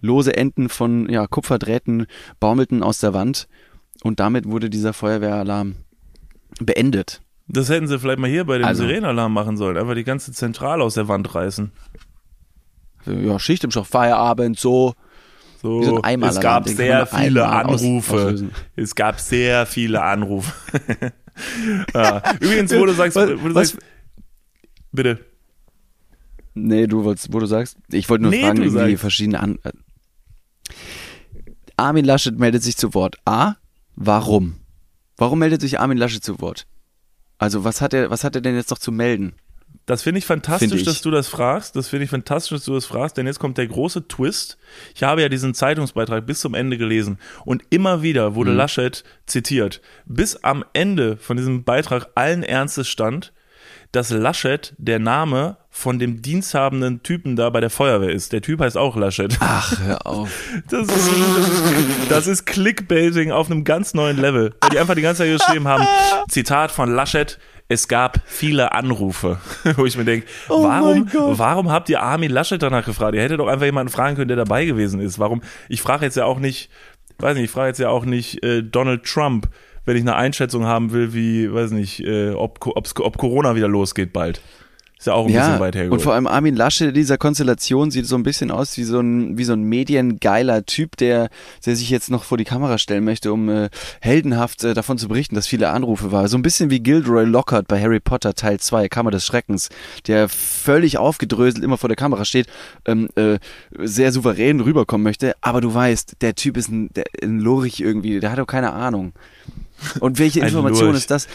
lose 0.00 0.36
Enden 0.36 0.68
von 0.68 1.08
ja, 1.08 1.26
Kupferdrähten 1.26 2.06
baumelten 2.40 2.82
aus 2.82 2.98
der 2.98 3.14
Wand 3.14 3.48
und 4.02 4.20
damit 4.20 4.46
wurde 4.46 4.70
dieser 4.70 4.92
Feuerwehralarm 4.92 5.76
beendet. 6.60 7.20
Das 7.48 7.68
hätten 7.68 7.88
sie 7.88 7.98
vielleicht 7.98 8.18
mal 8.18 8.30
hier 8.30 8.44
bei 8.44 8.58
dem 8.58 8.66
Also- 8.66 8.84
Sirenenalarm 8.86 9.32
machen 9.32 9.56
sollen. 9.56 9.76
Einfach 9.76 9.94
die 9.94 10.04
ganze 10.04 10.32
Zentrale 10.32 10.82
aus 10.82 10.94
der 10.94 11.08
Wand 11.08 11.34
reißen. 11.34 11.72
Ja, 13.06 13.38
Schicht 13.38 13.64
im 13.64 13.70
Schacht, 13.70 13.90
Feierabend, 13.90 14.58
so. 14.58 14.94
So, 15.60 15.82
so 15.82 16.02
es 16.02 16.40
gab 16.40 16.64
den 16.64 16.76
sehr 16.76 17.06
viele 17.06 17.46
aus- 17.48 17.80
Anrufe. 17.82 18.14
auslösen. 18.14 18.52
es 18.76 18.94
gab 18.94 19.18
sehr 19.20 19.66
viele 19.66 20.02
Anrufe. 20.02 20.52
ja. 21.94 22.22
Übrigens, 22.40 22.74
wo 22.74 22.84
du 22.86 22.92
sagst, 22.92 23.16
Was- 23.16 23.30
wo 23.42 23.48
du 23.48 23.54
was- 23.54 23.70
sagst 23.70 23.78
bitte. 24.92 25.20
Nee, 26.54 26.86
du 26.86 27.04
wolltest, 27.04 27.32
wo 27.32 27.38
du 27.40 27.46
sagst. 27.46 27.76
Ich 27.90 28.08
wollte 28.08 28.22
nur 28.22 28.30
Nee, 28.30 28.42
fragen, 28.42 28.62
irgendwie 28.62 28.90
sagst. 28.92 29.00
verschiedene 29.00 29.40
An. 29.40 29.58
äh. 29.64 29.72
Armin 31.76 32.04
Laschet 32.04 32.38
meldet 32.38 32.62
sich 32.62 32.76
zu 32.76 32.94
Wort. 32.94 33.16
A. 33.24 33.54
Warum? 33.96 34.56
Warum 35.16 35.38
meldet 35.40 35.60
sich 35.60 35.80
Armin 35.80 35.98
Laschet 35.98 36.22
zu 36.22 36.40
Wort? 36.40 36.66
Also, 37.38 37.64
was 37.64 37.80
hat 37.80 37.92
er, 37.94 38.10
was 38.10 38.24
hat 38.24 38.36
er 38.36 38.40
denn 38.42 38.54
jetzt 38.54 38.70
noch 38.70 38.78
zu 38.78 38.92
melden? 38.92 39.34
Das 39.86 40.02
finde 40.02 40.18
ich 40.18 40.24
fantastisch, 40.24 40.68
Finde 40.70 40.80
ich. 40.80 40.86
dass 40.86 41.02
du 41.02 41.10
das 41.10 41.28
fragst. 41.28 41.76
Das 41.76 41.88
finde 41.88 42.04
ich 42.04 42.10
fantastisch, 42.10 42.56
dass 42.56 42.64
du 42.64 42.72
das 42.72 42.86
fragst, 42.86 43.16
denn 43.18 43.26
jetzt 43.26 43.38
kommt 43.38 43.58
der 43.58 43.66
große 43.66 44.08
Twist. 44.08 44.56
Ich 44.94 45.02
habe 45.02 45.20
ja 45.20 45.28
diesen 45.28 45.52
Zeitungsbeitrag 45.52 46.24
bis 46.24 46.40
zum 46.40 46.54
Ende 46.54 46.78
gelesen 46.78 47.18
und 47.44 47.62
immer 47.68 48.00
wieder 48.02 48.34
wurde 48.34 48.52
Mhm. 48.52 48.56
Laschet 48.56 49.04
zitiert. 49.26 49.82
Bis 50.06 50.36
am 50.36 50.64
Ende 50.72 51.18
von 51.18 51.36
diesem 51.36 51.64
Beitrag 51.64 52.08
allen 52.14 52.42
Ernstes 52.44 52.88
stand, 52.88 53.34
dass 53.94 54.10
Laschet 54.10 54.74
der 54.78 54.98
Name 54.98 55.56
von 55.70 55.98
dem 55.98 56.22
diensthabenden 56.22 57.02
Typen 57.02 57.36
da 57.36 57.50
bei 57.50 57.60
der 57.60 57.70
Feuerwehr 57.70 58.10
ist. 58.10 58.32
Der 58.32 58.42
Typ 58.42 58.60
heißt 58.60 58.76
auch 58.76 58.96
Laschet. 58.96 59.36
Ach, 59.40 59.78
hör 59.80 60.06
auf. 60.06 60.30
Das 60.68 60.88
ist, 60.88 61.10
das 62.08 62.26
ist 62.26 62.46
Clickbaiting 62.46 63.30
auf 63.30 63.50
einem 63.50 63.64
ganz 63.64 63.94
neuen 63.94 64.16
Level. 64.16 64.54
Weil 64.60 64.70
die 64.70 64.78
einfach 64.78 64.94
die 64.94 65.02
ganze 65.02 65.22
Zeit 65.22 65.38
geschrieben 65.38 65.68
haben, 65.68 65.86
Zitat 66.28 66.70
von 66.70 66.94
Laschet, 66.94 67.38
es 67.68 67.88
gab 67.88 68.20
viele 68.26 68.72
Anrufe, 68.72 69.38
wo 69.76 69.86
ich 69.86 69.96
mir 69.96 70.04
denke, 70.04 70.26
Oh 70.48 70.64
warum, 70.64 71.08
warum 71.12 71.70
habt 71.70 71.88
ihr 71.88 72.02
Armin 72.02 72.30
Laschet 72.30 72.62
danach 72.62 72.84
gefragt? 72.84 73.14
Ihr 73.14 73.22
hättet 73.22 73.40
doch 73.40 73.48
einfach 73.48 73.66
jemanden 73.66 73.92
fragen 73.92 74.16
können, 74.16 74.28
der 74.28 74.36
dabei 74.36 74.64
gewesen 74.64 75.00
ist. 75.00 75.18
Warum? 75.18 75.42
Ich 75.68 75.82
frage 75.82 76.04
jetzt 76.04 76.16
ja 76.16 76.24
auch 76.24 76.38
nicht, 76.38 76.70
weiß 77.18 77.34
nicht, 77.34 77.44
ich 77.44 77.50
frage 77.50 77.68
jetzt 77.68 77.80
ja 77.80 77.88
auch 77.88 78.04
nicht 78.04 78.42
äh, 78.42 78.62
Donald 78.62 79.04
Trump, 79.04 79.48
wenn 79.84 79.96
ich 79.96 80.02
eine 80.02 80.16
Einschätzung 80.16 80.64
haben 80.64 80.92
will, 80.92 81.14
wie, 81.14 81.52
weiß 81.52 81.72
nicht, 81.72 82.00
äh, 82.00 82.30
ob, 82.30 82.66
ob's, 82.66 82.94
ob 82.96 83.18
Corona 83.18 83.54
wieder 83.54 83.68
losgeht 83.68 84.12
bald. 84.12 84.40
Ist 85.04 85.08
ja 85.08 85.14
auch 85.14 85.26
ein 85.26 85.34
bisschen 85.34 85.60
weit 85.60 85.74
hergeholt. 85.74 86.00
und 86.00 86.02
vor 86.02 86.14
allem 86.14 86.26
Armin 86.26 86.56
Lasche 86.56 86.86
in 86.86 86.94
dieser 86.94 87.18
Konstellation 87.18 87.90
sieht 87.90 88.06
so 88.06 88.16
ein 88.16 88.22
bisschen 88.22 88.50
aus 88.50 88.78
wie 88.78 88.84
so 88.84 89.00
ein, 89.00 89.36
wie 89.36 89.44
so 89.44 89.52
ein 89.52 89.62
mediengeiler 89.64 90.64
Typ, 90.64 90.96
der, 90.96 91.28
der 91.66 91.76
sich 91.76 91.90
jetzt 91.90 92.10
noch 92.10 92.24
vor 92.24 92.38
die 92.38 92.44
Kamera 92.44 92.78
stellen 92.78 93.04
möchte, 93.04 93.30
um 93.30 93.50
äh, 93.50 93.68
heldenhaft 94.00 94.64
äh, 94.64 94.72
davon 94.72 94.96
zu 94.96 95.08
berichten, 95.08 95.34
dass 95.34 95.46
viele 95.46 95.68
Anrufe 95.68 96.10
waren. 96.10 96.28
So 96.28 96.38
ein 96.38 96.42
bisschen 96.42 96.70
wie 96.70 96.80
Gilderoy 96.80 97.26
Lockhart 97.26 97.68
bei 97.68 97.78
Harry 97.82 98.00
Potter 98.00 98.34
Teil 98.34 98.60
2, 98.60 98.88
Kammer 98.88 99.10
des 99.10 99.26
Schreckens, 99.26 99.68
der 100.06 100.30
völlig 100.30 100.96
aufgedröselt 100.96 101.62
immer 101.62 101.76
vor 101.76 101.88
der 101.88 101.96
Kamera 101.96 102.24
steht, 102.24 102.46
ähm, 102.86 103.10
äh, 103.16 103.38
sehr 103.80 104.10
souverän 104.10 104.60
rüberkommen 104.60 105.02
möchte, 105.02 105.34
aber 105.42 105.60
du 105.60 105.74
weißt, 105.74 106.22
der 106.22 106.34
Typ 106.34 106.56
ist 106.56 106.70
ein, 106.70 106.88
der, 106.94 107.04
ein 107.22 107.40
Lurch 107.40 107.80
irgendwie, 107.80 108.20
der 108.20 108.30
hat 108.30 108.38
doch 108.38 108.46
keine 108.46 108.72
Ahnung. 108.72 109.12
Und 110.00 110.18
welche 110.18 110.40
Information 110.46 110.94
ist 110.94 111.10
das? 111.10 111.28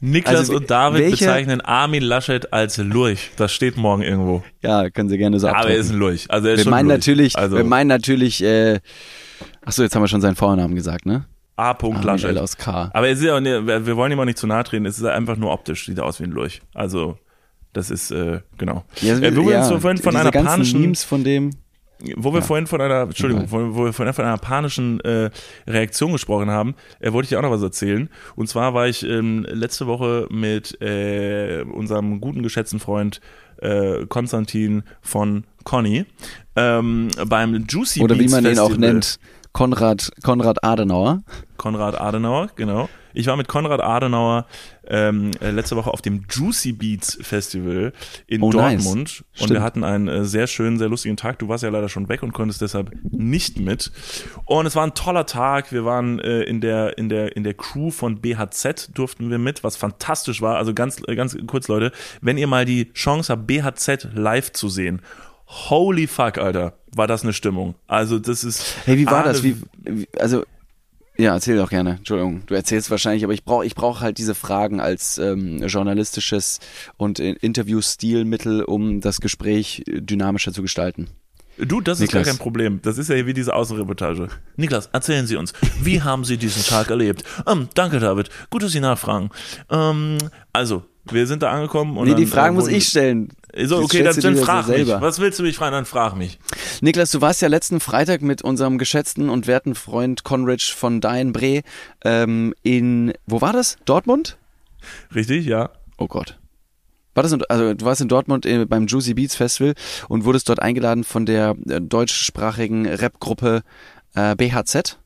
Niklas 0.00 0.36
Also, 0.36 0.56
und 0.56 0.70
David 0.70 1.00
welche- 1.02 1.24
bezeichnen 1.26 1.60
Armin 1.60 2.02
Laschet 2.02 2.52
als 2.52 2.76
Lurch. 2.78 3.30
Das 3.36 3.52
steht 3.52 3.76
morgen 3.76 4.02
irgendwo. 4.02 4.42
Ja, 4.62 4.90
können 4.90 5.08
Sie 5.08 5.16
gerne 5.18 5.38
so 5.38 5.48
Aber 5.48 5.68
er 5.70 5.76
ist 5.76 5.90
ein 5.90 5.98
Lurch. 5.98 6.26
Also 6.28 6.48
er 6.48 6.54
ist 6.54 6.58
Wir 6.60 6.64
schon 6.64 6.70
meinen 6.72 6.86
ein 6.86 6.88
Lurch. 6.88 6.98
natürlich, 6.98 7.36
also 7.38 7.56
wir 7.56 7.64
meinen 7.64 7.86
natürlich, 7.88 8.42
äh, 8.42 8.80
ach 9.64 9.72
so, 9.72 9.82
jetzt 9.82 9.94
haben 9.94 10.02
wir 10.02 10.08
schon 10.08 10.20
seinen 10.20 10.34
Vornamen 10.36 10.74
gesagt, 10.74 11.06
ne? 11.06 11.26
A. 11.54 11.70
Armin 11.70 12.02
Laschet. 12.02 12.30
L. 12.30 12.38
aus 12.38 12.56
K. 12.56 12.90
Aber 12.94 13.08
es 13.08 13.20
ist 13.20 13.26
ja, 13.26 13.40
wir 13.44 13.96
wollen 13.96 14.10
ihm 14.10 14.18
auch 14.18 14.24
nicht 14.24 14.38
zu 14.38 14.46
nahe 14.48 14.64
treten, 14.64 14.86
es 14.86 14.98
ist 14.98 15.04
einfach 15.04 15.36
nur 15.36 15.52
optisch, 15.52 15.86
sieht 15.86 15.98
er 15.98 16.04
aus 16.04 16.18
wie 16.18 16.24
ein 16.24 16.32
Lurch. 16.32 16.62
Also, 16.74 17.18
das 17.72 17.90
ist, 17.90 18.10
äh, 18.10 18.40
genau. 18.58 18.84
Ja, 19.02 19.16
äh, 19.18 19.34
wir 19.36 19.58
uns 19.58 19.68
so 19.68 19.78
vorhin 19.78 19.98
von 20.02 20.16
einer 20.16 20.30
ganzen 20.32 20.48
panischen, 20.48 20.80
Memes 20.80 21.04
von 21.04 21.22
dem. 21.22 21.50
Wo 22.16 22.32
wir 22.32 22.40
Ja. 22.40 22.46
vorhin 22.46 22.66
von 22.66 22.80
einer, 22.80 23.02
Entschuldigung, 23.02 23.46
wo, 23.50 23.74
wo 23.76 23.84
wir 23.84 23.92
vorhin 23.92 24.12
von 24.14 24.24
einer 24.24 24.38
panischen 24.38 25.00
äh, 25.00 25.30
Reaktion 25.66 26.12
gesprochen 26.12 26.50
haben, 26.50 26.74
äh, 27.00 27.12
wollte 27.12 27.26
ich 27.26 27.28
dir 27.30 27.38
auch 27.38 27.42
noch 27.42 27.50
was 27.50 27.62
erzählen. 27.62 28.08
Und 28.36 28.48
zwar 28.48 28.74
war 28.74 28.88
ich 28.88 29.02
ähm, 29.06 29.46
letzte 29.48 29.86
Woche 29.86 30.26
mit 30.30 30.80
äh, 30.80 31.62
unserem 31.72 32.20
guten, 32.20 32.42
geschätzten 32.42 32.80
Freund 32.80 33.20
äh, 33.60 34.06
Konstantin 34.06 34.82
von 35.00 35.44
Conny 35.64 36.04
ähm, 36.56 37.08
beim 37.26 37.64
Juicy 37.68 38.00
Oder 38.02 38.16
wie 38.16 38.20
Beats 38.22 38.32
man 38.32 38.46
ihn 38.46 38.58
auch 38.58 38.76
nennt, 38.76 39.18
Konrad, 39.52 40.10
Konrad 40.22 40.64
Adenauer. 40.64 41.22
Konrad 41.56 42.00
Adenauer, 42.00 42.48
genau. 42.56 42.88
Ich 43.14 43.26
war 43.26 43.36
mit 43.36 43.48
Konrad 43.48 43.80
Adenauer 43.80 44.46
ähm, 44.86 45.30
äh, 45.40 45.50
letzte 45.50 45.76
Woche 45.76 45.90
auf 45.92 46.02
dem 46.02 46.24
Juicy 46.30 46.72
Beats 46.72 47.18
Festival 47.20 47.92
in 48.26 48.42
Oh, 48.42 48.50
nice. 48.50 48.82
Dortmund 48.82 48.98
und 48.98 49.36
Stimmt. 49.36 49.50
wir 49.52 49.62
hatten 49.62 49.84
einen 49.84 50.08
äh, 50.08 50.24
sehr 50.24 50.46
schönen, 50.46 50.78
sehr 50.78 50.88
lustigen 50.88 51.16
Tag. 51.16 51.38
Du 51.38 51.48
warst 51.48 51.62
ja 51.62 51.70
leider 51.70 51.88
schon 51.88 52.08
weg 52.08 52.22
und 52.22 52.32
konntest 52.32 52.60
deshalb 52.60 52.90
nicht 53.10 53.58
mit. 53.60 53.92
Und 54.44 54.66
es 54.66 54.74
war 54.76 54.84
ein 54.86 54.94
toller 54.94 55.26
Tag. 55.26 55.72
Wir 55.72 55.84
waren 55.84 56.18
äh, 56.18 56.42
in 56.42 56.60
der 56.60 56.98
in 56.98 57.08
der 57.08 57.36
in 57.36 57.44
der 57.44 57.54
Crew 57.54 57.90
von 57.90 58.20
BHZ 58.20 58.90
durften 58.94 59.30
wir 59.30 59.38
mit, 59.38 59.62
was 59.64 59.76
fantastisch 59.76 60.42
war. 60.42 60.56
Also 60.56 60.74
ganz 60.74 61.00
äh, 61.06 61.14
ganz 61.14 61.36
kurz 61.46 61.68
Leute, 61.68 61.92
wenn 62.20 62.38
ihr 62.38 62.46
mal 62.46 62.64
die 62.64 62.92
Chance 62.92 63.32
habt 63.32 63.46
BHZ 63.46 64.08
live 64.14 64.52
zu 64.52 64.68
sehen. 64.68 65.00
Holy 65.46 66.06
fuck, 66.06 66.38
Alter, 66.38 66.78
war 66.94 67.06
das 67.06 67.22
eine 67.24 67.32
Stimmung. 67.34 67.74
Also 67.86 68.18
das 68.18 68.42
ist 68.42 68.74
Hey, 68.86 68.96
wie 68.96 69.06
war 69.06 69.22
das? 69.22 69.42
Wie, 69.42 69.56
wie, 69.84 70.08
also, 70.18 70.44
ja, 71.22 71.34
erzähl 71.34 71.56
doch 71.56 71.70
gerne. 71.70 71.98
Entschuldigung, 71.98 72.42
du 72.46 72.54
erzählst 72.54 72.90
wahrscheinlich, 72.90 73.22
aber 73.22 73.32
ich 73.32 73.44
brauche 73.44 73.64
ich 73.64 73.76
brauch 73.76 74.00
halt 74.00 74.18
diese 74.18 74.34
Fragen 74.34 74.80
als 74.80 75.18
ähm, 75.18 75.64
journalistisches 75.64 76.58
und 76.96 77.20
äh, 77.20 77.30
Interview-Stilmittel, 77.34 78.64
um 78.64 79.00
das 79.00 79.20
Gespräch 79.20 79.84
äh, 79.86 80.00
dynamischer 80.00 80.52
zu 80.52 80.62
gestalten. 80.62 81.06
Du, 81.58 81.80
das 81.80 81.98
ist 81.98 82.08
Niklas. 82.08 82.24
gar 82.26 82.34
kein 82.34 82.38
Problem. 82.38 82.80
Das 82.82 82.98
ist 82.98 83.08
ja 83.08 83.24
wie 83.24 83.34
diese 83.34 83.54
Außenreportage. 83.54 84.28
Niklas, 84.56 84.88
erzählen 84.92 85.28
Sie 85.28 85.36
uns, 85.36 85.52
wie 85.80 86.02
haben 86.02 86.24
Sie 86.24 86.38
diesen 86.38 86.64
Tag 86.64 86.90
erlebt? 86.90 87.22
Ähm, 87.46 87.68
danke, 87.74 88.00
David. 88.00 88.28
Gut, 88.50 88.64
dass 88.64 88.72
Sie 88.72 88.80
nachfragen. 88.80 89.30
Ähm, 89.70 90.18
also, 90.52 90.82
wir 91.10 91.26
sind 91.26 91.42
da 91.42 91.50
angekommen 91.50 91.96
und 91.96 92.08
Nee, 92.08 92.14
die 92.14 92.22
äh, 92.24 92.50
muss 92.50 92.64
wurden- 92.64 92.74
ich 92.74 92.88
stellen. 92.88 93.28
So, 93.64 93.78
okay, 93.80 94.02
dann, 94.02 94.18
dann 94.18 94.36
frag 94.36 94.66
mich. 94.68 94.76
selber. 94.78 95.00
Was 95.02 95.18
willst 95.18 95.38
du 95.38 95.42
mich 95.42 95.56
fragen? 95.56 95.72
Dann 95.72 95.84
frag 95.84 96.16
mich. 96.16 96.38
Niklas, 96.80 97.10
du 97.10 97.20
warst 97.20 97.42
ja 97.42 97.48
letzten 97.48 97.80
Freitag 97.80 98.22
mit 98.22 98.40
unserem 98.42 98.78
geschätzten 98.78 99.28
und 99.28 99.46
werten 99.46 99.74
Freund 99.74 100.24
Conrich 100.24 100.72
von 100.74 101.02
Dyenbre 101.02 101.60
ähm, 102.04 102.54
in, 102.62 103.12
wo 103.26 103.42
war 103.42 103.52
das? 103.52 103.76
Dortmund? 103.84 104.38
Richtig, 105.14 105.44
ja. 105.44 105.70
Oh 105.98 106.06
Gott. 106.06 106.38
War 107.14 107.22
das 107.22 107.32
in, 107.32 107.42
also 107.50 107.74
du 107.74 107.84
warst 107.84 108.00
in 108.00 108.08
Dortmund 108.08 108.46
äh, 108.46 108.64
beim 108.64 108.86
Juicy 108.86 109.12
Beats 109.12 109.34
Festival 109.36 109.74
und 110.08 110.24
wurdest 110.24 110.48
dort 110.48 110.62
eingeladen 110.62 111.04
von 111.04 111.26
der 111.26 111.54
äh, 111.68 111.78
deutschsprachigen 111.78 112.86
Rapgruppe 112.88 113.62
äh, 114.14 114.34
BHZ. 114.34 114.98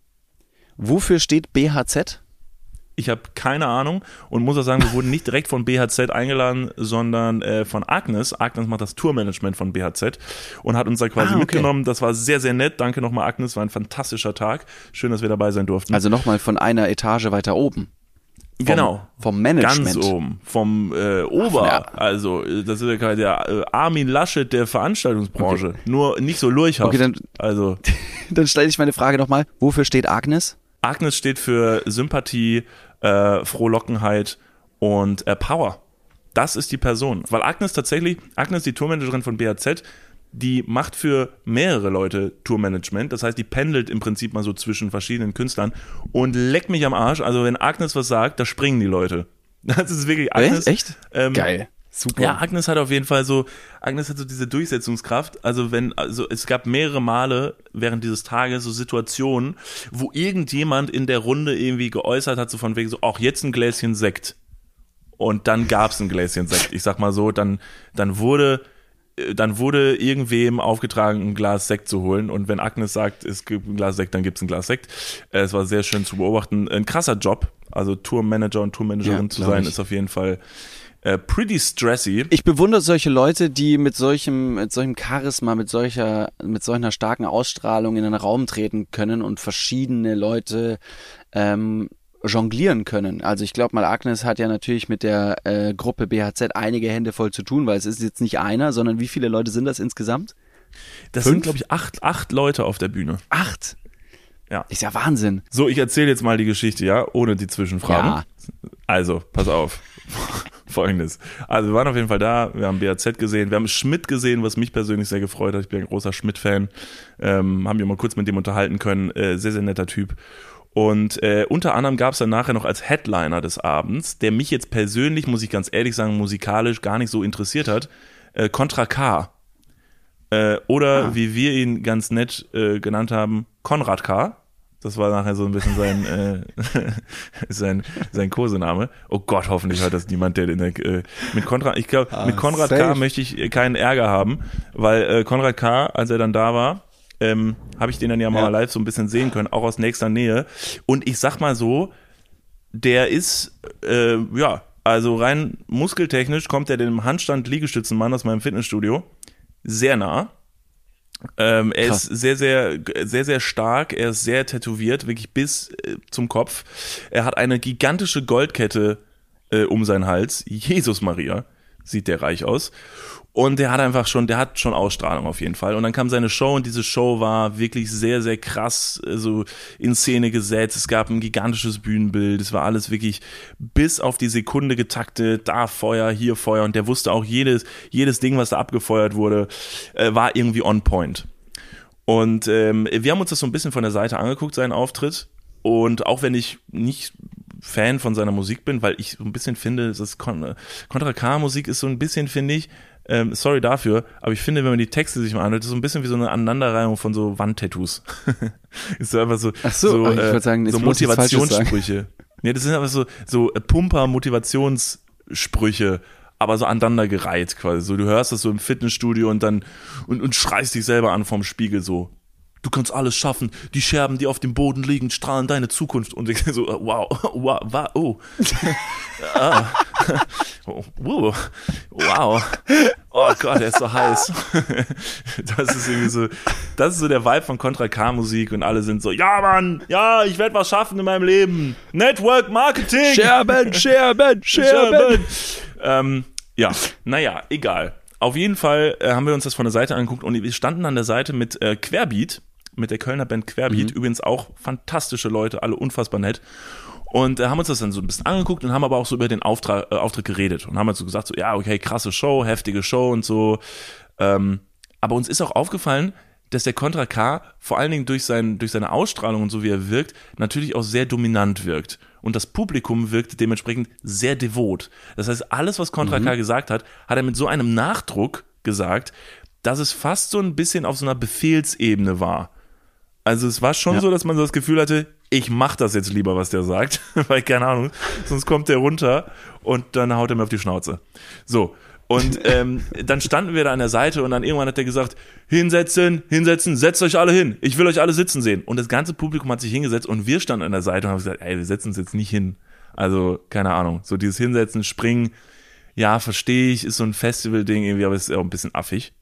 Wofür 0.76 1.18
steht 1.18 1.52
BHZ? 1.52 2.20
Ich 2.98 3.10
habe 3.10 3.20
keine 3.34 3.66
Ahnung 3.66 4.02
und 4.30 4.42
muss 4.42 4.56
auch 4.56 4.62
sagen, 4.62 4.82
wir 4.82 4.92
wurden 4.92 5.10
nicht 5.10 5.26
direkt 5.26 5.48
von 5.48 5.66
BHZ 5.66 6.10
eingeladen, 6.10 6.70
sondern 6.76 7.42
äh, 7.42 7.66
von 7.66 7.84
Agnes. 7.86 8.32
Agnes 8.40 8.66
macht 8.66 8.80
das 8.80 8.94
Tourmanagement 8.94 9.54
von 9.54 9.72
BHZ 9.74 10.18
und 10.62 10.76
hat 10.78 10.86
uns 10.88 10.98
da 11.00 11.08
quasi 11.10 11.28
Ah, 11.28 11.30
okay. 11.32 11.40
mitgenommen. 11.40 11.84
Das 11.84 12.00
war 12.00 12.14
sehr, 12.14 12.40
sehr 12.40 12.54
nett. 12.54 12.80
Danke 12.80 13.02
nochmal, 13.02 13.28
Agnes. 13.28 13.54
War 13.54 13.62
ein 13.62 13.68
fantastischer 13.70 14.32
Tag. 14.34 14.64
Schön, 14.92 15.10
dass 15.10 15.20
wir 15.20 15.28
dabei 15.28 15.50
sein 15.50 15.66
durften. 15.66 15.92
Also 15.92 16.08
nochmal 16.08 16.38
von 16.38 16.56
einer 16.56 16.88
Etage 16.88 17.30
weiter 17.30 17.54
oben. 17.54 17.88
Vom, 18.58 18.64
genau. 18.66 19.06
Vom 19.18 19.42
Management. 19.42 19.84
Ganz 19.84 19.96
oben, 19.98 20.40
vom 20.42 20.90
äh, 20.96 21.24
Ober, 21.24 21.66
Ja. 21.66 21.78
also 21.94 22.40
das 22.42 22.80
ist 22.80 22.88
ja 22.88 22.96
quasi 22.96 23.16
der 23.20 23.46
äh, 23.50 23.62
Armin 23.72 24.08
Laschet 24.08 24.50
der 24.50 24.66
Veranstaltungsbranche, 24.66 25.74
nur 25.84 26.18
nicht 26.22 26.38
so 26.38 26.48
lurchhaft. 26.48 26.88
Okay, 26.88 26.96
dann- 26.96 27.14
also 27.38 27.76
Dann 28.30 28.46
stelle 28.46 28.66
ich 28.68 28.78
meine 28.78 28.94
Frage 28.94 29.18
nochmal. 29.18 29.44
Wofür 29.60 29.84
steht 29.84 30.08
Agnes? 30.08 30.56
Agnes 30.80 31.16
steht 31.16 31.38
für 31.38 31.82
Sympathie, 31.84 32.62
äh, 33.00 33.44
Frohlockenheit 33.44 34.38
und 34.78 35.26
äh, 35.26 35.36
Power. 35.36 35.82
Das 36.34 36.56
ist 36.56 36.70
die 36.70 36.76
Person, 36.76 37.24
weil 37.30 37.42
Agnes 37.42 37.72
tatsächlich, 37.72 38.18
Agnes 38.34 38.62
die 38.62 38.74
Tourmanagerin 38.74 39.22
von 39.22 39.38
BAZ, 39.38 39.82
die 40.32 40.62
macht 40.66 40.94
für 40.96 41.32
mehrere 41.44 41.88
Leute 41.88 42.34
Tourmanagement. 42.44 43.12
Das 43.12 43.22
heißt, 43.22 43.38
die 43.38 43.44
pendelt 43.44 43.88
im 43.88 44.00
Prinzip 44.00 44.34
mal 44.34 44.42
so 44.42 44.52
zwischen 44.52 44.90
verschiedenen 44.90 45.32
Künstlern 45.32 45.72
und 46.12 46.36
leckt 46.36 46.68
mich 46.68 46.84
am 46.84 46.92
Arsch. 46.92 47.22
Also 47.22 47.44
wenn 47.44 47.56
Agnes 47.56 47.96
was 47.96 48.08
sagt, 48.08 48.38
da 48.38 48.44
springen 48.44 48.80
die 48.80 48.86
Leute. 48.86 49.26
Das 49.62 49.90
ist 49.90 50.06
wirklich 50.06 50.32
Agnes. 50.32 50.68
Echt? 50.68 50.94
Ähm, 51.12 51.32
Geil. 51.32 51.68
Super. 51.98 52.22
Ja, 52.22 52.36
Agnes 52.42 52.68
hat 52.68 52.76
auf 52.76 52.90
jeden 52.90 53.06
Fall 53.06 53.24
so, 53.24 53.46
Agnes 53.80 54.10
hat 54.10 54.18
so 54.18 54.26
diese 54.26 54.46
Durchsetzungskraft. 54.46 55.42
Also 55.46 55.72
wenn, 55.72 55.96
also 55.96 56.28
es 56.28 56.46
gab 56.46 56.66
mehrere 56.66 57.00
Male 57.00 57.54
während 57.72 58.04
dieses 58.04 58.22
Tages 58.22 58.64
so 58.64 58.70
Situationen, 58.70 59.56
wo 59.92 60.10
irgendjemand 60.12 60.90
in 60.90 61.06
der 61.06 61.20
Runde 61.20 61.56
irgendwie 61.58 61.88
geäußert 61.88 62.38
hat, 62.38 62.50
so 62.50 62.58
von 62.58 62.76
wegen 62.76 62.90
so, 62.90 62.98
auch 63.00 63.18
jetzt 63.18 63.44
ein 63.44 63.52
Gläschen 63.52 63.94
Sekt. 63.94 64.36
Und 65.16 65.48
dann 65.48 65.68
gab's 65.68 65.98
ein 66.00 66.10
Gläschen 66.10 66.46
Sekt. 66.46 66.74
Ich 66.74 66.82
sag 66.82 66.98
mal 66.98 67.12
so, 67.14 67.32
dann, 67.32 67.60
dann 67.94 68.18
wurde, 68.18 68.60
äh, 69.16 69.34
dann 69.34 69.56
wurde 69.56 69.96
irgendwem 69.96 70.60
aufgetragen, 70.60 71.22
ein 71.30 71.34
Glas 71.34 71.66
Sekt 71.66 71.88
zu 71.88 72.02
holen. 72.02 72.28
Und 72.28 72.46
wenn 72.48 72.60
Agnes 72.60 72.92
sagt, 72.92 73.24
es 73.24 73.46
gibt 73.46 73.66
ein 73.66 73.76
Glas 73.76 73.96
Sekt, 73.96 74.14
dann 74.14 74.22
gibt's 74.22 74.42
ein 74.42 74.48
Glas 74.48 74.66
Sekt. 74.66 74.88
Äh, 75.30 75.38
Es 75.40 75.54
war 75.54 75.64
sehr 75.64 75.82
schön 75.82 76.04
zu 76.04 76.18
beobachten. 76.18 76.68
Ein 76.68 76.84
krasser 76.84 77.14
Job. 77.14 77.48
Also 77.72 77.94
Tourmanager 77.96 78.60
und 78.60 78.74
Tourmanagerin 78.74 79.24
Ja, 79.24 79.30
zu 79.30 79.42
sein, 79.44 79.62
ich. 79.62 79.70
ist 79.70 79.80
auf 79.80 79.90
jeden 79.90 80.08
Fall 80.08 80.38
äh, 81.06 81.18
pretty 81.18 81.60
stressy. 81.60 82.26
Ich 82.30 82.42
bewundere 82.42 82.80
solche 82.80 83.10
Leute, 83.10 83.48
die 83.48 83.78
mit 83.78 83.94
solchem, 83.94 84.56
mit 84.56 84.72
solchem 84.72 84.96
Charisma, 84.98 85.54
mit 85.54 85.68
solcher, 85.68 86.32
mit 86.42 86.64
solch 86.64 86.76
einer 86.76 86.90
starken 86.90 87.24
Ausstrahlung 87.24 87.96
in 87.96 88.04
einen 88.04 88.14
Raum 88.14 88.48
treten 88.48 88.90
können 88.90 89.22
und 89.22 89.38
verschiedene 89.38 90.16
Leute 90.16 90.80
ähm, 91.30 91.88
jonglieren 92.24 92.84
können. 92.84 93.22
Also 93.22 93.44
ich 93.44 93.52
glaube 93.52 93.76
mal, 93.76 93.84
Agnes 93.84 94.24
hat 94.24 94.40
ja 94.40 94.48
natürlich 94.48 94.88
mit 94.88 95.04
der 95.04 95.36
äh, 95.44 95.74
Gruppe 95.74 96.08
BHZ 96.08 96.56
einige 96.56 96.90
Hände 96.90 97.12
voll 97.12 97.30
zu 97.30 97.44
tun, 97.44 97.68
weil 97.68 97.78
es 97.78 97.86
ist 97.86 98.02
jetzt 98.02 98.20
nicht 98.20 98.40
einer, 98.40 98.72
sondern 98.72 98.98
wie 98.98 99.06
viele 99.06 99.28
Leute 99.28 99.52
sind 99.52 99.64
das 99.64 99.78
insgesamt? 99.78 100.34
Das 101.12 101.22
Fünf? 101.22 101.34
sind, 101.34 101.42
glaube 101.44 101.58
ich, 101.58 101.70
acht, 101.70 102.02
acht 102.02 102.32
Leute 102.32 102.64
auf 102.64 102.78
der 102.78 102.88
Bühne. 102.88 103.18
Acht. 103.28 103.76
Ja. 104.50 104.66
Ist 104.70 104.82
ja 104.82 104.92
Wahnsinn. 104.92 105.42
So, 105.50 105.68
ich 105.68 105.78
erzähle 105.78 106.08
jetzt 106.08 106.24
mal 106.24 106.36
die 106.36 106.46
Geschichte, 106.46 106.84
ja, 106.84 107.06
ohne 107.12 107.36
die 107.36 107.46
Zwischenfragen. 107.46 108.10
Ja. 108.10 108.24
Also, 108.88 109.22
pass 109.32 109.46
auf. 109.46 109.80
Folgendes. 110.66 111.18
Also, 111.48 111.70
wir 111.70 111.74
waren 111.74 111.88
auf 111.88 111.96
jeden 111.96 112.08
Fall 112.08 112.18
da, 112.18 112.50
wir 112.54 112.66
haben 112.66 112.80
BAZ 112.80 113.18
gesehen, 113.18 113.50
wir 113.50 113.56
haben 113.56 113.68
Schmidt 113.68 114.08
gesehen, 114.08 114.42
was 114.42 114.56
mich 114.56 114.72
persönlich 114.72 115.08
sehr 115.08 115.20
gefreut 115.20 115.54
hat. 115.54 115.62
Ich 115.62 115.68
bin 115.68 115.80
ein 115.80 115.86
großer 115.86 116.12
Schmidt-Fan. 116.12 116.68
Ähm, 117.20 117.68
haben 117.68 117.78
wir 117.78 117.86
mal 117.86 117.96
kurz 117.96 118.16
mit 118.16 118.28
dem 118.28 118.36
unterhalten 118.36 118.78
können. 118.78 119.10
Äh, 119.12 119.38
sehr, 119.38 119.52
sehr 119.52 119.62
netter 119.62 119.86
Typ. 119.86 120.14
Und 120.74 121.22
äh, 121.22 121.46
unter 121.48 121.74
anderem 121.74 121.96
gab 121.96 122.12
es 122.12 122.18
dann 122.18 122.28
nachher 122.28 122.52
noch 122.52 122.66
als 122.66 122.86
Headliner 122.86 123.40
des 123.40 123.58
Abends, 123.58 124.18
der 124.18 124.30
mich 124.30 124.50
jetzt 124.50 124.70
persönlich, 124.70 125.26
muss 125.26 125.42
ich 125.42 125.48
ganz 125.48 125.70
ehrlich 125.72 125.96
sagen, 125.96 126.18
musikalisch 126.18 126.82
gar 126.82 126.98
nicht 126.98 127.10
so 127.10 127.22
interessiert 127.22 127.66
hat, 127.68 127.88
äh, 128.34 128.50
Contra 128.50 128.84
K. 128.84 129.30
Äh, 130.28 130.58
oder 130.66 131.04
Ah. 131.06 131.14
wie 131.14 131.34
wir 131.34 131.52
ihn 131.52 131.82
ganz 131.82 132.10
nett 132.10 132.46
äh, 132.52 132.80
genannt 132.80 133.10
haben, 133.10 133.46
Konrad 133.62 134.02
K. 134.04 134.36
Das 134.82 134.96
war 134.98 135.10
nachher 135.10 135.34
so 135.34 135.44
ein 135.46 135.52
bisschen 135.52 135.74
sein, 135.74 136.04
äh, 136.06 136.92
sein, 137.48 137.82
sein 138.12 138.30
Kosename. 138.30 138.88
Oh 139.08 139.18
Gott, 139.18 139.48
hoffentlich 139.48 139.80
hört 139.80 139.94
das 139.94 140.08
niemand, 140.08 140.36
der 140.36 140.46
der, 140.46 140.66
äh, 140.84 141.02
mit 141.32 141.44
Konrad, 141.46 141.78
ich 141.78 141.86
glaube, 141.88 142.12
Ah, 142.12 142.26
mit 142.26 142.36
Konrad 142.36 142.68
K. 142.70 142.76
safe. 142.76 142.98
möchte 142.98 143.20
ich 143.20 143.38
äh, 143.38 143.48
keinen 143.48 143.74
Ärger 143.74 144.08
haben, 144.08 144.40
weil 144.74 145.02
äh, 145.02 145.24
Konrad 145.24 145.56
K., 145.56 145.86
als 145.86 146.10
er 146.10 146.18
dann 146.18 146.32
da 146.32 146.52
war, 146.54 146.82
ähm, 147.20 147.56
habe 147.80 147.90
ich 147.90 147.98
den 147.98 148.10
dann 148.10 148.20
ja 148.20 148.28
mal 148.30 148.42
Ja. 148.42 148.48
live 148.48 148.70
so 148.70 148.78
ein 148.78 148.84
bisschen 148.84 149.08
sehen 149.08 149.30
können, 149.30 149.48
auch 149.48 149.62
aus 149.62 149.78
nächster 149.78 150.08
Nähe. 150.10 150.46
Und 150.84 151.08
ich 151.08 151.18
sag 151.18 151.40
mal 151.40 151.54
so, 151.54 151.92
der 152.72 153.08
ist, 153.08 153.58
äh, 153.82 154.18
ja, 154.34 154.62
also 154.84 155.16
rein 155.16 155.56
muskeltechnisch 155.66 156.46
kommt 156.46 156.68
er 156.70 156.76
dem 156.76 157.02
Handstand-Liegestützenmann 157.02 158.12
aus 158.14 158.24
meinem 158.24 158.40
Fitnessstudio 158.42 159.02
sehr 159.64 159.96
nah. 159.96 160.30
Ähm, 161.38 161.72
er 161.72 161.88
Krass. 161.88 162.04
ist 162.04 162.20
sehr, 162.20 162.36
sehr, 162.36 162.78
sehr, 163.04 163.24
sehr 163.24 163.40
stark. 163.40 163.92
Er 163.92 164.10
ist 164.10 164.24
sehr 164.24 164.46
tätowiert, 164.46 165.06
wirklich 165.06 165.30
bis 165.30 165.70
äh, 165.82 165.96
zum 166.10 166.28
Kopf. 166.28 166.64
Er 167.10 167.24
hat 167.24 167.36
eine 167.36 167.58
gigantische 167.58 168.24
Goldkette 168.24 168.98
äh, 169.50 169.64
um 169.64 169.84
seinen 169.84 170.06
Hals. 170.06 170.44
Jesus 170.46 171.00
Maria, 171.00 171.44
sieht 171.84 172.08
der 172.08 172.22
reich 172.22 172.44
aus. 172.44 172.70
Und 173.36 173.58
der 173.58 173.70
hat 173.70 173.80
einfach 173.80 174.06
schon, 174.06 174.26
der 174.26 174.38
hat 174.38 174.58
schon 174.58 174.72
Ausstrahlung 174.72 175.26
auf 175.26 175.42
jeden 175.42 175.56
Fall. 175.56 175.74
Und 175.74 175.82
dann 175.82 175.92
kam 175.92 176.08
seine 176.08 176.30
Show 176.30 176.56
und 176.56 176.64
diese 176.64 176.82
Show 176.82 177.20
war 177.20 177.58
wirklich 177.58 177.92
sehr, 177.92 178.22
sehr 178.22 178.38
krass 178.38 178.98
äh, 179.06 179.18
so 179.18 179.44
in 179.78 179.94
Szene 179.94 180.30
gesetzt. 180.30 180.74
Es 180.74 180.88
gab 180.88 181.10
ein 181.10 181.20
gigantisches 181.20 181.80
Bühnenbild. 181.80 182.40
Es 182.40 182.54
war 182.54 182.62
alles 182.62 182.90
wirklich 182.90 183.20
bis 183.58 184.00
auf 184.00 184.16
die 184.16 184.30
Sekunde 184.30 184.74
getaktet. 184.74 185.48
Da 185.48 185.66
Feuer, 185.66 186.10
hier 186.12 186.34
Feuer. 186.34 186.64
Und 186.64 186.74
der 186.76 186.86
wusste 186.86 187.12
auch 187.12 187.26
jedes, 187.26 187.66
jedes 187.90 188.20
Ding, 188.20 188.38
was 188.38 188.48
da 188.48 188.56
abgefeuert 188.56 189.14
wurde, 189.14 189.48
äh, 189.92 190.14
war 190.14 190.34
irgendwie 190.34 190.62
on 190.62 190.80
point. 190.80 191.28
Und 192.06 192.48
ähm, 192.48 192.88
wir 192.90 193.12
haben 193.12 193.20
uns 193.20 193.28
das 193.28 193.40
so 193.40 193.46
ein 193.46 193.52
bisschen 193.52 193.70
von 193.70 193.82
der 193.82 193.92
Seite 193.92 194.18
angeguckt, 194.18 194.54
seinen 194.54 194.72
Auftritt. 194.72 195.28
Und 195.60 196.06
auch 196.06 196.22
wenn 196.22 196.32
ich 196.32 196.56
nicht 196.72 197.12
Fan 197.60 197.98
von 197.98 198.14
seiner 198.14 198.32
Musik 198.32 198.64
bin, 198.64 198.80
weil 198.80 198.94
ich 198.96 199.12
so 199.18 199.24
ein 199.24 199.32
bisschen 199.32 199.56
finde, 199.56 199.92
das 199.92 200.16
Kon 200.16 200.54
Contra 200.88 201.12
K-Musik 201.12 201.68
ist 201.68 201.80
so 201.80 201.86
ein 201.86 201.98
bisschen, 201.98 202.28
finde 202.28 202.54
ich, 202.54 202.70
ähm, 203.08 203.34
sorry 203.34 203.60
dafür, 203.60 204.04
aber 204.20 204.32
ich 204.32 204.40
finde, 204.40 204.64
wenn 204.64 204.70
man 204.70 204.78
die 204.78 204.88
Texte 204.88 205.20
sich 205.20 205.32
mal 205.32 205.44
anhört, 205.44 205.62
ist 205.62 205.70
so 205.70 205.76
ein 205.76 205.80
bisschen 205.80 206.02
wie 206.02 206.08
so 206.08 206.16
eine 206.16 206.28
Aneinanderreihung 206.30 206.96
von 206.96 207.14
so 207.14 207.38
Wandtattoos. 207.38 208.02
ist 208.98 209.12
so 209.12 209.20
einfach 209.20 209.38
so, 209.38 209.52
Ach 209.62 209.72
so, 209.72 210.10
ich 210.10 210.16
würd 210.16 210.42
sagen, 210.42 210.68
so 210.70 210.80
Motivationssprüche. 210.80 212.08
Nee, 212.42 212.52
das 212.52 212.64
sind 212.64 212.74
aber 212.74 212.88
so, 212.88 213.06
so 213.26 213.54
äh, 213.54 213.60
Pumper-Motivationssprüche, 213.60 216.00
aber 216.38 216.58
so 216.58 216.66
aneinandergereiht 216.66 217.56
quasi. 217.56 217.80
So, 217.80 217.96
du 217.96 218.04
hörst 218.04 218.30
das 218.32 218.42
so 218.42 218.50
im 218.50 218.58
Fitnessstudio 218.58 219.30
und 219.30 219.42
dann 219.42 219.64
und, 220.06 220.20
und 220.20 220.34
schreist 220.34 220.74
dich 220.74 220.84
selber 220.84 221.12
an 221.12 221.24
vom 221.24 221.42
Spiegel 221.44 221.80
so. 221.82 222.10
Du 222.62 222.70
kannst 222.70 222.92
alles 222.92 223.14
schaffen. 223.14 223.50
Die 223.74 223.80
Scherben, 223.80 224.18
die 224.18 224.26
auf 224.26 224.40
dem 224.40 224.54
Boden 224.54 224.82
liegen, 224.82 225.10
strahlen 225.10 225.46
deine 225.46 225.68
Zukunft. 225.68 226.14
Und 226.14 226.28
ich 226.28 226.44
so, 226.52 226.66
wow, 226.66 227.08
wow, 227.34 227.60
wow, 227.64 227.88
oh. 227.94 228.18
ah. 229.34 229.66
oh, 230.66 230.84
wow, 230.96 231.50
wow. 231.90 232.42
Oh 233.10 233.32
Gott, 233.38 233.60
er 233.60 233.68
ist 233.68 233.78
so 233.78 233.92
heiß. 233.92 234.32
Das 235.56 235.74
ist 235.74 235.88
irgendwie 235.88 236.08
so, 236.08 236.28
das 236.76 236.94
ist 236.94 237.00
so 237.00 237.08
der 237.08 237.24
Vibe 237.24 237.42
von 237.42 237.58
Contra 237.58 237.88
K 237.88 238.12
Musik 238.12 238.52
und 238.52 238.62
alle 238.62 238.82
sind 238.82 239.00
so, 239.00 239.10
ja 239.10 239.40
Mann, 239.40 239.82
ja, 239.88 240.24
ich 240.24 240.38
werde 240.38 240.54
was 240.54 240.68
schaffen 240.68 240.98
in 240.98 241.04
meinem 241.04 241.24
Leben. 241.24 241.76
Network 241.92 242.50
Marketing. 242.50 243.14
Scherben, 243.14 243.72
Scherben, 243.72 244.42
Scherben. 244.42 245.24
Ähm, 245.82 246.24
ja, 246.56 246.72
naja, 247.04 247.42
egal. 247.50 247.94
Auf 248.18 248.36
jeden 248.36 248.56
Fall 248.56 248.96
äh, 249.00 249.12
haben 249.12 249.26
wir 249.26 249.34
uns 249.34 249.44
das 249.44 249.54
von 249.54 249.64
der 249.64 249.72
Seite 249.72 249.94
angeguckt 249.94 250.24
und 250.24 250.34
wir 250.34 250.52
standen 250.52 250.86
an 250.86 250.94
der 250.94 251.04
Seite 251.04 251.32
mit 251.32 251.60
äh, 251.62 251.76
Querbeat, 251.76 252.42
mit 252.74 252.90
der 252.90 252.98
Kölner 252.98 253.26
Band 253.26 253.46
Querbeat. 253.46 253.90
Übrigens 253.90 254.20
auch 254.20 254.50
fantastische 254.54 255.28
Leute, 255.28 255.62
alle 255.62 255.76
unfassbar 255.76 256.20
nett. 256.20 256.40
Und 257.06 257.40
äh, 257.40 257.46
haben 257.46 257.58
uns 257.58 257.68
das 257.68 257.78
dann 257.78 257.92
so 257.92 258.00
ein 258.00 258.06
bisschen 258.06 258.26
angeguckt 258.26 258.64
und 258.64 258.72
haben 258.72 258.84
aber 258.84 258.96
auch 258.96 259.06
so 259.06 259.14
über 259.14 259.28
den 259.28 259.42
Auftrag, 259.42 259.86
äh, 259.90 259.96
Auftritt 259.96 260.24
geredet 260.24 260.66
und 260.66 260.78
haben 260.78 260.86
halt 260.86 260.96
so 260.96 261.04
gesagt, 261.04 261.28
so, 261.28 261.34
ja, 261.36 261.54
okay, 261.54 261.78
krasse 261.78 262.12
Show, 262.12 262.44
heftige 262.44 262.82
Show 262.82 263.12
und 263.12 263.24
so. 263.24 263.58
Ähm, 264.18 264.60
aber 265.00 265.14
uns 265.14 265.28
ist 265.28 265.40
auch 265.40 265.52
aufgefallen, 265.52 266.12
dass 266.50 266.64
der 266.64 266.72
Contra 266.72 267.06
K 267.06 267.42
vor 267.58 267.78
allen 267.78 267.90
Dingen 267.90 268.06
durch, 268.06 268.24
sein, 268.24 268.58
durch 268.58 268.72
seine 268.72 268.92
Ausstrahlung 268.92 269.42
und 269.42 269.50
so 269.50 269.62
wie 269.62 269.70
er 269.70 269.90
wirkt, 269.90 270.14
natürlich 270.38 270.74
auch 270.74 270.82
sehr 270.82 271.06
dominant 271.06 271.64
wirkt. 271.64 271.98
Und 272.22 272.36
das 272.36 272.46
Publikum 272.46 273.10
wirkt 273.12 273.38
dementsprechend 273.40 273.88
sehr 274.02 274.36
devot. 274.36 274.90
Das 275.16 275.28
heißt, 275.28 275.52
alles, 275.52 275.78
was 275.78 275.92
Contra 275.92 276.18
K 276.20 276.34
gesagt 276.36 276.70
hat, 276.70 276.84
hat 277.08 277.16
er 277.16 277.22
mit 277.22 277.36
so 277.36 277.46
einem 277.46 277.74
Nachdruck 277.74 278.44
gesagt, 278.62 279.12
dass 279.62 279.78
es 279.78 279.92
fast 279.92 280.30
so 280.30 280.38
ein 280.40 280.54
bisschen 280.56 280.84
auf 280.84 280.96
so 280.96 281.04
einer 281.04 281.14
Befehlsebene 281.14 282.20
war. 282.20 282.50
Also 283.24 283.48
es 283.48 283.60
war 283.62 283.74
schon 283.74 283.94
Ja. 283.94 284.00
so, 284.00 284.10
dass 284.10 284.24
man 284.24 284.36
so 284.36 284.42
das 284.42 284.52
Gefühl 284.52 284.80
hatte, 284.80 285.06
ich 285.30 285.50
mach 285.50 285.74
das 285.74 285.94
jetzt 285.94 286.12
lieber, 286.12 286.36
was 286.36 286.50
der 286.50 286.62
sagt, 286.62 287.00
weil 287.28 287.42
keine 287.42 287.66
Ahnung, 287.66 287.90
sonst 288.26 288.46
kommt 288.46 288.68
der 288.68 288.76
runter 288.76 289.30
und 289.62 289.84
dann 289.96 290.14
haut 290.14 290.30
er 290.30 290.36
mir 290.36 290.44
auf 290.44 290.48
die 290.48 290.58
Schnauze. 290.58 291.00
So. 291.44 291.74
Und 292.08 292.38
ähm, 292.44 292.82
dann 293.04 293.20
standen 293.20 293.54
wir 293.54 293.64
da 293.64 293.72
an 293.72 293.80
der 293.80 293.88
Seite 293.88 294.22
und 294.22 294.30
dann 294.30 294.44
irgendwann 294.44 294.68
hat 294.68 294.78
er 294.78 294.84
gesagt, 294.84 295.16
hinsetzen, 295.48 296.22
hinsetzen, 296.28 296.76
setzt 296.76 297.02
euch 297.02 297.18
alle 297.18 297.32
hin. 297.32 297.56
Ich 297.60 297.78
will 297.78 297.86
euch 297.86 298.00
alle 298.00 298.12
sitzen 298.12 298.42
sehen. 298.42 298.62
Und 298.64 298.78
das 298.78 298.88
ganze 298.88 299.12
Publikum 299.12 299.50
hat 299.50 299.60
sich 299.60 299.72
hingesetzt 299.72 300.06
und 300.06 300.26
wir 300.26 300.38
standen 300.38 300.64
an 300.64 300.72
der 300.72 300.82
Seite 300.82 301.08
und 301.08 301.12
haben 301.12 301.18
gesagt, 301.18 301.40
ey, 301.40 301.56
wir 301.56 301.64
setzen 301.64 301.88
uns 301.88 301.96
jetzt 301.96 302.14
nicht 302.14 302.30
hin. 302.30 302.56
Also, 302.94 303.40
keine 303.50 303.74
Ahnung, 303.74 304.00
so 304.04 304.16
dieses 304.16 304.38
Hinsetzen, 304.38 304.84
Springen, 304.84 305.32
ja, 305.96 306.18
verstehe 306.18 306.72
ich, 306.72 306.84
ist 306.84 306.98
so 306.98 307.04
ein 307.04 307.12
Festival-Ding 307.12 307.82
irgendwie, 307.82 308.04
aber 308.04 308.14
es 308.14 308.28
ist 308.28 308.36
auch 308.36 308.40
ein 308.40 308.50
bisschen 308.50 308.74
affig. 308.74 309.12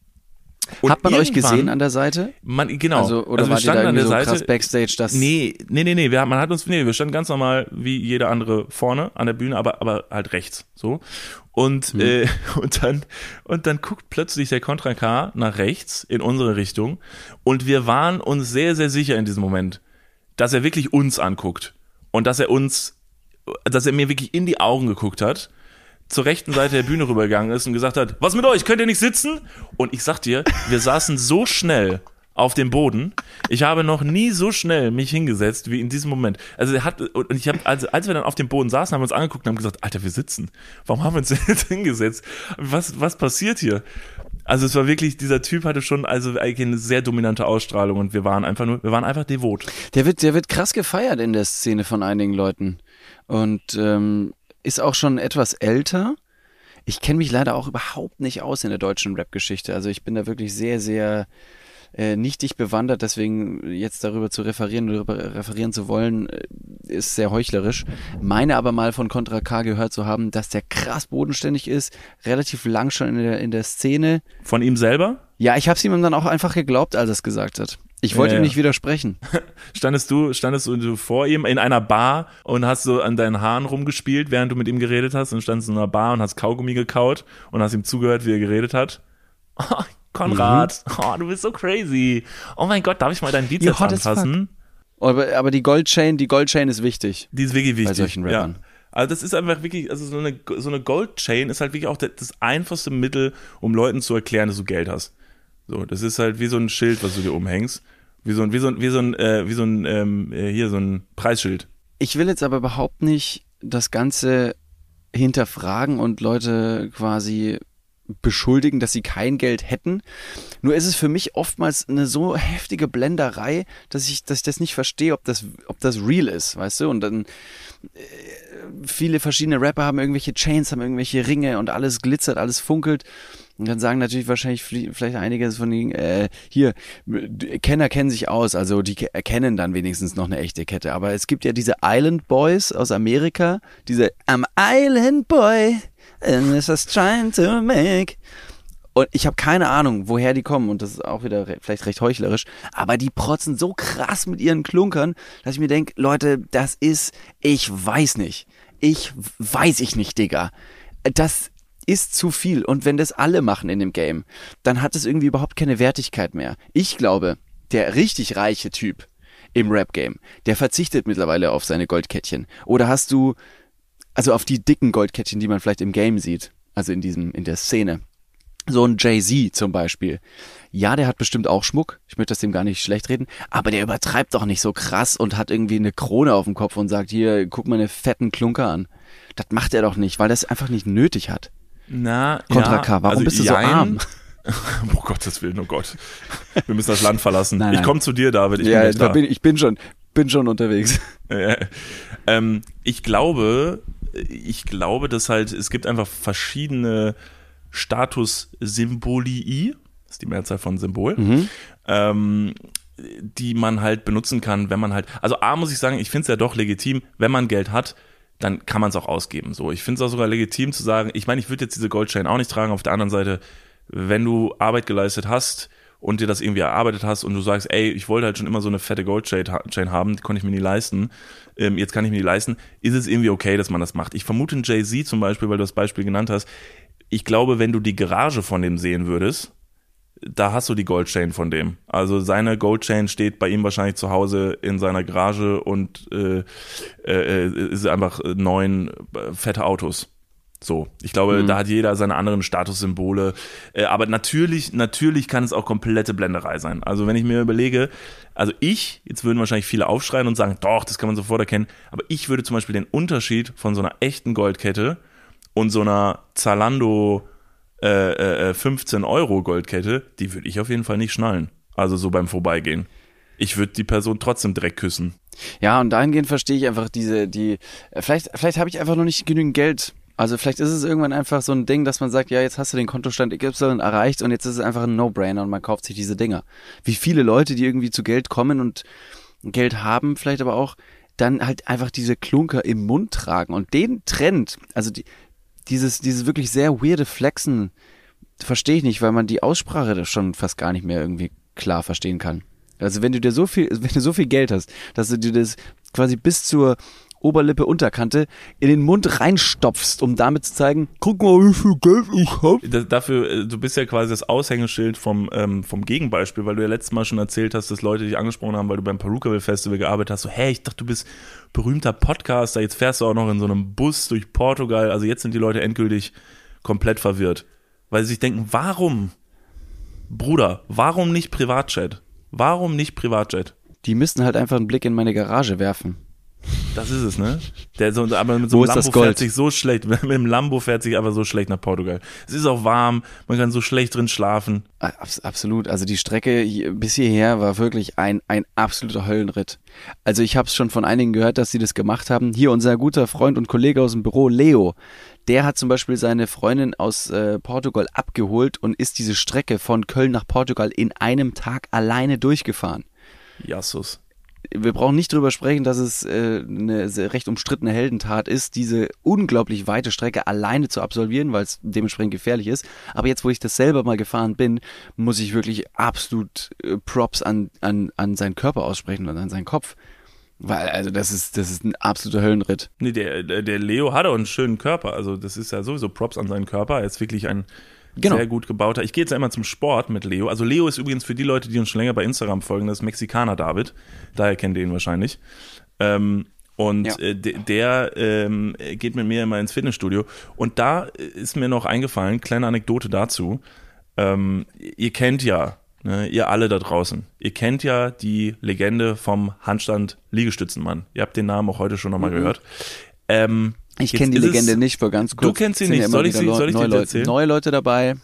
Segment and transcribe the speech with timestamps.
[0.80, 2.32] Und Hat man euch gesehen an der Seite?
[2.42, 3.02] Man, genau.
[3.02, 4.30] Also, oder also wir standen an der so Seite.
[4.30, 6.10] krass Backstage, dass Nee, nee, nee, nee.
[6.10, 9.34] Wir, man hat uns, nee, wir standen ganz normal wie jeder andere vorne an der
[9.34, 11.00] Bühne, aber, aber halt rechts, so.
[11.52, 12.00] Und, Mhm.
[12.00, 12.26] äh,
[12.60, 13.04] und dann,
[13.44, 16.98] und dann guckt plötzlich der Contra K nach rechts in unsere Richtung.
[17.44, 19.80] Und wir waren uns sehr, sehr sicher in diesem Moment,
[20.36, 21.74] dass er wirklich uns anguckt.
[22.10, 22.96] Und dass er uns,
[23.64, 25.50] dass er mir wirklich in die Augen geguckt hat
[26.14, 28.86] zur rechten Seite der Bühne rübergegangen ist und gesagt hat, was mit euch, könnt ihr
[28.86, 29.40] nicht sitzen?
[29.76, 32.00] Und ich sag dir, wir saßen so schnell
[32.34, 33.12] auf dem Boden.
[33.48, 36.38] Ich habe noch nie so schnell mich hingesetzt wie in diesem Moment.
[36.56, 39.00] Also er hat und ich habe also als wir dann auf dem Boden saßen, haben
[39.00, 40.50] wir uns angeguckt und haben gesagt, Alter, wir sitzen.
[40.86, 42.24] Warum haben wir uns jetzt hingesetzt?
[42.58, 43.82] Was was passiert hier?
[44.44, 48.14] Also es war wirklich dieser Typ hatte schon also eigentlich eine sehr dominante Ausstrahlung und
[48.14, 49.66] wir waren einfach nur wir waren einfach devot.
[49.94, 52.78] Der wird, der wird krass gefeiert in der Szene von einigen Leuten.
[53.26, 54.34] Und ähm,
[54.64, 56.16] ist auch schon etwas älter.
[56.84, 59.74] Ich kenne mich leider auch überhaupt nicht aus in der deutschen Rap-Geschichte.
[59.74, 61.26] Also ich bin da wirklich sehr, sehr
[61.96, 63.02] äh, nicht dicht bewandert.
[63.02, 66.42] Deswegen jetzt darüber zu referieren, darüber referieren zu wollen, äh,
[66.88, 67.84] ist sehr heuchlerisch.
[68.20, 72.64] Meine aber mal von Contra K gehört zu haben, dass der krass bodenständig ist, relativ
[72.64, 74.22] lang schon in der, in der Szene.
[74.42, 75.20] Von ihm selber?
[75.38, 77.78] Ja, ich habe es ihm dann auch einfach geglaubt, als er es gesagt hat.
[78.04, 78.48] Ich wollte Ja, ihm ja.
[78.48, 79.16] nicht widersprechen.
[79.74, 83.64] Standest du, standest du vor ihm in einer Bar und hast so an deinen Haaren
[83.64, 86.74] rumgespielt, während du mit ihm geredet hast und standst in einer Bar und hast Kaugummi
[86.74, 89.00] gekaut und hast ihm zugehört, wie er geredet hat?
[89.56, 89.82] Oh,
[90.12, 92.22] Konrad, oh, du bist so crazy.
[92.56, 94.48] Oh mein Gott, darf ich mal deinen Bizeps anfassen?
[95.00, 97.28] Aber, aber die Goldchain, die Goldchain ist wichtig.
[97.32, 97.96] Die ist wirklich wichtig.
[97.96, 98.38] solchen ja.
[98.42, 98.58] Rappern.
[98.92, 101.96] Also das ist einfach wirklich, also so eine, so eine Goldchain ist halt wirklich auch
[101.96, 105.14] das, das einfachste Mittel, um Leuten zu erklären, dass du Geld hast.
[105.66, 107.82] So, das ist halt wie so ein Schild, was du dir umhängst.
[108.24, 110.50] Wie so ein, wie so ein, wie so ein, äh, wie so ein ähm, äh,
[110.50, 111.68] hier so ein Preisschild.
[111.98, 114.56] Ich will jetzt aber überhaupt nicht das Ganze
[115.14, 117.58] hinterfragen und Leute quasi
[118.20, 120.02] beschuldigen, dass sie kein Geld hätten.
[120.60, 124.60] Nur ist es für mich oftmals eine so heftige Blenderei, dass ich, dass ich das
[124.60, 126.90] nicht verstehe, ob das, ob das real ist, weißt du?
[126.90, 127.24] Und dann
[127.94, 133.04] äh, viele verschiedene Rapper haben irgendwelche Chains, haben irgendwelche Ringe und alles glitzert, alles funkelt.
[133.56, 136.74] Und dann sagen natürlich wahrscheinlich vielleicht einige von denen, äh, hier,
[137.62, 140.92] Kenner kennen sich aus, also die erkennen dann wenigstens noch eine echte Kette.
[140.92, 145.76] Aber es gibt ja diese Island Boys aus Amerika, diese I'm Island Boy,
[146.20, 148.16] and this is trying to make.
[148.94, 150.68] Und ich habe keine Ahnung, woher die kommen.
[150.68, 152.44] Und das ist auch wieder re vielleicht recht heuchlerisch.
[152.72, 157.12] Aber die protzen so krass mit ihren Klunkern, dass ich mir denke, Leute, das ist,
[157.40, 158.46] ich weiß nicht.
[158.78, 160.50] Ich weiß ich nicht, Digga.
[161.02, 161.50] Das
[161.86, 162.64] ist zu viel.
[162.64, 164.24] Und wenn das alle machen in dem Game,
[164.62, 166.56] dann hat es irgendwie überhaupt keine Wertigkeit mehr.
[166.72, 167.38] Ich glaube,
[167.72, 169.08] der richtig reiche Typ
[169.52, 170.16] im Rap-Game,
[170.46, 172.46] der verzichtet mittlerweile auf seine Goldkettchen.
[172.66, 173.34] Oder hast du,
[174.14, 177.44] also auf die dicken Goldkettchen, die man vielleicht im Game sieht, also in diesem, in
[177.44, 178.00] der Szene.
[178.66, 180.20] So ein Jay-Z zum Beispiel.
[180.70, 182.00] Ja, der hat bestimmt auch Schmuck.
[182.08, 183.26] Ich möchte das dem gar nicht schlecht reden.
[183.50, 186.78] Aber der übertreibt doch nicht so krass und hat irgendwie eine Krone auf dem Kopf
[186.78, 188.88] und sagt, hier, guck mal eine fetten Klunker an.
[189.36, 191.50] Das macht er doch nicht, weil es einfach nicht nötig hat.
[191.88, 193.98] Na, Contra ja, K, warum also bist du so arm?
[194.94, 195.96] oh Gottes Willen, oh Gott.
[196.66, 197.58] Wir müssen das Land verlassen.
[197.58, 197.80] Nein, nein.
[197.80, 198.60] Ich komme zu dir, David.
[198.60, 199.08] Ich ja, bin da.
[199.08, 199.78] bin, ich bin schon,
[200.12, 201.00] bin schon unterwegs.
[202.26, 203.82] ähm, ich glaube,
[204.12, 207.14] ich glaube, dass halt, es gibt einfach verschiedene
[207.70, 209.74] Status-Symbolii,
[210.06, 211.48] das ist die Mehrzahl von Symbol, mhm.
[211.86, 212.54] ähm,
[212.96, 216.22] die man halt benutzen kann, wenn man halt, also A muss ich sagen, ich finde
[216.22, 217.96] es ja doch legitim, wenn man Geld hat,
[218.38, 219.54] dann kann man es auch ausgeben.
[219.54, 221.88] So, ich finde es auch sogar legitim zu sagen, ich meine, ich würde jetzt diese
[221.88, 222.72] Goldchain auch nicht tragen.
[222.72, 223.40] Auf der anderen Seite,
[223.88, 225.70] wenn du Arbeit geleistet hast
[226.00, 228.60] und dir das irgendwie erarbeitet hast und du sagst, ey, ich wollte halt schon immer
[228.60, 231.10] so eine fette Goldchain haben, die konnte ich mir nie leisten,
[231.56, 234.14] ähm, jetzt kann ich mir die leisten, ist es irgendwie okay, dass man das macht.
[234.14, 236.46] Ich vermute Jay-Z zum Beispiel, weil du das Beispiel genannt hast,
[237.08, 239.52] ich glaube, wenn du die Garage von dem sehen würdest,
[240.28, 241.76] da hast du die Goldchain von dem.
[241.86, 246.44] Also seine Goldchain steht bei ihm wahrscheinlich zu Hause in seiner Garage und äh,
[247.06, 250.08] äh, ist einfach neun äh, fette Autos.
[250.62, 251.46] So, ich glaube, mhm.
[251.46, 253.34] da hat jeder seine anderen Statussymbole.
[253.74, 256.82] Äh, aber natürlich, natürlich kann es auch komplette Blenderei sein.
[256.82, 257.90] Also wenn ich mir überlege,
[258.34, 261.66] also ich, jetzt würden wahrscheinlich viele aufschreien und sagen, doch, das kann man sofort erkennen.
[261.90, 264.96] Aber ich würde zum Beispiel den Unterschied von so einer echten Goldkette
[265.52, 267.28] und so einer Zalando
[267.82, 271.50] äh, äh, 15 äh, Euro Goldkette, die würde ich auf jeden Fall nicht schnallen.
[271.76, 272.86] Also so beim Vorbeigehen.
[273.36, 275.14] Ich würde die Person trotzdem direkt küssen.
[275.60, 277.58] Ja, und dahingehend verstehe ich einfach diese, die,
[277.98, 279.92] vielleicht, vielleicht habe ich einfach noch nicht genügend Geld.
[280.16, 282.72] Also vielleicht ist es irgendwann einfach so ein Ding, dass man sagt, ja, jetzt hast
[282.72, 285.84] du den Kontostand XY erreicht und jetzt ist es einfach ein No-Brainer und man kauft
[285.84, 286.44] sich diese Dinger.
[286.84, 288.84] Wie viele Leute, die irgendwie zu Geld kommen und
[289.42, 290.76] Geld haben, vielleicht aber auch
[291.16, 295.04] dann halt einfach diese Klunker im Mund tragen und den Trend, also die,
[295.68, 297.70] dieses, dieses wirklich sehr weirde Flexen
[298.38, 302.18] verstehe ich nicht, weil man die Aussprache schon fast gar nicht mehr irgendwie klar verstehen
[302.18, 302.42] kann.
[302.78, 305.32] Also wenn du dir so viel, wenn du so viel Geld hast, dass du dir
[305.32, 305.56] das
[305.92, 306.76] quasi bis zur
[307.24, 308.26] Oberlippe, Unterkante
[308.60, 312.88] in den Mund reinstopfst, um damit zu zeigen, guck mal, wie viel Geld ich hab.
[312.88, 316.68] dafür, äh, du bist ja quasi das Aushängeschild vom, ähm, vom Gegenbeispiel, weil du ja
[316.68, 319.78] letztes Mal schon erzählt hast, dass Leute dich angesprochen haben, weil du beim Perukaville Festival
[319.78, 320.22] gearbeitet hast.
[320.22, 321.06] So, hey, ich dachte, du bist
[321.52, 324.90] berühmter Podcaster, jetzt fährst du auch noch in so einem Bus durch Portugal.
[324.90, 326.12] Also jetzt sind die Leute endgültig
[326.62, 327.46] komplett verwirrt.
[327.90, 329.12] Weil sie sich denken, warum,
[330.10, 332.02] Bruder, warum nicht Privatchat?
[332.30, 333.54] Warum nicht Privatjet?
[333.84, 335.96] Die müssten halt einfach einen Blick in meine Garage werfen.
[336.74, 337.38] Das ist es, ne?
[337.78, 339.86] Der so, aber mit so einem Lambo fährt sich so schlecht.
[340.02, 342.00] Mit dem Lambo fährt sich aber so schlecht nach Portugal.
[342.26, 344.64] Es ist auch warm, man kann so schlecht drin schlafen.
[344.80, 345.68] Absolut.
[345.68, 349.60] Also die Strecke hier, bis hierher war wirklich ein, ein absoluter Höllenritt.
[350.02, 352.32] Also ich habe es schon von einigen gehört, dass sie das gemacht haben.
[352.34, 354.74] Hier unser guter Freund und Kollege aus dem Büro, Leo,
[355.28, 359.86] der hat zum Beispiel seine Freundin aus äh, Portugal abgeholt und ist diese Strecke von
[359.86, 362.84] Köln nach Portugal in einem Tag alleine durchgefahren.
[363.44, 364.00] Jassus
[364.52, 369.66] wir brauchen nicht drüber sprechen, dass es äh, eine recht umstrittene Heldentat ist, diese unglaublich
[369.66, 372.66] weite Strecke alleine zu absolvieren, weil es dementsprechend gefährlich ist.
[372.94, 374.60] Aber jetzt, wo ich das selber mal gefahren bin,
[374.96, 379.44] muss ich wirklich absolut äh, Props an, an, an seinen Körper aussprechen und an seinen
[379.44, 379.76] Kopf.
[380.38, 382.70] Weil, also das ist, das ist ein absoluter Höllenritt.
[382.80, 384.92] Nee, der, der Leo hat auch einen schönen Körper.
[384.94, 386.80] Also das ist ja sowieso Props an seinen Körper.
[386.80, 387.44] Er ist wirklich ein
[387.96, 388.16] Genau.
[388.16, 388.82] Sehr gut gebauter.
[388.82, 390.28] Ich gehe jetzt einmal zum Sport mit Leo.
[390.28, 392.82] Also Leo ist übrigens für die Leute, die uns schon länger bei Instagram folgen, das
[392.82, 393.72] Mexikaner David.
[394.16, 395.18] Daher kennt ihr ihn wahrscheinlich.
[395.78, 396.26] Ähm,
[396.56, 396.98] und ja.
[396.98, 400.04] äh, der ähm, geht mit mir immer ins Fitnessstudio.
[400.36, 403.40] Und da ist mir noch eingefallen, kleine Anekdote dazu.
[403.96, 409.34] Ähm, ihr kennt ja ne, ihr alle da draußen, ihr kennt ja die Legende vom
[409.40, 410.86] Handstand Liegestützenmann.
[410.94, 412.14] Ihr habt den Namen auch heute schon nochmal Mhm.
[412.16, 412.40] gehört.
[413.08, 415.26] Ähm, Ich kenne die Legende es- nicht, für ganz kurz.
[415.26, 415.88] Du kennst sie ja nicht.
[415.90, 417.06] Soll ich sie- soll ich dir neue Leute, erzählen?
[417.06, 417.94] neue Leute dabei.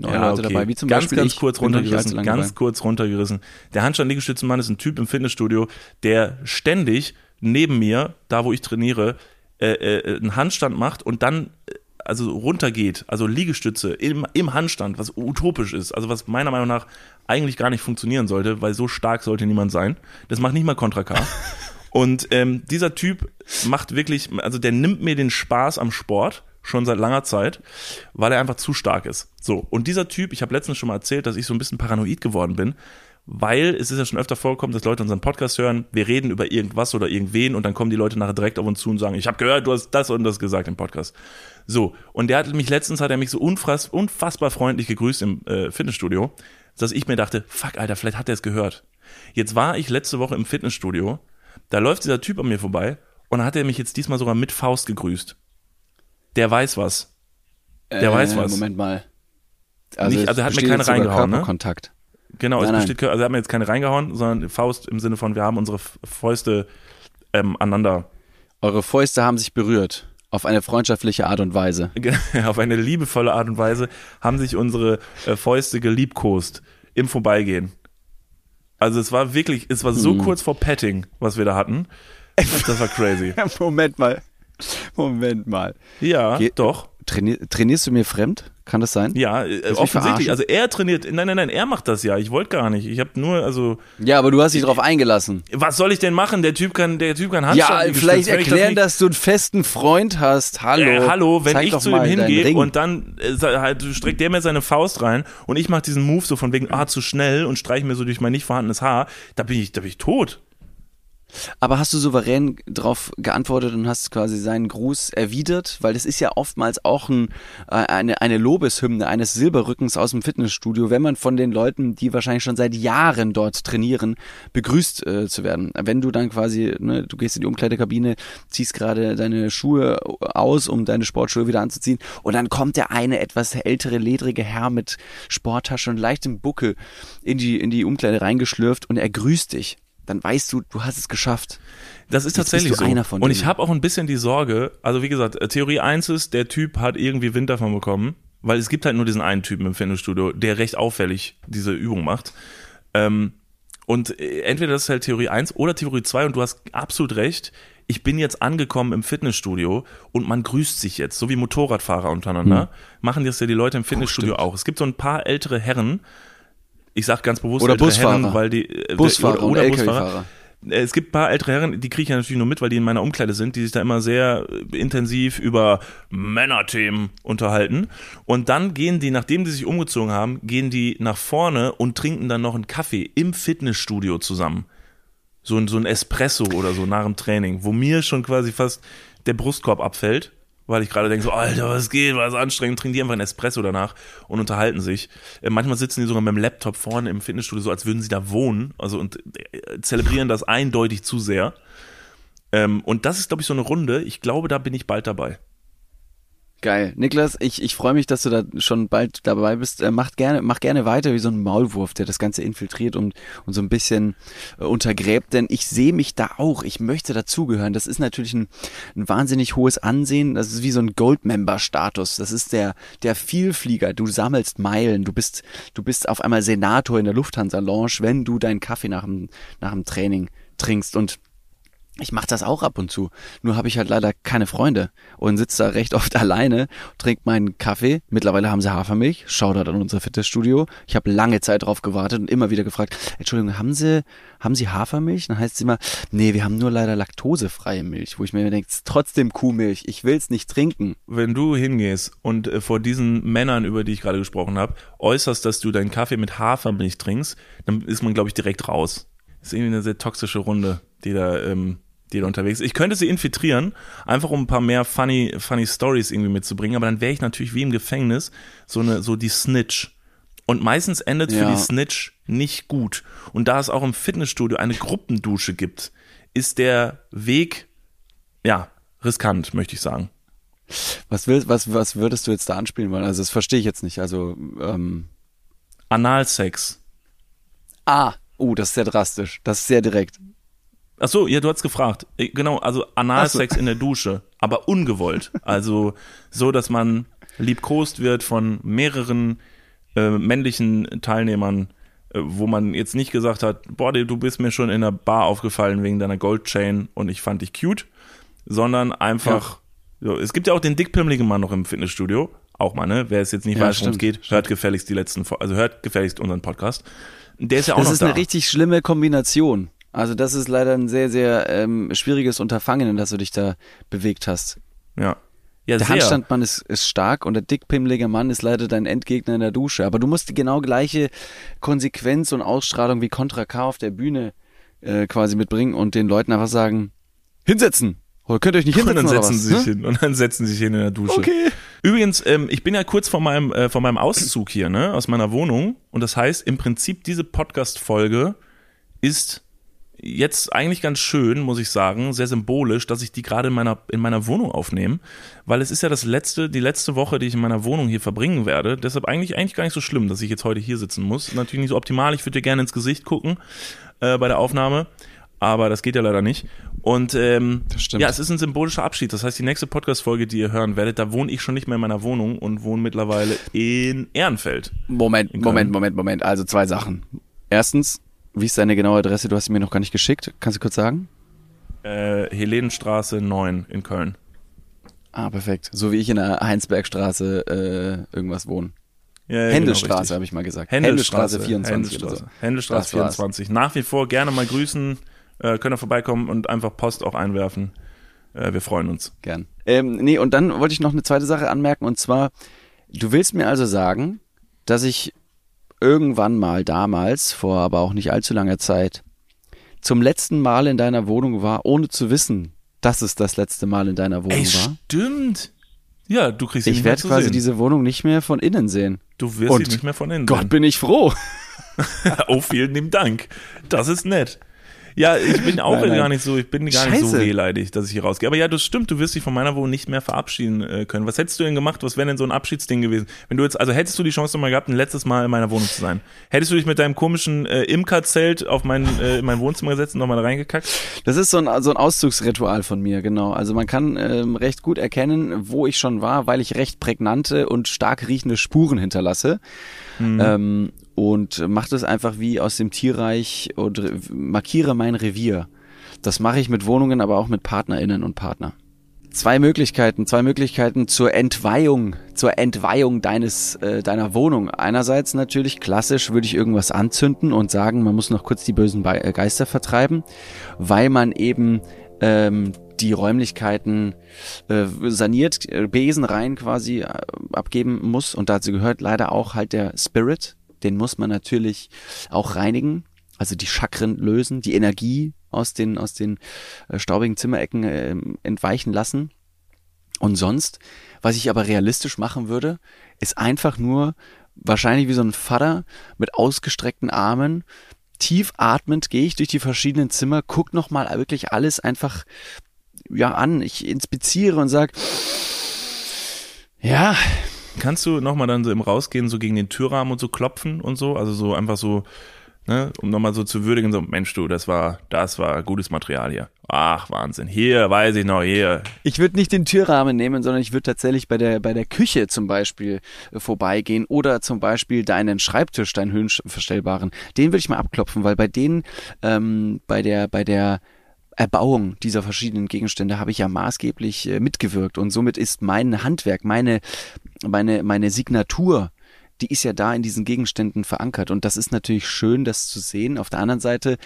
[0.00, 0.52] Neue Ja, Leute okay.
[0.54, 1.40] dabei, wie zum ganz, Beispiel ganz ich.
[1.40, 2.22] kurz runtergerissen.
[2.22, 3.40] Ganz kurz runtergerissen.
[3.74, 5.66] Der Handstand-Liegestützenmann ist ein Typ im Fitnessstudio,
[6.04, 9.16] der ständig neben mir, da wo ich trainiere,
[9.60, 11.74] äh, äh, einen Handstand macht und dann äh,
[12.04, 16.86] also runtergeht, also Liegestütze im, im Handstand, was utopisch ist, also was meiner Meinung nach
[17.26, 19.96] eigentlich gar nicht funktionieren sollte, weil so stark sollte niemand sein.
[20.28, 21.16] Das macht nicht mal Contra K.
[21.98, 23.28] Und ähm, dieser Typ
[23.66, 27.60] macht wirklich, also der nimmt mir den Spaß am Sport schon seit langer Zeit,
[28.12, 29.32] weil er einfach zu stark ist.
[29.40, 31.76] So, und dieser Typ, ich habe letztens schon mal erzählt, dass ich so ein bisschen
[31.76, 32.76] paranoid geworden bin,
[33.26, 36.52] weil es ist ja schon öfter vorgekommen, dass Leute unseren Podcast hören, wir reden über
[36.52, 39.16] irgendwas oder irgendwen und dann kommen die Leute nachher direkt auf uns zu und sagen,
[39.16, 41.16] ich habe gehört, du hast das und das gesagt im Podcast.
[41.66, 45.40] So, und der hat mich letztens, hat er mich so unfass, unfassbar freundlich gegrüßt im
[45.46, 46.30] äh, Fitnessstudio,
[46.78, 48.84] dass ich mir dachte, fuck, Alter, vielleicht hat er es gehört.
[49.34, 51.18] Jetzt war ich letzte Woche im Fitnessstudio,
[51.70, 52.98] da läuft dieser Typ an mir vorbei
[53.28, 55.36] und hat er mich jetzt diesmal sogar mit Faust gegrüßt.
[56.36, 57.14] Der weiß was.
[57.90, 58.52] Der weiß was.
[58.52, 59.04] Äh, Moment mal.
[60.08, 61.36] Nicht- also er hat mir keine reingehauen, ne?
[61.36, 61.92] Körperkontakt.
[62.38, 65.16] Genau, es Nein, besteht, also er hat mir jetzt keine reingehauen, sondern Faust im Sinne
[65.16, 66.68] von, wir haben unsere Fäuste
[67.32, 68.10] ähm, aneinander
[68.60, 70.08] Eure Fäuste haben sich berührt.
[70.30, 71.90] Auf eine freundschaftliche Art und Weise.
[72.46, 73.88] auf eine liebevolle Art und Weise
[74.20, 76.62] haben sich unsere äh, Fäuste geliebkost
[76.94, 77.72] im Vorbeigehen.
[78.78, 81.86] Also es war wirklich, es war so kurz vor Petting, was wir da hatten.
[82.36, 83.34] Das war crazy.
[83.58, 84.22] Moment mal.
[84.94, 85.74] Moment mal.
[86.00, 86.88] Ja, Ge- doch.
[87.08, 88.44] Trainier, trainierst du mir fremd?
[88.66, 89.14] Kann das sein?
[89.16, 90.28] Ja, äh, offensichtlich.
[90.28, 91.10] Also er trainiert.
[91.10, 92.18] Nein, nein, nein, er macht das ja.
[92.18, 92.86] Ich wollte gar nicht.
[92.86, 95.42] Ich habe nur, also, Ja, aber du hast dich drauf eingelassen.
[95.52, 96.42] was soll ich denn machen?
[96.42, 99.06] Der Typ kann, der Typ kann Ja, Handstand vielleicht ich das erklären, nicht- dass du
[99.06, 100.60] einen festen Freund hast.
[100.60, 100.84] Hallo.
[100.84, 104.42] Äh, hallo, wenn Zeig ich zu ihm hingehe und dann äh, halt, streckt der mir
[104.42, 107.58] seine Faust rein und ich mache diesen Move so von wegen, ah, zu schnell und
[107.58, 110.42] streiche mir so durch mein nicht vorhandenes Haar, da bin ich, da bin ich tot.
[111.60, 115.78] Aber hast du souverän drauf geantwortet und hast quasi seinen Gruß erwidert?
[115.80, 117.28] Weil das ist ja oftmals auch ein,
[117.70, 122.12] äh, eine, eine Lobeshymne eines Silberrückens aus dem Fitnessstudio, wenn man von den Leuten, die
[122.12, 124.16] wahrscheinlich schon seit Jahren dort trainieren,
[124.52, 125.70] begrüßt äh, zu werden.
[125.74, 128.16] Wenn du dann quasi, ne, du gehst in die Umkleidekabine,
[128.48, 133.20] ziehst gerade deine Schuhe aus, um deine Sportschuhe wieder anzuziehen und dann kommt der eine
[133.20, 134.96] etwas ältere, ledrige Herr mit
[135.28, 136.76] Sporttasche und leichtem Buckel
[137.22, 139.76] in die, in die Umkleide reingeschlürft und er grüßt dich.
[140.08, 141.60] Dann weißt du, du hast es geschafft.
[142.10, 142.84] Das ist Jetzt tatsächlich so.
[142.84, 146.08] einer von und ich habe auch ein bisschen die Sorge, also wie gesagt, Theorie 1
[146.08, 149.42] ist, der Typ hat irgendwie Wind davon bekommen, weil es gibt halt nur diesen einen
[149.42, 152.32] Typen im Fitnessstudio, der recht auffällig diese Übung macht.
[152.94, 153.32] Ähm,
[153.86, 157.16] und äh, entweder das ist halt Theorie 1 oder Theorie 2 und du hast absolut
[157.16, 157.52] recht.
[157.86, 162.70] Ich bin jetzt angekommen im Fitnessstudio und man grüßt sich jetzt, so wie Motorradfahrer untereinander,
[163.00, 164.36] machen das ja die Leute im Fitnessstudio Hm.
[164.36, 164.48] stimmt.
[164.48, 164.54] auch.
[164.54, 166.00] Es gibt so ein paar ältere Herren,
[166.94, 168.20] ich sag ganz bewusst Oder Busfahrer.
[168.20, 169.64] Herren, weil die äh, Busfahrer und Busfahrer.
[169.64, 170.24] LKW-Fahrer.
[170.68, 172.68] Äh, Es gibt ein paar ältere Herren, die kriege ich ja natürlich nur mit, weil
[172.68, 175.78] die in meiner Umkleide sind, die sich da immer sehr äh, intensiv über
[176.10, 177.88] Männerthemen unterhalten.
[178.24, 182.28] Und dann gehen die, nachdem die sich umgezogen haben, gehen die nach vorne und trinken
[182.28, 184.64] dann noch einen Kaffee im Fitnessstudio zusammen.
[185.44, 188.82] So ein, so ein Espresso oder so nach dem Training, wo mir schon quasi fast
[189.26, 190.32] der Brustkorb abfällt,
[190.68, 193.60] weil ich gerade denke so, Alter, was geht, was anstrengend, trinken die einfach einen Espresso
[193.62, 193.96] danach
[194.28, 195.08] und unterhalten sich.
[195.42, 198.08] Äh, manchmal sitzen die sogar mit dem Laptop vorne im Fitnessstudio, so als würden sie
[198.08, 199.18] da wohnen, also und
[199.52, 201.54] äh, zelebrieren das eindeutig zu sehr.
[202.52, 204.02] Ähm, und das ist, glaube ich, so eine Runde.
[204.02, 205.38] Ich glaube, da bin ich bald dabei.
[206.60, 206.92] Geil.
[206.96, 209.80] Niklas, ich, ich freue mich, dass du da schon bald dabei bist.
[209.80, 213.14] Äh, mach, gerne, mach gerne weiter wie so ein Maulwurf, der das Ganze infiltriert und,
[213.46, 214.16] und so ein bisschen
[214.58, 216.64] äh, untergräbt, denn ich sehe mich da auch.
[216.64, 217.74] Ich möchte dazugehören.
[217.74, 218.48] Das ist natürlich ein,
[218.96, 220.34] ein wahnsinnig hohes Ansehen.
[220.34, 222.16] Das ist wie so ein Goldmember-Status.
[222.16, 223.94] Das ist der, der Vielflieger.
[223.94, 225.04] Du sammelst Meilen.
[225.04, 225.44] Du bist,
[225.74, 229.28] du bist auf einmal Senator in der Lufthansa-Lounge, wenn du deinen Kaffee nach dem,
[229.60, 231.20] nach dem Training trinkst und
[232.00, 233.10] ich mache das auch ab und zu.
[233.42, 236.68] Nur habe ich halt leider keine Freunde und sitze da recht oft alleine,
[236.98, 238.00] trinke meinen Kaffee.
[238.08, 239.24] Mittlerweile haben sie Hafermilch.
[239.26, 240.66] Shoutout an unser Fitnessstudio.
[240.86, 244.04] Ich habe lange Zeit drauf gewartet und immer wieder gefragt, Entschuldigung, haben Sie,
[244.40, 245.28] haben Sie Hafermilch?
[245.28, 245.78] Dann heißt es immer,
[246.10, 248.18] nee, wir haben nur leider laktosefreie Milch.
[248.18, 249.84] Wo ich mir denke, trotzdem Kuhmilch.
[249.86, 250.96] Ich will's nicht trinken.
[251.06, 255.44] Wenn du hingehst und äh, vor diesen Männern, über die ich gerade gesprochen habe, äußerst,
[255.44, 257.36] dass du deinen Kaffee mit Hafermilch trinkst,
[257.66, 259.08] dann ist man, glaube ich, direkt raus.
[259.40, 261.78] Das ist irgendwie eine sehr toxische Runde, die da, ähm,
[262.12, 262.66] die da unterwegs ist.
[262.66, 263.74] Ich könnte sie infiltrieren,
[264.06, 267.54] einfach um ein paar mehr funny, funny Stories irgendwie mitzubringen, aber dann wäre ich natürlich
[267.54, 268.30] wie im Gefängnis
[268.66, 269.94] so eine, so die Snitch.
[270.46, 271.50] Und meistens endet für Ja.
[271.50, 273.04] die Snitch nicht gut.
[273.32, 275.92] Und da es auch im Fitnessstudio eine Gruppendusche gibt,
[276.32, 277.68] ist der Weg,
[278.44, 278.70] ja,
[279.04, 280.08] riskant, möchte ich sagen.
[281.08, 283.04] Was, will, was, was würdest du jetzt da anspielen wollen?
[283.04, 284.00] Also das verstehe ich jetzt nicht.
[284.00, 285.08] Also, ähm,
[285.88, 286.82] Analsex.
[287.86, 289.40] Ah, uh, das ist sehr drastisch.
[289.44, 290.18] Das ist sehr direkt.
[291.00, 292.06] Ach so, ja, du hast gefragt.
[292.16, 295.30] Äh, Genau, also Analsex in der Dusche, aber ungewollt.
[295.42, 295.94] Also
[296.30, 297.06] so, dass man
[297.38, 299.38] liebkost wird von mehreren
[299.96, 301.68] äh, männlichen Teilnehmern,
[302.14, 305.24] äh, wo man jetzt nicht gesagt hat, boah, du bist mir schon in der Bar
[305.24, 307.86] aufgefallen wegen deiner Goldchain und ich fand dich cute,
[308.46, 309.60] sondern einfach,
[310.00, 313.06] so, es gibt ja auch den dickpimmeligen Mann noch im Fitnessstudio, auch mal, ne?
[313.08, 315.54] Wer es jetzt nicht Ja, weiß, worum es stimmt, geht, hört gefälligst die letzten, also
[315.54, 316.82] hört gefälligst unseren Podcast.
[317.38, 318.06] Der ist ja auch Das noch ist da.
[318.06, 319.70] eine richtig schlimme Kombination.
[319.92, 323.56] Also das ist leider ein sehr, sehr ähm, schwieriges Unterfangen, in das du dich da
[323.90, 324.58] bewegt hast.
[324.98, 325.16] ja.
[325.66, 325.96] Ja, Der sehr.
[325.96, 329.84] Handstandmann ist, ist stark und der dickpimmelige Mann ist leider dein Endgegner in der Dusche.
[329.84, 331.10] Aber du musst die genau gleiche
[331.60, 334.32] Konsequenz und Ausstrahlung wie Contra K auf der Bühne
[334.80, 336.90] äh, quasi mitbringen und den Leuten einfach sagen,
[337.44, 337.98] hinsetzen.
[338.24, 339.70] Oder könnt ihr euch nicht Und hinsetzen dann oder setzen sie sich Hä?
[339.72, 341.18] hin und dann setzen sie sich hin in der Dusche.
[341.18, 341.48] Okay.
[341.82, 345.06] Übrigens, ähm, ich bin ja kurz vor meinem, äh, vor meinem Auszug hier, ne, aus
[345.06, 345.76] meiner Wohnung.
[345.90, 348.36] Und das heißt, im Prinzip diese Podcast-Folge
[349.02, 349.44] ist
[350.00, 353.78] jetzt eigentlich ganz schön, muss ich sagen, sehr symbolisch, dass ich die gerade in meiner,
[353.90, 355.00] in meiner Wohnung aufnehme.
[355.46, 358.00] Weil es ist ja das letzte, die letzte Woche, die ich in meiner Wohnung hier
[358.00, 358.76] verbringen werde.
[358.76, 361.34] Deshalb eigentlich, eigentlich gar nicht so schlimm, dass ich jetzt heute hier sitzen muss.
[361.34, 362.14] Natürlich nicht so optimal.
[362.14, 363.38] Ich würde dir gerne ins Gesicht gucken
[364.00, 364.86] äh, bei der Aufnahme.
[365.40, 366.46] Aber das geht ja leider nicht.
[366.82, 369.12] Und ähm, ja, es ist ein symbolischer Abschied.
[369.12, 371.76] Das heißt, die nächste Podcast-Folge, die ihr hören werdet, da wohne ich schon nicht mehr
[371.76, 374.72] in meiner Wohnung und wohne mittlerweile in Ehrenfeld.
[374.88, 375.70] Moment, In Moment.
[375.70, 376.22] Moment, Moment.
[376.24, 377.04] Also zwei Sachen.
[377.50, 378.00] Erstens,
[378.40, 379.28] wie ist deine genaue Adresse?
[379.28, 380.32] Du hast sie mir noch gar nicht geschickt.
[380.40, 381.08] Kannst du kurz sagen?
[381.82, 384.16] Äh, Helenenstraße 9 in Köln.
[385.12, 385.70] Ah, perfekt.
[385.72, 388.70] So wie ich in der Heinsbergstraße äh, irgendwas wohne.
[389.28, 390.70] Ja, ja, Händelstraße, genau, habe ich mal gesagt.
[390.70, 392.24] Händelstraße, 24 oder so.
[392.40, 393.16] Händelstraße, Händelstraße Das war's.
[393.16, 393.50] 24.
[393.50, 394.98] Nach wie vor gerne mal grüßen.
[395.40, 397.72] Äh, könnt ihr vorbeikommen und einfach Post auch einwerfen.
[398.34, 399.12] Äh, wir freuen uns.
[399.22, 399.46] Gern.
[399.66, 402.30] Ähm, nee, und dann wollte ich noch eine zweite Sache anmerken und zwar,
[402.88, 404.20] du willst mir also sagen,
[404.64, 405.14] dass ich
[405.80, 409.02] irgendwann mal damals, vor aber auch nicht allzu langer Zeit,
[409.80, 413.88] zum letzten Mal in deiner Wohnung war, ohne zu wissen, dass es das letzte Mal
[413.88, 414.76] in deiner Wohnung Ey, war.
[414.86, 415.52] stimmt.
[416.08, 417.32] Ja, du kriegst sie Ich nicht mehr werde quasi sehen.
[417.32, 419.00] diese Wohnung nicht mehr von innen sehen.
[419.18, 420.48] du wirst und sie nicht mehr von innen Gott, sehen.
[420.48, 421.12] bin ich froh.
[422.28, 423.28] oh, vielen lieben Dank.
[423.68, 424.38] Das ist nett.
[424.98, 425.98] Ja, ich bin auch Nein, nein.
[425.98, 427.20] gar nicht so, ich bin gar nicht so Scheiße.
[427.20, 428.26] wehleidig, dass ich hier rausgehe.
[428.26, 431.06] Aber ja, das stimmt, du wirst dich von meiner Wohnung nicht mehr verabschieden äh, können.
[431.06, 431.84] Was hättest du denn gemacht?
[431.84, 433.06] Was wäre denn so ein Abschiedsding gewesen?
[433.28, 435.50] Wenn du jetzt, also hättest du die Chance nochmal gehabt, ein letztes Mal in meiner
[435.50, 436.00] Wohnung zu sein?
[436.30, 439.94] Hättest du dich mit deinem komischen äh, Imkerzelt auf mein, äh, in mein Wohnzimmer gesetzt
[439.94, 440.68] und nochmal reingekackt?
[441.04, 443.32] Das ist so ein, so ein Auszugsritual von mir, genau.
[443.32, 447.48] Also man kann ähm, recht gut erkennen, wo ich schon war, weil ich recht prägnante
[447.48, 449.38] und stark riechende Spuren hinterlasse.
[450.00, 455.48] Ähm, und mache das einfach wie aus dem Tierreich und re- markiere mein Revier.
[456.02, 458.52] Das mache ich mit Wohnungen, aber auch mit PartnerInnen und Partner.
[459.10, 464.50] Zwei Möglichkeiten, zwei Möglichkeiten zur Entweihung, zur Entweihung deines, äh, deiner Wohnung.
[464.50, 468.84] Einerseits natürlich klassisch würde ich irgendwas anzünden und sagen, man muss noch kurz die bösen
[468.84, 470.04] äh, Geister vertreiben,
[470.58, 471.62] weil man eben
[472.00, 473.94] ähm, die Räumlichkeiten
[474.48, 476.88] äh, saniert, äh, Besen rein quasi äh,
[477.32, 481.70] abgeben muss und dazu gehört leider auch halt der Spirit, den muss man natürlich
[482.10, 482.84] auch reinigen,
[483.18, 486.18] also die Chakren lösen, die Energie aus den aus den
[486.68, 489.10] äh, staubigen Zimmerecken äh, entweichen lassen.
[489.98, 490.60] Und sonst,
[491.02, 492.58] was ich aber realistisch machen würde,
[493.00, 493.94] ist einfach nur
[494.36, 495.64] wahrscheinlich wie so ein Vater
[495.98, 497.44] mit ausgestreckten Armen.
[497.98, 502.04] Tief atmend gehe ich durch die verschiedenen Zimmer, guck noch mal wirklich alles einfach
[502.88, 503.42] ja an.
[503.42, 504.72] Ich inspiziere und sag,
[506.60, 506.96] ja,
[507.58, 510.76] Kannst du nochmal dann so im Rausgehen so gegen den Türrahmen und so klopfen und
[510.76, 510.96] so?
[510.96, 511.82] Also so einfach so,
[512.46, 516.10] ne, um nochmal so zu würdigen, so, Mensch du, das war, das war gutes Material
[516.10, 516.28] hier.
[516.48, 517.28] Ach, Wahnsinn.
[517.28, 518.62] Hier, weiß ich noch, hier.
[518.82, 522.06] Ich würde nicht den Türrahmen nehmen, sondern ich würde tatsächlich bei der, bei der Küche
[522.06, 522.80] zum Beispiel
[523.12, 526.90] äh, vorbeigehen oder zum Beispiel deinen Schreibtisch, deinen höhenverstellbaren.
[527.16, 528.62] Den würde ich mal abklopfen, weil bei denen,
[529.02, 530.60] ähm, bei der, bei der
[531.18, 536.24] Erbauung dieser verschiedenen Gegenstände habe ich ja maßgeblich äh, mitgewirkt und somit ist mein Handwerk,
[536.24, 536.60] meine,
[537.26, 538.70] meine, meine Signatur,
[539.20, 542.60] die ist ja da in diesen Gegenständen verankert und das ist natürlich schön, das zu
[542.60, 542.98] sehen.
[542.98, 543.78] Auf der anderen Seite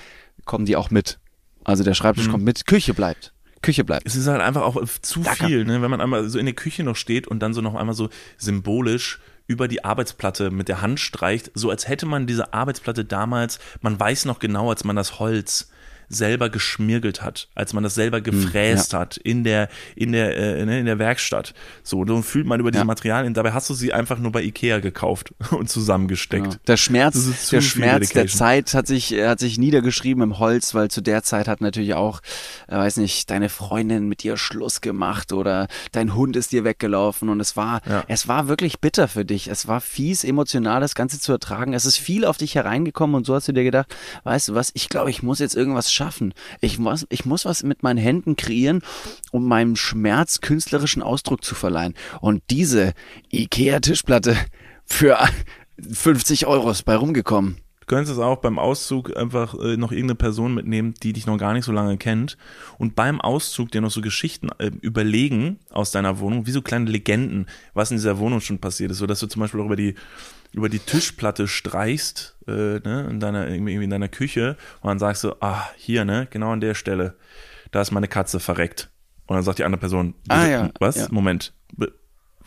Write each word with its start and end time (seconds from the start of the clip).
kommen 0.45 0.67
die 0.67 0.77
auch 0.77 0.91
mit. 0.91 1.21
Also 1.65 1.85
der 1.85 1.95
Schreibtisch 1.95 2.29
kommt 2.29 2.45
mit, 2.45 2.67
Küche 2.67 2.93
bleibt. 2.93 3.33
Küche 3.63 3.83
bleibt. 3.83 4.07
Es 4.07 4.15
ist 4.15 4.27
halt 4.27 4.43
einfach 4.43 4.63
auch 4.63 4.77
zu 5.01 5.21
Dacker. 5.21 5.47
viel, 5.47 5.65
ne? 5.65 5.81
wenn 5.81 5.91
man 5.91 6.03
einmal 6.03 6.29
so 6.29 6.39
in 6.39 6.45
der 6.45 6.55
Küche 6.55 6.85
noch 6.85 6.97
steht 6.97 7.27
und 7.27 7.41
dann 7.41 7.55
so 7.55 7.63
noch 7.63 7.77
einmal 7.77 7.95
so 7.95 8.11
symbolisch 8.37 9.21
über 9.47 9.69
die 9.69 9.85
Arbeitsplatte 9.85 10.51
mit 10.51 10.69
der 10.69 10.83
Hand 10.83 11.01
streicht, 11.01 11.51
so 11.55 11.71
als 11.71 11.89
hätte 11.89 12.05
man 12.05 12.27
diese 12.27 12.53
Arbeitsplatte 12.53 13.07
damals, 13.07 13.59
man 13.81 13.99
weiß 13.99 14.27
noch 14.27 14.39
genau, 14.39 14.69
als 14.69 14.85
man 14.85 14.97
das 14.97 15.19
Holz 15.19 15.71
selber 16.15 16.51
geschmirgelt 16.51 17.23
hat, 17.23 17.49
als 17.55 17.73
man 17.73 17.83
das 17.83 17.95
selber 17.95 18.21
gefräst 18.21 18.93
ja. 18.93 19.01
hat 19.01 19.17
in 19.17 19.45
der 19.45 19.69
in 19.97 20.13
der 20.13 20.37
äh, 20.37 20.65
ne, 20.65 20.81
in 20.81 20.87
der 20.87 20.99
Werkstatt. 20.99 21.55
So, 21.83 22.05
dann 22.05 22.23
fühlt 22.23 22.47
man 22.47 22.61
über 22.61 22.71
diese 22.71 22.83
Ja. 22.83 22.85
Materialien. 22.85 23.35
Dabei 23.35 23.53
hast 23.53 23.71
du 23.71 23.75
sie 23.75 23.93
einfach 23.93 24.19
nur 24.19 24.33
bei 24.33 24.43
Ikea 24.43 24.81
gekauft 24.81 25.35
und 25.51 25.69
zusammengesteckt. 25.69 26.55
Ja. 26.55 26.61
Der 26.67 26.77
Schmerz, 26.77 27.49
der 27.51 27.61
Schmerz 27.61 28.11
der. 28.11 28.27
Zeit 28.27 28.75
hat 28.75 28.87
sich, 28.87 29.13
hat 29.13 29.41
sich 29.41 29.59
niedergeschrieben 29.59 30.23
im 30.23 30.39
Holz, 30.39 30.75
weil 30.75 30.91
zu 30.91 31.01
der 31.01 31.23
Zeit 31.23 31.49
hat 31.49 31.61
natürlich 31.61 31.95
auch, 31.95 32.21
äh, 32.69 32.77
weiß 32.77 32.99
nicht, 32.99 33.31
deine 33.31 33.49
Freundin 33.49 34.09
mit 34.09 34.23
dir 34.23 34.37
Schluss 34.37 34.81
gemacht 34.81 35.33
oder 35.33 35.69
dein 35.93 36.15
Hund 36.15 36.37
ist 36.37 36.53
dir 36.53 36.65
weggelaufen 36.65 37.29
und 37.29 37.41
es 37.41 37.57
war, 37.57 37.81
es 38.09 38.29
war 38.29 38.49
wirklich 38.49 38.81
bitter 38.81 39.09
für 39.09 39.25
dich. 39.25 39.49
Es 39.49 39.69
war 39.69 39.81
fies, 39.81 40.25
emotional 40.25 40.81
das 40.81 40.95
Ganze 40.95 41.21
zu 41.21 41.33
ertragen. 41.33 41.73
Es 41.75 41.85
ist 41.87 41.97
viel 41.97 42.25
auf 42.25 42.37
dich 42.37 42.55
hereingekommen 42.55 43.17
und 43.17 43.27
so 43.27 43.35
hast 43.35 43.49
du 43.49 43.53
dir 43.53 43.65
gedacht, 43.65 43.95
weißt 44.25 44.49
du 44.49 44.55
was, 44.55 44.71
ich 44.75 44.89
glaube, 44.89 45.11
ich 45.11 45.23
muss 45.23 45.39
jetzt 45.39 45.55
irgendwas 45.55 45.93
schaffen. 45.93 46.02
Ich 46.61 46.79
muss, 46.79 47.07
ich 47.11 47.25
muss 47.25 47.45
was 47.45 47.63
mit 47.63 47.83
meinen 47.83 47.99
Händen 47.99 48.37
kreieren, 48.37 48.83
um 49.31 49.47
meinem 49.47 49.77
Schmerz 49.77 50.41
künstlerischen 50.41 51.03
Ausdruck 51.03 51.45
zu 51.45 51.55
verleihen. 51.55 51.95
Und 52.21 52.43
diese 52.51 52.93
Ikea-Tischplatte 53.31 54.37
für 54.85 55.19
50 55.93 56.47
Euro 56.47 56.71
ist 56.71 56.85
bei 56.85 56.97
rumgekommen. 56.97 57.57
Du 57.83 57.87
könntest 57.87 58.21
auch 58.21 58.37
beim 58.37 58.61
Auszug 58.61 59.17
einfach 59.17 59.55
äh, 59.55 59.77
noch 59.77 59.91
irgendeine 59.91 60.15
Person 60.15 60.55
mitnehmen, 60.55 60.95
die 61.03 61.13
dich 61.13 61.27
noch 61.27 61.37
gar 61.37 61.53
nicht 61.53 61.65
so 61.65 61.73
lange 61.73 61.99
kennt 61.99 62.39
und 62.79 62.95
beim 62.95 63.21
Auszug 63.21 63.73
dir 63.73 63.81
noch 63.81 63.91
so 63.91 64.01
Geschichten 64.01 64.51
äh, 64.59 64.71
überlegen 64.81 65.59
aus 65.69 65.91
deiner 65.91 66.21
Wohnung, 66.21 66.47
wie 66.47 66.53
so 66.53 66.63
kleine 66.63 66.89
Legenden, 66.89 67.47
was 67.75 67.91
in 67.91 67.97
dieser 67.97 68.19
Wohnung 68.19 68.41
schon 68.41 68.61
passiert 68.61 68.93
ist, 68.93 68.99
so 68.99 69.07
dass 69.07 69.19
du 69.19 69.27
zum 69.27 69.41
Beispiel 69.41 69.61
auch 69.61 69.67
über 69.67 69.75
die 69.75 69.97
über 70.53 70.69
die 70.69 70.79
Tischplatte 70.79 71.49
streichst 71.49 72.37
äh, 72.47 72.51
ne, 72.81 73.07
in 73.11 73.21
deiner 73.21 73.49
irgendwie 73.49 73.75
in 73.75 73.91
deiner 73.91 74.09
Küche 74.09 74.57
und 74.81 74.89
dann 74.89 74.99
sagst 74.99 75.25
du, 75.25 75.33
ah 75.41 75.63
hier 75.77 76.05
ne, 76.05 76.27
genau 76.31 76.51
an 76.53 76.61
der 76.61 76.75
Stelle, 76.75 77.17
da 77.71 77.81
ist 77.81 77.91
meine 77.91 78.09
Katze 78.09 78.39
verreckt 78.41 78.91
und 79.27 79.37
dann 79.37 79.45
sagt 79.45 79.59
die 79.59 79.65
andere 79.65 79.81
Person, 79.81 80.15
Ah, 80.29 80.47
ja, 80.47 80.71
was? 80.79 80.97
ja. 80.97 81.07
Moment, 81.11 81.55
Be- 81.75 81.93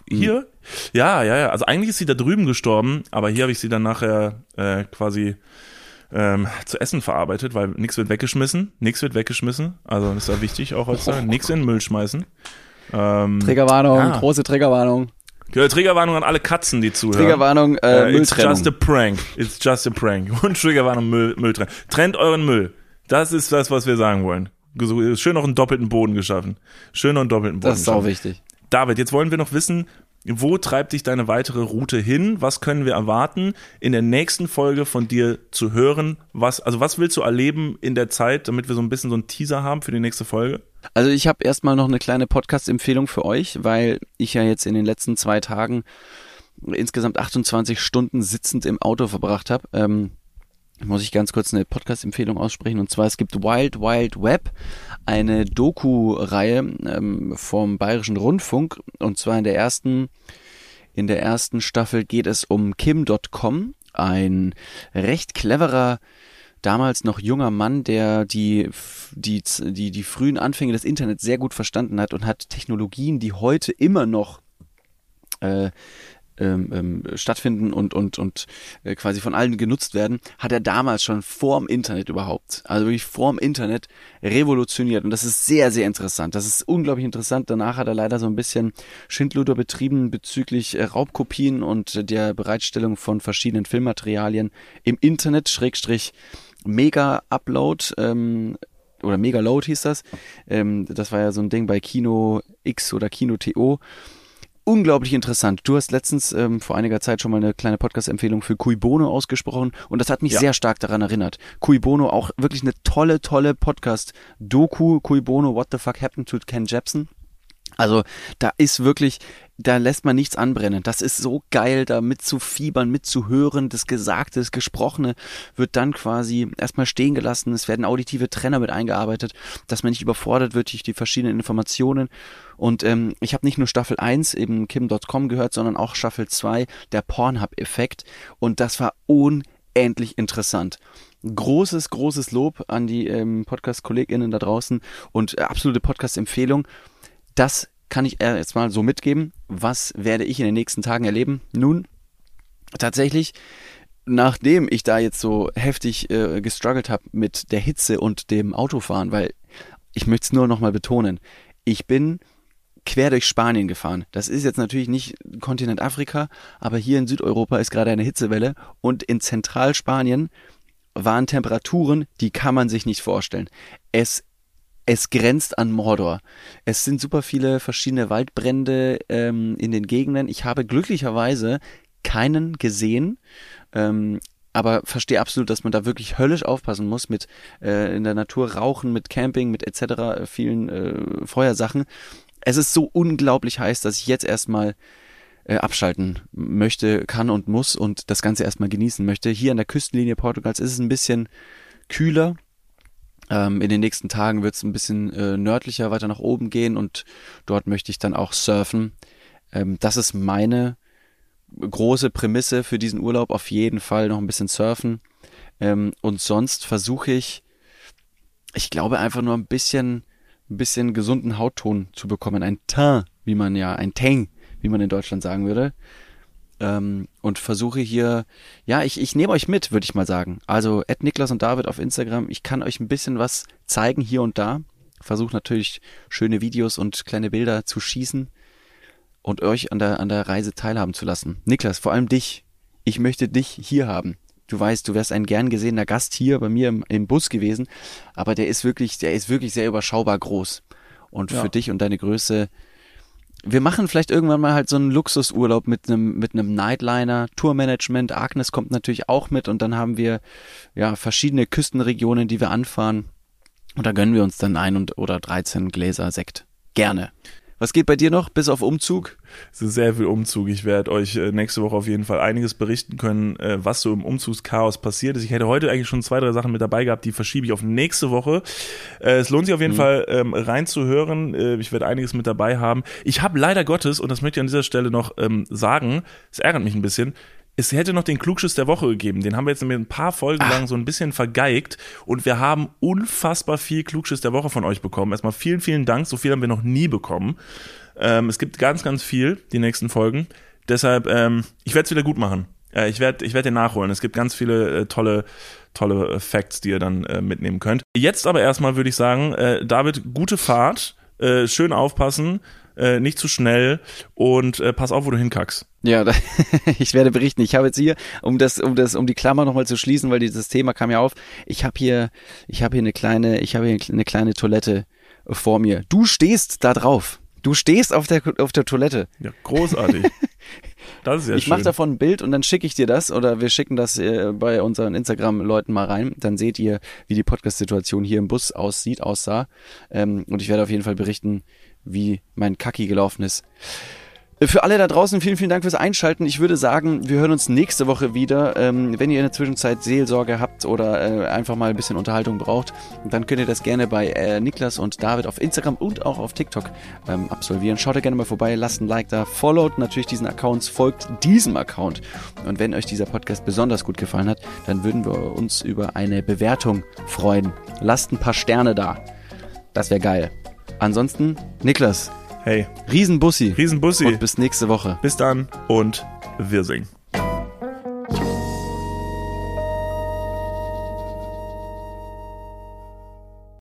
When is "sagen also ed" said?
230.07-231.03